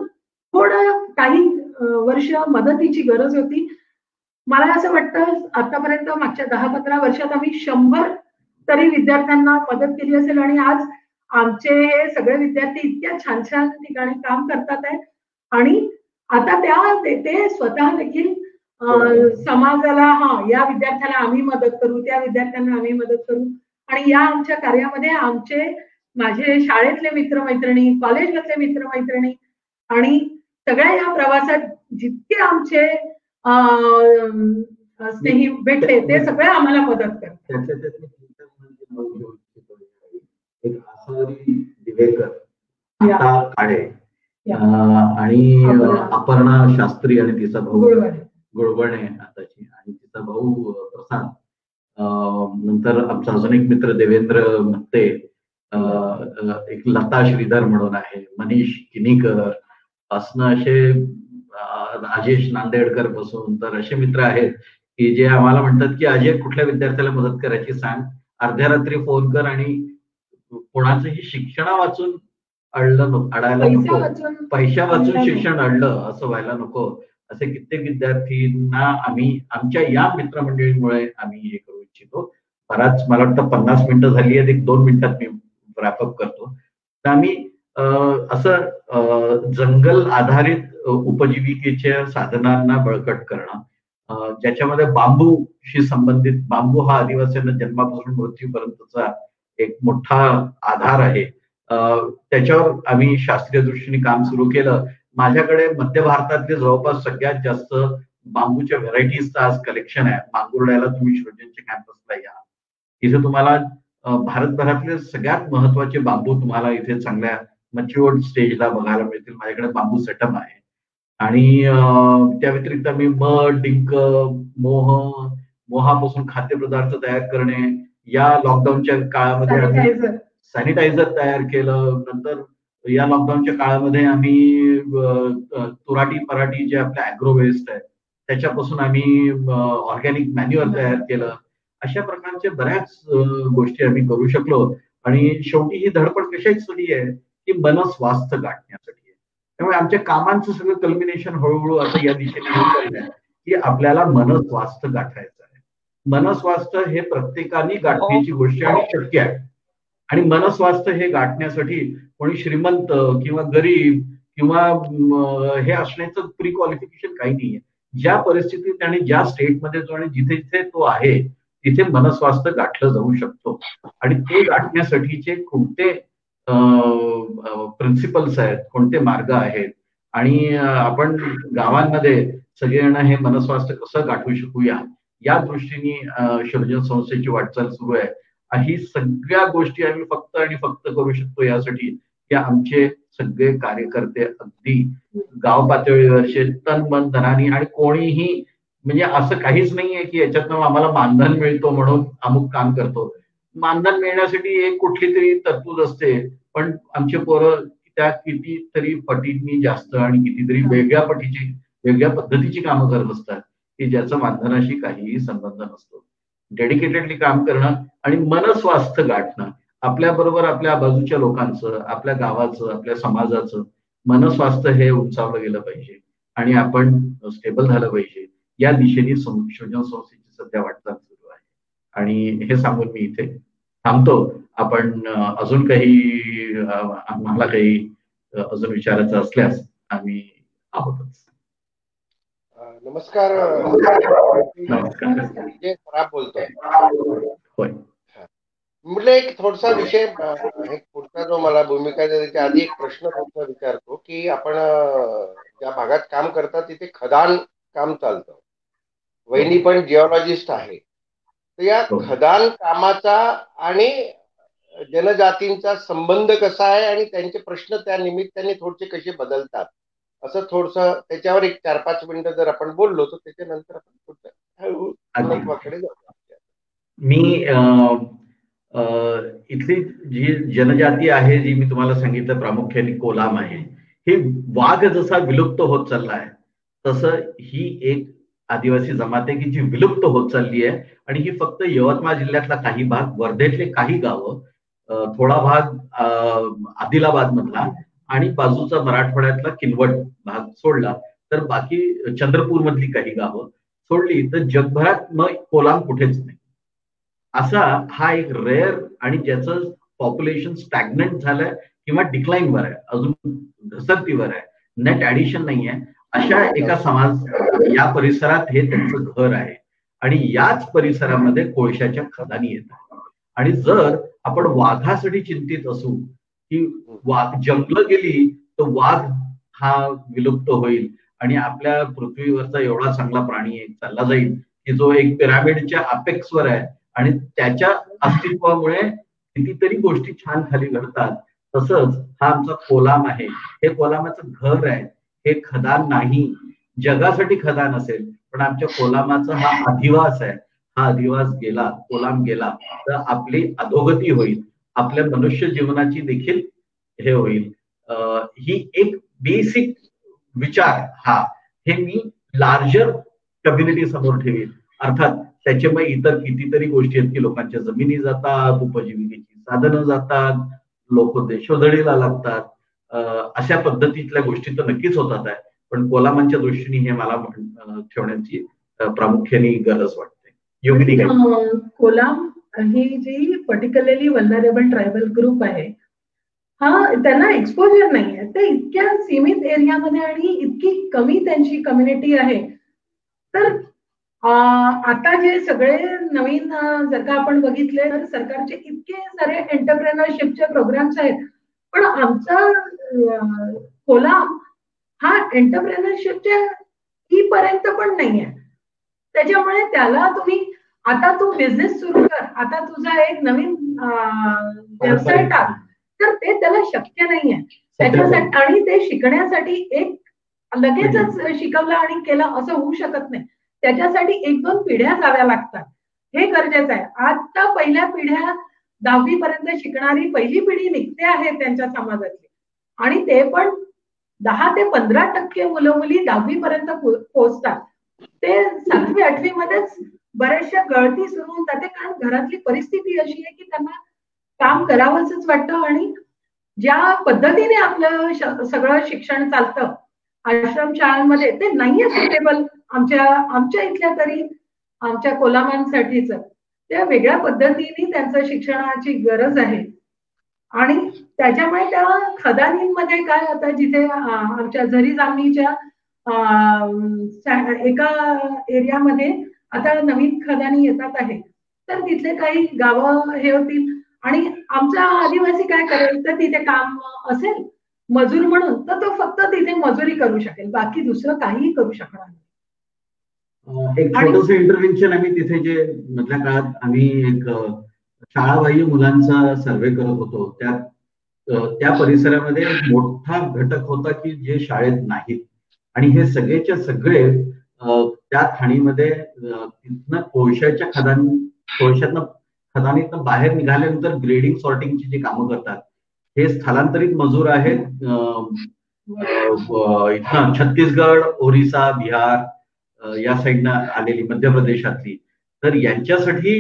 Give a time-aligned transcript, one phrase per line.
[0.54, 1.48] थोडं काही
[1.82, 3.68] वर्ष मदतीची गरज होती.
[4.48, 8.12] मला असं वाटतं आतापर्यंत मागच्या दहा पंधरा वर्षात आम्ही शंभर
[8.68, 10.84] तरी विद्यार्थ्यांना मदत केली असेल आणि आज
[11.32, 15.00] आमचे हे सगळे विद्यार्थी इतक्या छान छान ठिकाणी काम करतात आहेत
[15.52, 15.88] आणि
[16.30, 16.94] आता त्या
[17.24, 18.34] ते स्वतः देखील
[19.46, 23.44] समाजाला हा या विद्यार्थ्याला आम्ही मदत करू त्या विद्यार्थ्यांना आम्ही मदत करू.
[23.90, 25.70] आणि या आमच्या कार्यामध्ये आमचे
[26.16, 29.34] माझे शाळेतले मित्रमैत्रिणी कॉलेजमधले मित्रमैत्रिणी
[29.90, 30.20] आणि
[30.68, 31.68] सगळ्या या प्रवासात
[31.98, 32.86] जितके आमचे
[35.12, 37.54] स्नेही भेटले ते सगळे आम्हाला मदत करतात.
[43.58, 43.92] काळे
[44.98, 45.66] आणि
[46.12, 46.74] अपर्णा.
[46.78, 47.82] शास्त्री आणि तिचा भाऊ
[48.56, 49.08] गुळवणे.
[49.08, 49.70] आताची.
[49.74, 51.26] आणि तिचा भाऊ प्रसाद.
[52.66, 55.06] नंतर आमचा अजून एक मित्र देवेंद्र मत्ते.
[56.70, 58.26] एक लता श्रीधर म्हणून आहे.
[58.38, 59.52] मनीष किनीकर.
[60.12, 61.06] असणं असे
[61.56, 64.52] राजेश नांदेडकरपासून तर असे मित्र आहेत
[64.98, 68.02] की जे आम्हाला म्हणतात की अजय कुठल्या विद्यार्थ्याला मदत करायची सांग.
[68.40, 69.96] अर्ध्या रात्री फोन कर आणि
[70.52, 72.18] कोणाचंही शिक्षणा वाचून
[72.74, 73.98] अडलं अडायला नको.
[74.52, 77.04] पैशा वाचून शिक्षण अडलं असं व्हायला नको.
[77.32, 82.36] असे कित्येक विद्यार्थ्यांना आम्ही आमच्या या मित्रमंडळीमुळे आम्ही हे करू इच्छितो.
[82.70, 85.26] बराच मला वाटतं पन्नास मिनिटं झाली आहेत एक दोन मिनिटात मी
[85.78, 86.58] रॅपअप करतो.
[87.06, 93.62] तर आम्ही असं जंगल आधारित उपजीविकेच्या साधनांना बळकट करणं
[94.42, 99.12] ज्याच्यामध्ये बांबूशी संबंधित बांबू हा आदिवासींना जन्मापासून मृत्यूपर्यंतचा
[99.60, 100.18] एक मोठा
[100.72, 101.24] आधार आहे.
[101.70, 104.86] त्याच्यावर आम्ही शास्त्रीय दृष्टीने काम सुरू केलं.
[105.18, 107.74] माझ्याकडे मध्य भारतातले जवळपास सगळ्यात जास्त
[108.34, 110.20] बांबूच्या व्हरायटीजचं आज कलेक्शन आहे.
[110.34, 112.40] मांगुर्ड्याला तुम्ही श्रोजनच्या कॅम्पसला या.
[113.04, 113.58] इथे तुम्हाला
[114.26, 117.38] भारतभरातले सगळ्यात महत्त्वाचे बांबू तुम्हाला इथे चांगल्या
[117.76, 119.34] मच्युअर्ड स्टेजला बघायला मिळतील.
[119.34, 120.60] माझ्याकडे बांबू सेटअप आहे.
[121.20, 121.62] आणि
[122.42, 123.94] त्या व्यतिरिक्त मी मध डिंक
[124.62, 125.28] मोह
[125.70, 127.62] मोहापासून खाद्यपदार्थ तयार करणे
[128.14, 129.94] या लॉकडाऊनच्या काळामध्ये
[130.56, 132.02] सॅनिटायझर तयार केलं.
[132.08, 132.42] नंतर
[132.86, 137.80] या लॉकडाऊनच्या काळामध्ये आम्ही तुराटी पराठी जे आपल्या अॅग्रो वेस्ट आहे
[138.30, 141.32] त्याच्यापासून आम्ही ऑर्गॅनिक मॅन्युअर तयार केलं.
[141.82, 143.04] अशा प्रकारच्या बऱ्याच
[143.56, 144.74] गोष्टी आम्ही करू शकलो.
[145.06, 147.12] आणि शेवटी ही धडपड कशासाठी आहे?
[147.46, 149.02] की मनस्वास्थ्य गाठण्यासाठी.
[149.06, 149.14] आहे
[149.60, 153.00] त्यामुळे आमच्या कामांचं सगळं कल्मिनेशन हळूहळू असं या दिशेने
[153.48, 155.62] की आपल्याला मनस्वास्थ्य गाठायचं आहे.
[156.06, 159.38] मनस्वास्थ्य हे प्रत्येकाने गाठण्याची गोष्ट आणि शक्य आहे.
[160.12, 161.80] आणि मनस्वास्थ्य हे गाठण्यासाठी
[162.20, 162.92] कोणी श्रीमंत
[163.24, 164.02] किंवा गरीब
[164.38, 164.62] किंवा
[165.62, 167.60] हे असण्याचं प्री क्वालिफिकेशन काही नाहीये.
[167.94, 171.28] ज्या परिस्थितीत आणि ज्या स्टेटमध्ये जो आणि जिथे जिथे तो आहे
[171.66, 173.60] तिथे मनस्वास्थ्य गाठलं जाऊ शकतो.
[174.02, 175.92] आणि ते गाठण्यासाठीचे कोणते
[176.48, 179.70] प्रिन्सिपल्स आहेत कोणते मार्ग आहेत?
[180.14, 181.16] आणि आपण
[181.56, 184.78] गावांमध्ये सगळेजण हे मनस्वास्थ्य कसं गाठवू शकूया?
[185.26, 185.98] या दृष्टीने
[186.52, 188.08] सृजन संस्थेची वाटचाल सुरू आहे.
[188.52, 191.90] ही सगळ्या गोष्टी आम्ही फक्त आणि फक्त करू शकतो यासाठी
[192.32, 192.88] की आमचे
[193.20, 194.82] सगळे कार्यकर्ते अगदी
[195.44, 198.44] गाव पातळीवरचे तन मन धनानी आणि कोणीही
[198.86, 203.08] म्हणजे असं काहीच नाहीये की याच्यातनं आम्हाला मानधन मिळतो म्हणून अमुक काम करतो.
[203.56, 210.18] मानधन मिळण्यासाठी एक कुठली तरी तरतूद असते पण आमचे पोरं त्या कितीतरी पटींनी जास्त आणि
[210.18, 211.52] कितीतरी वेगळ्या पटीची
[211.86, 213.42] वेगळ्या पद्धतीची कामं करत असतात
[213.80, 216.06] की ज्याचं मानधनाशी काहीही संबंध नसतो.
[216.52, 217.70] डेडिकेटेडली काम करणं
[218.04, 219.50] आणि मनस्वास्थ्य गाठणं
[219.82, 223.64] आपल्या बरोबर आपल्या बाजूच्या लोकांचं आपल्या गावाचं आपल्या समाजाचं
[224.06, 226.00] मनस्वास्थ्य हे उंचावलं गेलं पाहिजे
[226.36, 227.00] आणि आपण
[227.34, 228.26] स्टेबल झालं पाहिजे.
[228.60, 230.94] या दिशेने संशोधन संस्थेची सध्या वाटचाल
[231.96, 233.38] आणि हे सांगून मी इथे
[233.86, 234.42] थांबतो.
[234.58, 236.12] आपण अजून काही
[237.08, 237.90] आम्हाला काही
[238.34, 240.30] अजून विचारायचं असल्यास आम्ही
[240.74, 241.26] आहोतच.
[242.84, 243.32] नमस्कार.
[245.74, 246.48] खराब बोलतोय.
[248.84, 250.14] म्हटलं एक थोडसा विषय
[250.72, 254.54] एक पुढचा जो मला भूमिका त्याच्या आधी एक प्रश्न थोडसा विचारतो की आपण
[255.60, 257.38] ज्या भागात काम करतात तिथे खदान
[257.76, 258.34] काम चालतं.
[259.28, 260.85] वहिनी पण जिओलॉजिस्ट आहे.
[261.60, 262.00] तर या हो.
[262.00, 263.18] खदान कामाचा
[263.58, 264.12] आणि
[264.94, 269.66] जनजातींचा संबंध कसा आहे आणि त्यांचे प्रश्न त्या निमित्ताने थोडसे कसे बदलतात?
[270.24, 273.92] असं थोडस त्याच्यावर एक चार पाच मिनिटं जर आपण बोललो तर त्याच्यानंतर आपण
[277.00, 277.22] मी
[279.50, 279.76] इथली
[280.10, 283.58] जी जनजाती आहे जी मी तुम्हाला सांगितलं प्रामुख्याने कोलाम आहे
[284.08, 284.16] हे
[284.56, 286.28] वाघ जसा विलुप्त होत चाललाय
[286.86, 288.15] तसं ही एक
[288.50, 290.78] आदिवासी जमात की जी विलुप्त होत चालली आहे.
[291.08, 294.40] आणि ही फक्त यवतमाळ जिल्ह्यातला काही भाग वर्धेतले काही गावं
[295.18, 295.78] थोडा भाग
[296.82, 297.68] आदिलाबाद मधला
[298.10, 299.90] आणि बाजूचा मराठवाड्यातला किनवट
[300.26, 300.94] भाग सोडला.
[301.32, 303.48] तर बाकी चंद्रपूर मधली काही गावं
[303.92, 306.38] सोडली तर जगभरात मग कोलाम कुठेच नाही.
[307.34, 309.70] असा हा एक रेअर आणि ज्याचं
[310.00, 311.52] पॉप्युलेशन स्टॅग्नंट झालंय
[311.86, 312.74] किंवा डिक्लाईनवर आहे.
[312.94, 313.14] अजून
[313.70, 314.42] घसरतीवर आहे.
[314.78, 317.26] नेट ऍडिशन नाही आहे अशा एका समाज
[317.68, 319.56] या परिसरात हे त्यांचं घर आहे.
[320.02, 322.96] आणि याच परिसरामध्ये कोळशाच्या खदानी येतात
[323.36, 325.96] आणि जर आपण वाघासाठी चिंतित असू
[326.52, 329.12] की वाघ जंगल गेली तर वाघ
[329.62, 330.88] हा विलुप्त होईल.
[331.20, 334.36] आणि आपल्या पृथ्वीवरचा एवढा चांगला प्राणी एक चालला जाईल.
[334.66, 336.68] की जो एक पिरामिडच्या अपेक्सवर आहे.
[336.96, 337.70] आणि त्याच्या
[338.02, 338.82] अस्तित्वामुळे
[339.36, 341.12] कितीतरी गोष्टी छान खाली घडतात.
[341.56, 343.26] तसंच हा आमचा कोलाम आहे.
[343.32, 344.95] हे कोलामाचं घर आहे.
[345.26, 346.34] हे खदान नाही.
[346.84, 350.32] जगासाठी खदान असेल पण आमच्या कोलामाचा हा अधिवास आहे.
[350.78, 352.50] हा अधिवास गेला कोलाम गेला
[352.88, 354.42] तर आपली अधोगती होईल.
[354.76, 356.42] आपल्या मनुष्य जीवनाची देखील
[357.00, 357.52] हे होईल.
[358.40, 359.74] ही एक बेसिक
[360.36, 361.22] विचार हा.
[361.68, 362.02] हे मी
[362.36, 362.92] लार्जर
[363.46, 364.50] कम्युनिटी समोर ठेवेल.
[364.82, 365.16] अर्थात
[365.46, 370.58] त्याच्यामुळे इतर कितीतरी गोष्टी आहेत की लोकांच्या जमिनी जातात उपजीविकेची साधनं जातात
[370.92, 372.42] लोक देशोधडीला लागतात.
[372.92, 375.36] अशा पद्धतीतल्या गोष्टी तर नक्कीच होतात आहे.
[375.72, 377.16] पण कोलामांच्या दृष्टीने हे मला
[377.92, 378.46] ठेवण्याची
[378.80, 380.30] प्रामुख्याने गरज वाटते.
[380.64, 380.96] योगिनी
[381.78, 382.28] कोलाम
[382.58, 385.68] ही जी पर्टिक्युलरली वल्नरेबल ट्रायबल ग्रुप आहे
[386.62, 388.28] हा त्यांना एक्सपोजर नाही आहे.
[388.28, 392.42] ते इतक्या सीमित एरियामध्ये आणि इतकी कमी त्यांची कम्युनिटी आहे.
[393.34, 393.56] तर
[394.24, 395.78] आता जे सगळे
[396.12, 396.50] नवीन
[396.92, 401.26] जर का आपण बघितले तर सरकारचे इतके सारे एंटरप्रेनरशिपचे प्रोग्राम्स आहेत.
[401.76, 402.52] पण आमचा
[403.88, 404.38] कोलाम
[405.02, 406.38] हा एंटरप्रेनरशिपच्या
[407.12, 408.34] ई पर्यंत पण नाही आहे
[409.16, 410.40] त्याच्यामुळे त्याला तुम्ही
[410.86, 412.24] आता तू बिझनेस सुरू कर.
[412.36, 413.54] आता तुझा एक नवीन
[414.82, 415.52] व्यवसाय टाक
[416.00, 417.40] तर ते त्याला शक्य नाहीये.
[417.80, 419.96] त्याच्यासाठी आणि ते शिकण्यासाठी एक
[420.52, 423.24] लगेचच शिकवलं आणि केलं असं होऊ शकत नाही.
[423.64, 425.64] त्याच्यासाठी एक दोन पिढ्या जाव्या लागतात.
[426.14, 426.84] हे गरजेचं आहे.
[427.08, 428.34] आता पहिल्या पिढ्या
[428.86, 432.28] दहावी पर्यंत शिकणारी पहिली पिढी निघते आहे त्यांच्या समाजातली.
[432.80, 433.50] आणि ते पण
[434.22, 437.60] दहा ते पंधरा टक्के मुलं मुली दहावी पर्यंत पोहोचतात.
[438.24, 439.76] ते सातवी आठवी मध्येच
[440.16, 443.72] बऱ्याचशा गळती सुरू होऊन जाते कारण घरातली परिस्थिती अशी आहे की त्यांना
[444.40, 445.94] काम करावंच वाटतं आणि
[446.58, 449.74] ज्या पद्धतीने आपलं सगळं शिक्षण चालतं
[450.26, 454.22] आश्रम शाळांमध्ये ते नाहीये सुटेबल आमच्या आमच्या इथल्या तरी
[454.82, 456.12] आमच्या कोलामांसाठीच.
[456.72, 459.64] त्या वेगळ्या पद्धतीने त्यांचं शिक्षणाची गरज आहे.
[460.54, 460.78] आणि
[461.18, 461.84] त्याच्यामुळे त्या
[462.20, 465.54] खदानींमध्ये काय आता जिथे आमच्या झरी जामणीच्या
[467.68, 467.88] एका
[468.50, 469.12] एरियामध्ये
[469.52, 471.20] आता नवीन खदानी येतात आहे
[471.70, 473.74] तर तिथले काही गावं हे होतील.
[474.04, 476.04] आणि आमचा आदिवासी काय करेल?
[476.06, 476.78] तर तिथे काम
[477.12, 477.44] असेल
[477.90, 480.50] मजूर म्हणून तर तो फक्त तिथे मजुरी करू शकेल.
[480.52, 482.20] बाकी दुसरं काहीही करू शकणार नाही.
[483.80, 485.64] एक छोटस इंटरव्हेन्शन आम्ही तिथे जे
[485.98, 487.24] मधल्या काळात आम्ही एक
[488.16, 490.30] शाळाबाह्य मुलांचा सर्वे करत होतो.
[490.40, 490.52] त्या
[491.60, 495.20] त्या परिसरामध्ये मोठा घटक होता की जे शाळेत नाहीत.
[495.76, 497.04] आणि हे सगळेच्या सगळे
[497.62, 501.08] त्या खाणीमध्ये तिथनं कोळशाच्या खदान
[501.60, 502.06] कोळशातनं
[502.56, 505.58] खदानीतनं बाहेर निघाल्यानंतर ग्रेडिंग सॉर्टिंगची जी कामं करतात
[506.18, 507.66] हे स्थलांतरित मजूर आहेत
[509.96, 512.24] इथं छत्तीसगड ओरिसा बिहार
[512.98, 514.96] या साईडनं आलेली मध्य प्रदेशातली
[515.44, 516.34] तर यांच्यासाठी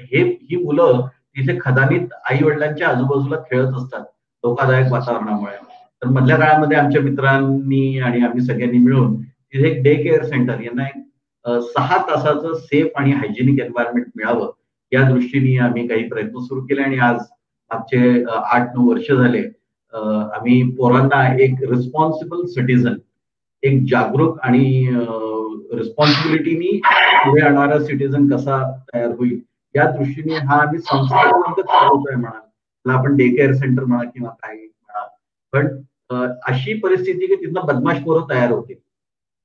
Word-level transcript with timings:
हे 0.00 0.22
ही 0.42 0.56
मुलं 0.64 1.06
तिथे 1.36 1.56
खदानीत 1.60 2.12
आई 2.30 2.42
वडिलांच्या 2.44 2.88
आजूबाजूला 2.88 3.36
खेळत 3.50 3.72
असतात 3.76 4.04
धोकादायक 4.44 4.92
वातावरणामुळे. 4.92 5.54
तर 6.02 6.08
मधल्या 6.08 6.36
काळामध्ये 6.36 6.76
आमच्या 6.78 7.02
मित्रांनी 7.02 7.98
आणि 7.98 8.20
आम्ही 8.24 8.44
सगळ्यांनी 8.46 8.78
मिळून 8.78 9.16
तिथे 9.22 9.68
एक 9.68 9.82
डे 9.82 9.94
केअर 9.94 10.24
सेंटर 10.24 10.60
यांना 10.60 10.86
एक 10.86 11.02
सहा 11.64 11.96
तासाचं 12.08 12.54
सेफ 12.58 12.96
आणि 12.96 13.12
हायजेनिक 13.12 13.60
एन्व्हायरमेंट 13.60 14.06
मिळावं. 14.16 14.50
या 14.92 15.02
दृष्टीने 15.10 15.56
आम्ही 15.58 15.86
काही 15.88 16.08
प्रयत्न 16.08 16.40
सुरू 16.40 16.60
केले 16.60 16.82
आणि 16.82 16.98
आज 16.98 17.16
मागचे 17.70 18.24
आठ 18.28 18.74
नऊ 18.74 18.88
वर्ष 18.90 19.10
झाले 19.12 19.42
आम्ही 19.92 20.62
पोरांना 20.76 21.26
एक 21.42 21.62
रिस्पॉन्सिबल 21.70 22.44
सिटीझन 22.46 22.94
एक 23.66 23.82
जागरूक 23.90 24.38
आणि 24.42 24.64
रिस्पॉन्सिबिलिटीनी 25.72 26.78
पुढे 27.24 27.44
आणणारा 27.46 27.78
सिटीजन 27.84 28.28
कसा 28.28 28.60
तयार 28.94 29.10
होईल 29.18 29.38
या 29.74 29.90
दृष्टीने 29.90 30.34
हा 30.46 30.60
आम्ही 30.62 30.78
संस्था 30.78 31.22
म्हणाल 32.16 32.94
आपण 32.94 33.16
डे 33.16 33.28
केअर 33.28 33.52
सेंटर 33.52 33.84
म्हणा 33.84 34.08
किंवा 34.10 34.30
काय 34.30 34.54
म्हणा. 34.56 35.06
पण 35.52 35.66
अशी 36.48 36.74
परिस्थिती 36.80 37.26
की 37.26 37.34
तिथनं 37.34 37.66
बदमाश 37.66 38.02
पोरं 38.02 38.28
तयार 38.30 38.50
होते 38.50 38.74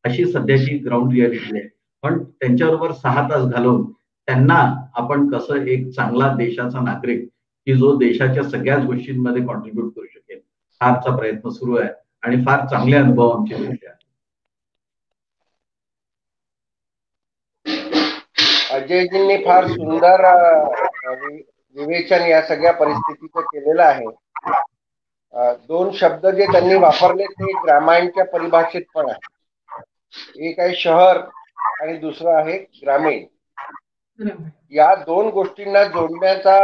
अशी 0.06 0.26
सध्याची 0.32 0.78
ग्राउंड 0.86 1.14
रियालिटी 1.14 1.58
आहे. 1.58 1.68
पण 2.04 2.24
त्यांच्याबरोबर 2.24 2.92
सहा 2.92 3.28
तास 3.30 3.46
घालवून 3.48 3.84
त्यांना 4.28 4.60
आपण 4.98 5.30
कसं 5.30 5.66
एक 5.66 5.90
चांगला 5.90 6.34
देशाचा 6.38 6.80
नागरिक 6.82 7.28
की 7.68 7.74
जो 7.76 7.96
देशाच्या 7.98 8.44
सगळ्याच 8.44 8.86
गोष्टींमध्ये 8.86 9.46
कॉन्ट्रीब्युट 9.46 9.92
करू 9.96 10.06
शकेल 10.06 10.40
हा 10.82 10.88
आमचा 10.88 11.16
प्रयत्न 11.16 11.50
सुरू 11.50 11.76
आहे. 11.78 11.90
आणि 12.24 12.44
फार 12.46 12.66
चांगले 12.66 12.96
अनुभव 12.96 13.30
आमचे 13.30 13.56
आहेत 13.56 13.86
अजयजींनी 18.72 19.38
फार 19.38 19.68
सुंदर 19.68 20.22
विवेचन 21.76 22.22
या 22.22 22.42
सगळ्या 22.42 22.72
परिस्थितीचं 22.74 23.42
केलेलं 23.44 23.84
आहे. 23.84 24.06
दोन 25.68 25.92
शब्द 25.94 26.26
जे 26.28 26.46
त्यांनी 26.52 26.76
वापरले 26.76 27.26
ते 27.34 27.52
ग्रामायणच्या 27.58 28.26
परिभाषेत 28.28 28.84
पण 28.96 29.10
आहे 29.10 30.48
एक 30.48 30.60
आहे 30.60 30.76
शहर 30.76 31.18
आणि 31.82 31.98
दुसरं 31.98 32.34
आहे 32.34 32.58
ग्रामीण. 32.58 33.26
या 34.74 34.94
दोन 34.98 35.30
गोष्टींना 35.30 35.84
जोडण्याचा 35.86 36.58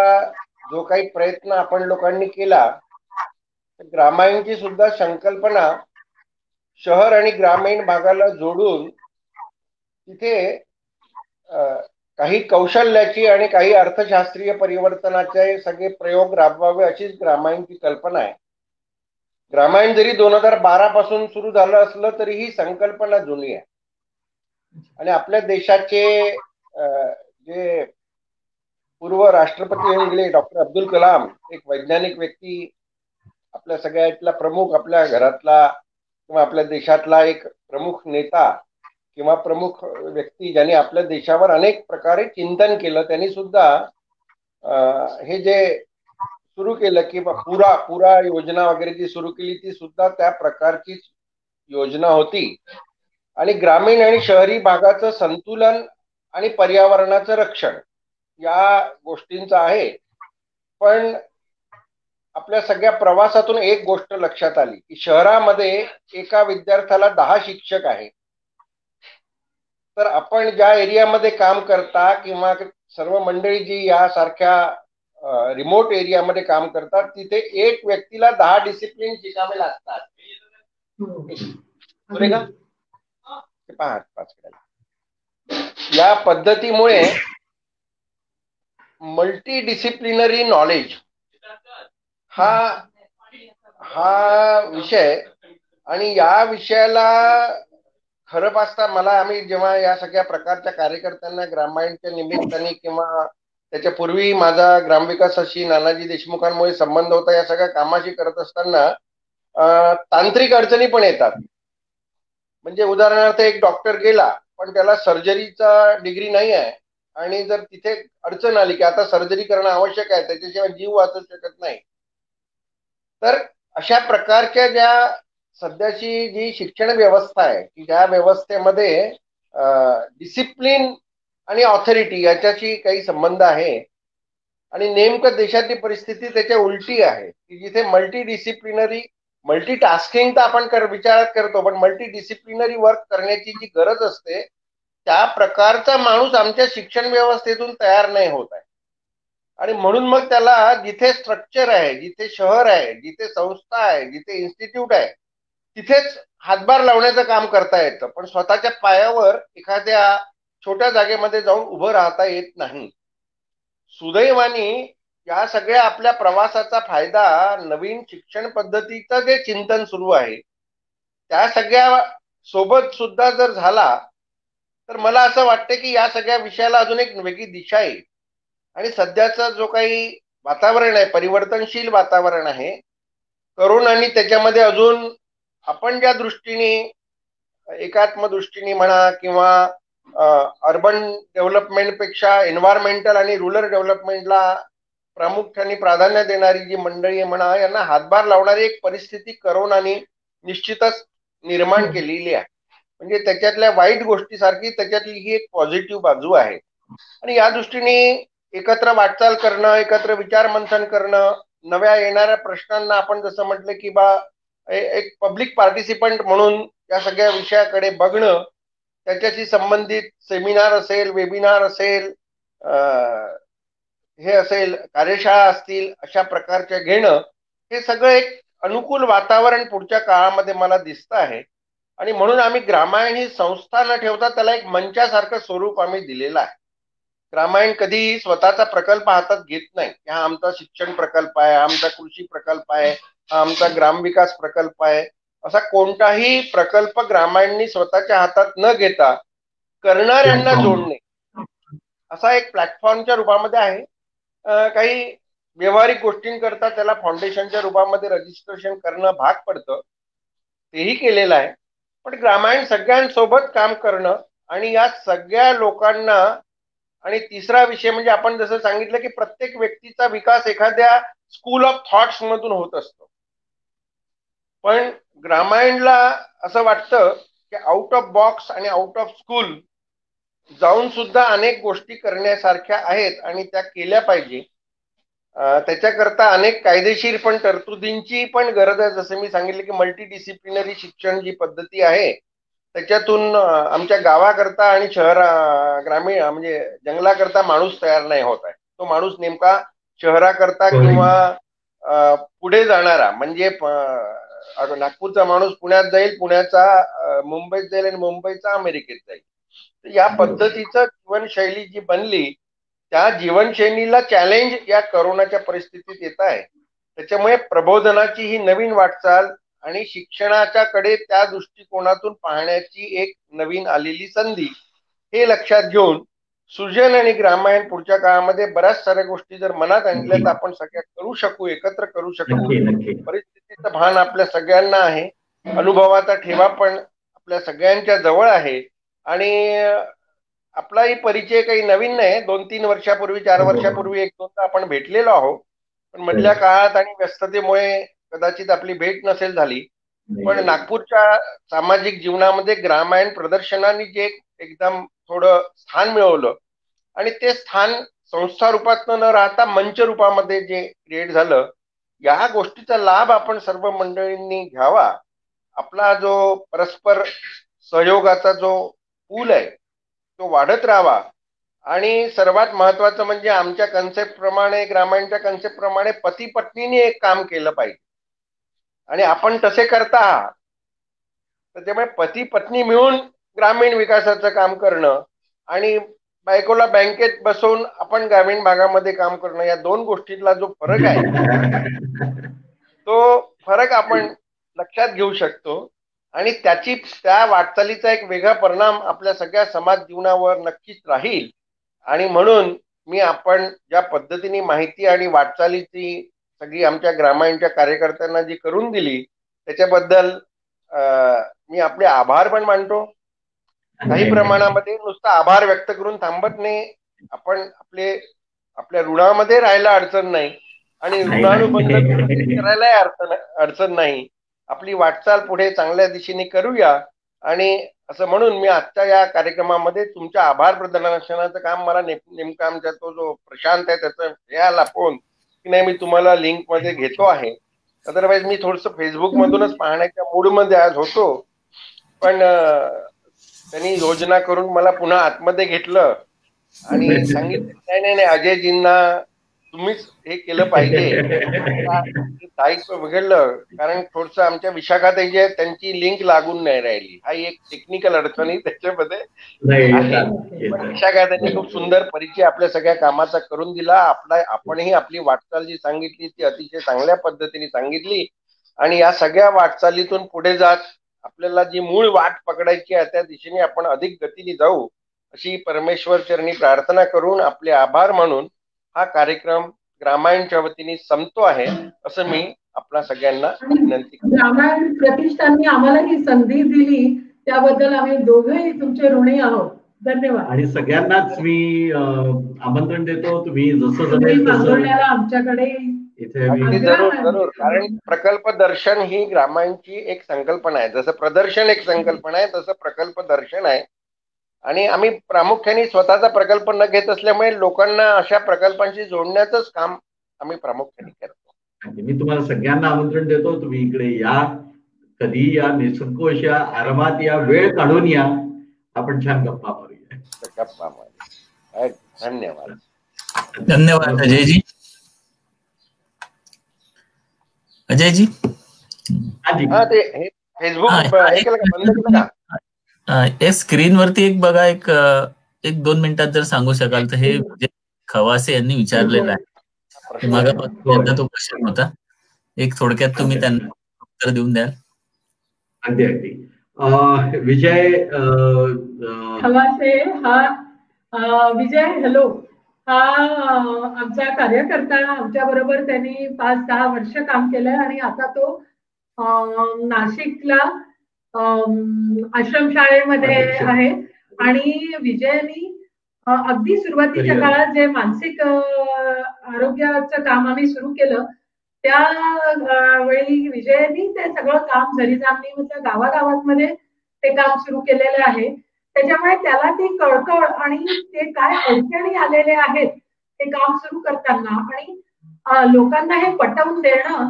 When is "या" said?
58.41-58.89, 85.93-86.13, 96.17-96.43, 99.77-99.95, 107.35-107.43, 165.27-165.45, 175.91-176.07, 207.35-207.49, 216.91-216.99, 264.71-264.87, 309.85-310.07, 314.67-314.79, 362.03-362.27, 389.43-389.55, 428.85-429.05, 468.77-468.91, 513.85-514.37, 515.37-515.47, 517.01-517.17, 517.87-518.05, 533.21-533.31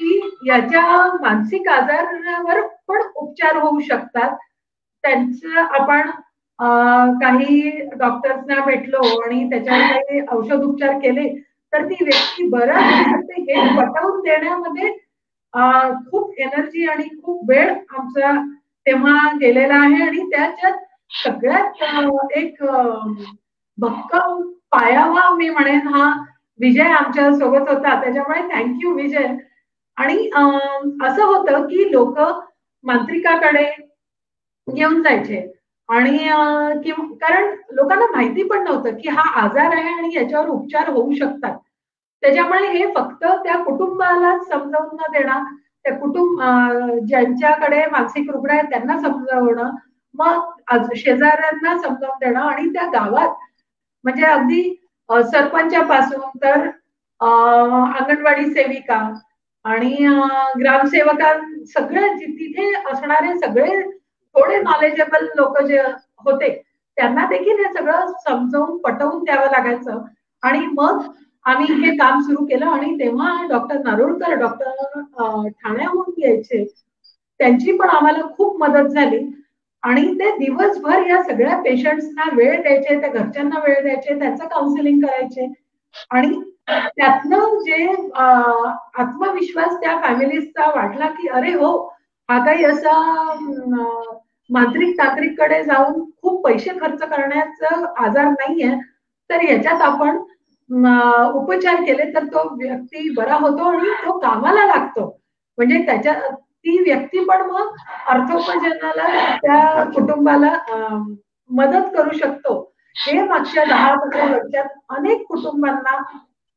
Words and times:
की 0.00 0.18
याच्या 0.46 0.82
मानसिक 1.22 1.68
आजारावर 1.68 2.60
पण 2.88 3.00
उपचार 3.16 3.56
होऊ 3.56 3.80
शकतात. 3.80 4.34
त्यांचं 5.04 5.58
आपण 5.58 6.10
काही 7.20 7.70
डॉक्टर्सना 7.98 8.64
भेटलो 8.64 9.00
आणि 9.22 9.48
त्याच्यावर 9.50 9.96
काही 10.00 10.20
औषध 10.28 10.62
उपचार 10.62 10.98
केले 10.98 11.28
तर 11.72 11.84
ती 11.84 12.04
व्यक्ती 12.04 12.48
बरं 12.48 12.78
हे 12.78 13.64
पटवून 13.76 14.20
देण्यामध्ये 14.20 14.90
खूप 16.10 16.38
एनर्जी 16.38 16.86
आणि 16.88 17.08
खूप 17.22 17.50
वेळ 17.50 17.70
आमचा 17.70 18.32
तेव्हा 18.86 19.16
गेलेला 19.40 19.74
आहे 19.74 20.02
आणि 20.02 20.28
त्याच्यात 20.30 20.72
सगळ्यात 21.12 22.32
एक 22.36 22.62
भक्कम 23.78 24.40
पायावा 24.72 25.28
मी 25.34 25.48
म्हणेन 25.50 25.86
हा 25.88 26.10
विजय 26.60 26.90
आमच्यासोबत 26.92 27.68
होता. 27.70 28.00
त्याच्यामुळे 28.02 28.40
थँक्यू 28.52 28.92
विजय. 28.94 29.26
आणि 29.96 30.16
असं 31.06 31.24
होतं 31.24 31.66
की 31.66 31.90
लोक 31.92 32.18
मांत्रिकाकडे 32.84 33.64
घेऊन 34.66 35.02
जायचे. 35.02 35.46
आणि 35.88 36.18
कारण 37.20 37.54
लोकांना 37.70 38.06
माहिती 38.12 38.42
पण 38.48 38.62
नव्हतं 38.64 38.96
की 38.98 39.08
हा 39.08 39.22
आजार 39.42 39.74
आहे 39.76 39.92
आणि 39.92 40.14
याच्यावर 40.14 40.48
उपचार 40.48 40.88
होऊ 40.88 41.12
शकतात. 41.14 41.56
त्याच्यामुळे 42.22 42.68
हे 42.68 42.86
फक्त 42.94 43.24
त्या 43.44 43.56
कुटुंबाला 43.64 44.36
समजावून 44.44 44.96
न 44.96 45.12
देणं 45.12 45.44
त्या 45.84 45.94
कुटुंब 45.98 46.40
ज्यांच्याकडे 47.08 47.84
मानसिक 47.92 48.30
रुग्ण 48.30 48.50
आहेत 48.50 48.64
त्यांना 48.70 48.98
समजावणं 49.00 49.70
मग 50.18 50.92
शेजाऱ्यांना 50.96 51.76
समजावून 51.78 52.16
देणं 52.20 52.40
आणि 52.40 52.68
त्या 52.68 52.86
गावात 52.92 53.34
म्हणजे 54.04 54.24
अगदी 54.24 54.62
सरपंचापासून 55.08 56.38
तर 56.42 56.68
अंगणवाडी 57.20 58.50
सेविका 58.50 58.98
आणि 59.64 59.94
ग्रामसेवकां 60.60 61.64
सगळे 61.66 62.08
तिथे 62.16 62.72
असणारे 62.92 63.36
सगळे 63.38 63.80
थोडे 64.34 64.60
नॉलेजेबल 64.62 65.26
लोक 65.36 65.60
जे 65.62 65.80
होते 66.24 66.50
त्यांना 66.96 67.26
देखील 67.26 67.58
हे 67.58 67.72
सगळं 67.72 68.12
समजावून 68.20 68.76
पटवून 68.78 69.22
द्यावं 69.24 69.50
लागायचं. 69.50 70.02
आणि 70.42 70.66
मग 70.72 71.02
आम्ही 71.46 71.74
हे 71.74 71.96
काम 71.96 72.20
सुरू 72.20 72.44
केलं 72.46 72.66
आणि 72.66 72.94
तेव्हा 72.98 73.30
डॉक्टर 73.48 73.78
नारोळकर 73.84 74.34
डॉक्टर 74.34 75.50
ठाण्याहून 75.62 76.12
यायचे. 76.18 76.64
त्यांची 77.40 77.76
पण 77.78 77.88
आम्हाला 77.88 78.26
खूप 78.36 78.58
मदत 78.60 78.88
झाली. 78.88 79.18
आणि 79.88 80.02
ते 80.14 80.30
दिवसभर 80.38 81.06
या 81.06 81.22
सगळ्या 81.22 81.56
पेशंट्सना 81.62 82.28
वेळ 82.34 82.60
द्यायचे 82.62 83.00
त्या 83.00 83.08
घरच्यांना 83.10 83.58
वेळ 83.58 83.80
द्यायचे 83.82 84.18
त्याचं 84.18 84.46
काउन्सिलिंग 84.46 85.00
करायचे. 85.00 85.46
आणि 86.10 86.40
त्यातनं 86.96 87.54
जे 87.58 87.84
आत्मविश्वास 88.98 89.74
त्या 89.80 89.96
फॅमिलीजचा 90.02 90.66
वाटला 90.74 91.06
की 91.10 91.28
अरे 91.28 91.52
हो 91.54 91.70
हा 92.28 92.38
काही 92.46 92.64
असा 92.64 92.92
मांत्रिक 94.50 94.98
तांत्रिककडे 94.98 95.62
जाऊन 95.64 96.04
खूप 96.22 96.44
पैसे 96.44 96.70
खर्च 96.80 97.00
करण्याचा 97.02 97.74
आजार 98.04 98.24
नाहीये 98.24 98.70
तर 99.30 99.42
याच्यात 99.42 99.82
आपण 99.82 100.16
उपचार 101.34 101.82
केले 101.84 102.04
तर 102.14 102.24
तो 102.24 102.42
व्यक्ती 102.56 103.08
बरा 103.16 103.34
होतो 103.36 103.64
आणि 103.68 103.88
तो 104.04 104.18
कामाला 104.18 104.66
लागतो. 104.66 105.06
म्हणजे 105.58 105.78
त्याच्या 105.86 106.14
ती 106.64 106.82
व्यक्ती 106.82 107.24
पण 107.24 107.40
मग 107.50 107.74
अर्थोपजनाला 108.08 109.36
त्या 109.36 109.84
कुटुंबाला 109.84 110.52
मदत 111.50 111.96
करू 111.96 112.16
शकतो. 112.18 112.72
हे 112.96 113.22
मागच्या 113.22 113.64
दहा 113.64 113.94
पंधरा 113.94 114.24
वर्षात 114.24 114.68
अनेक 114.88 115.24
कुटुंबांना 115.28 116.02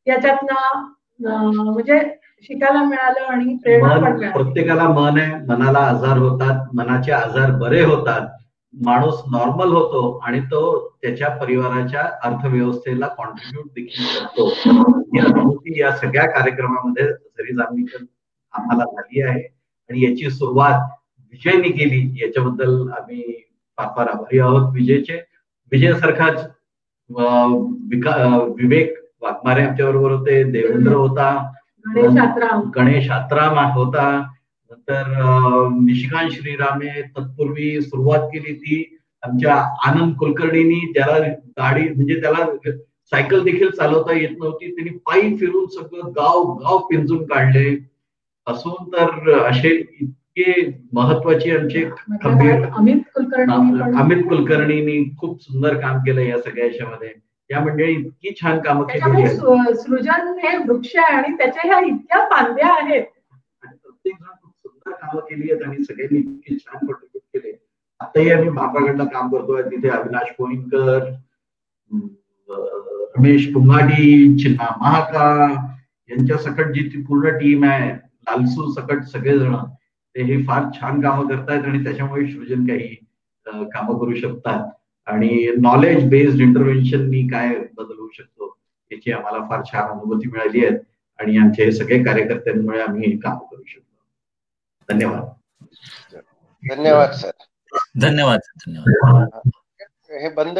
याच्यातनं 0.07 1.63
म्हणजे 1.73 1.99
शिकायला 2.43 2.83
मिळालं 2.83 3.25
आणि 3.25 3.55
प्रेरणा 3.55 3.95
पण 3.95 4.31
प्रत्येकाला 4.31 4.87
मन 4.89 5.19
आहे. 5.19 5.35
मनाला 5.47 5.79
आजार 5.79 6.17
होतात. 6.17 6.67
मनाचे 6.73 7.11
आजार 7.11 7.51
बरे 7.51 7.83
होतात. 7.83 8.27
माणूस 8.73 9.21
नॉर्मल 9.31 9.71
होतो 9.71 10.17
आणि 10.25 10.39
तो 10.39 10.61
त्याच्या 11.01 11.29
परिवाराच्या 11.29 12.01
अर्थव्यवस्थेला 12.23 13.07
कॉन्ट्रीब्युट 13.07 13.65
देखील 13.65 14.05
करतो. 14.05 14.47
ही 14.47 15.19
अनुभूती 15.19 15.79
या 15.81 15.91
सगळ्या 15.91 16.25
कार्यक्रमामध्ये 16.31 17.07
जरी 17.07 17.85
आम्हाला 18.53 18.83
झाली 18.83 19.21
आहे. 19.21 19.60
आणि 19.91 20.03
याची 20.03 20.29
सुरुवात 20.29 20.89
विजयने 21.31 21.69
केली 21.69 22.19
याच्याबद्दल 22.23 22.89
आम्ही 22.89 23.21
फार 23.77 23.87
फार 23.97 24.07
आभारी 24.07 24.39
आहोत 24.39 24.73
विजयचे. 24.73 25.23
विजय 25.71 25.93
सारखाच 25.93 26.49
विवेक 28.59 28.93
वाघमारे 29.21 29.63
आमच्या 29.63 29.85
बरोबर 29.85 30.11
होते 30.11 30.43
देवेंद्र 30.43 30.93
होता 30.93 31.51
गणेश 32.75 33.09
आत्राम. 33.09 33.59
होता. 33.71 34.27
नंतर 34.71 35.03
निशिकांत 35.81 36.29
श्रीरामे 36.31 37.01
तत्पूर्वी 37.01 37.81
सुरुवात 37.81 38.19
केली 38.19 38.53
ती 38.53 38.97
आमच्या 39.23 39.55
आनंद 39.87 40.15
कुलकर्णींनी. 40.15 40.91
त्याला 40.93 41.17
गाडी 41.27 41.89
म्हणजे 41.89 42.21
त्याला 42.21 42.45
सायकल 43.05 43.43
देखील 43.43 43.69
चालवता 43.69 44.17
येत 44.17 44.37
नव्हती. 44.39 44.75
त्यांनी 44.75 44.97
पायी 44.97 45.37
फिरून 45.37 45.65
सगळं 45.65 46.11
गाव 46.11 46.53
गाव 46.53 46.77
पिंजून 46.77 47.25
काढले. 47.25 47.90
असून 48.47 48.89
तर 48.93 49.31
असे 49.39 49.69
इतके 50.01 50.53
महत्त्वाचे 50.93 51.51
आमचे 51.57 51.83
खंबीर 52.23 52.65
अमित 52.77 53.01
कुलकर्णी 53.15 53.81
अमित 54.01 54.23
कुलकर्णींनी 54.29 55.03
खूप 55.19 55.41
सुंदर 55.43 55.79
काम 55.81 55.97
केलं 56.05 56.21
या 56.21 56.37
सगळ्या 56.41 56.65
याच्यामध्ये. 56.65 57.13
या 57.49 57.59
मंडळी 57.59 57.91
इतकी 57.93 58.33
छान 58.41 58.59
कामं 58.65 58.83
केली 58.89 59.27
सृजन 59.77 60.27
हे 60.43 60.55
वृक्ष 60.57 60.95
आहे 60.95 61.15
आणि 61.15 61.35
त्याच्या 61.37 61.61
ह्या 61.65 61.79
इतक्या 61.87 62.23
फांद्या 62.29 62.67
आहेत. 62.73 63.03
प्रत्येक 63.63 64.15
जण 64.15 64.33
खूप 64.41 64.51
सुंदर 64.67 64.91
कामं 64.91 65.21
केली 65.29 65.51
आहेत 65.51 65.63
आणि 65.67 65.83
सगळ्यांनी 65.83 66.19
इतके 66.19 66.55
छान 66.55 66.85
कॉन्ट्रीब्युट 66.85 67.21
केले 67.33 67.57
आताही 67.99 68.29
आम्ही 68.31 68.49
बापाकडनं 68.49 69.05
काम 69.05 69.29
करतोय. 69.31 69.61
तिथे 69.63 69.89
अविनाश 69.89 70.31
कोईनकर 70.37 71.09
रमेश 73.17 73.51
पुंगाडी 73.53 74.37
चिन्हा 74.43 74.67
महाका 74.81 75.25
यांच्या 76.09 76.37
सकट 76.37 76.71
जी 76.73 76.87
ती 76.93 77.01
पूर्ण 77.03 77.37
टीम 77.37 77.63
आहे. 77.65 77.91
लालसू 78.23 78.71
सकट 78.73 79.03
सगळेजण 79.03 79.55
ते 80.15 80.23
हे 80.23 80.41
फार 80.43 80.63
छान 80.73 81.01
कामं 81.01 81.27
करतायत 81.27 81.63
आणि 81.63 81.83
त्याच्यामुळे 81.83 82.25
सृजन 82.27 82.65
काही 82.67 82.95
कामं 83.45 83.99
करू 83.99 84.15
शकतात. 84.15 84.69
आणि 85.05 85.29
नॉलेज 85.61 86.09
बेस्ड 86.09 86.41
इंटरव्हेन्शन 86.41 87.27
काय 87.27 87.55
बदल 87.77 87.97
होऊ 87.99 88.09
शकतो 88.13 88.55
याची 88.91 89.11
आम्हाला 89.11 89.47
फार 89.49 89.61
छान 89.65 89.89
अनुभूती 89.91 90.29
मिळाली 90.29 90.65
आहे. 90.65 90.77
आणि 91.19 91.37
आमचे 91.37 91.63
हे 91.65 91.71
सगळे 91.71 92.03
कार्यकर्त्यांमुळे 92.03 92.81
आम्ही 92.81 93.09
हे 93.09 93.17
काम 93.17 93.37
करू 93.37 93.63
शकतो. 93.67 94.93
धन्यवाद. 94.93 96.15
धन्यवाद 96.63 97.11
सर. 97.11 97.31
धन्यवाद 98.01 98.39
धन्यवाद. 98.65 99.49
हे 100.11 100.29
बंद 100.29 100.59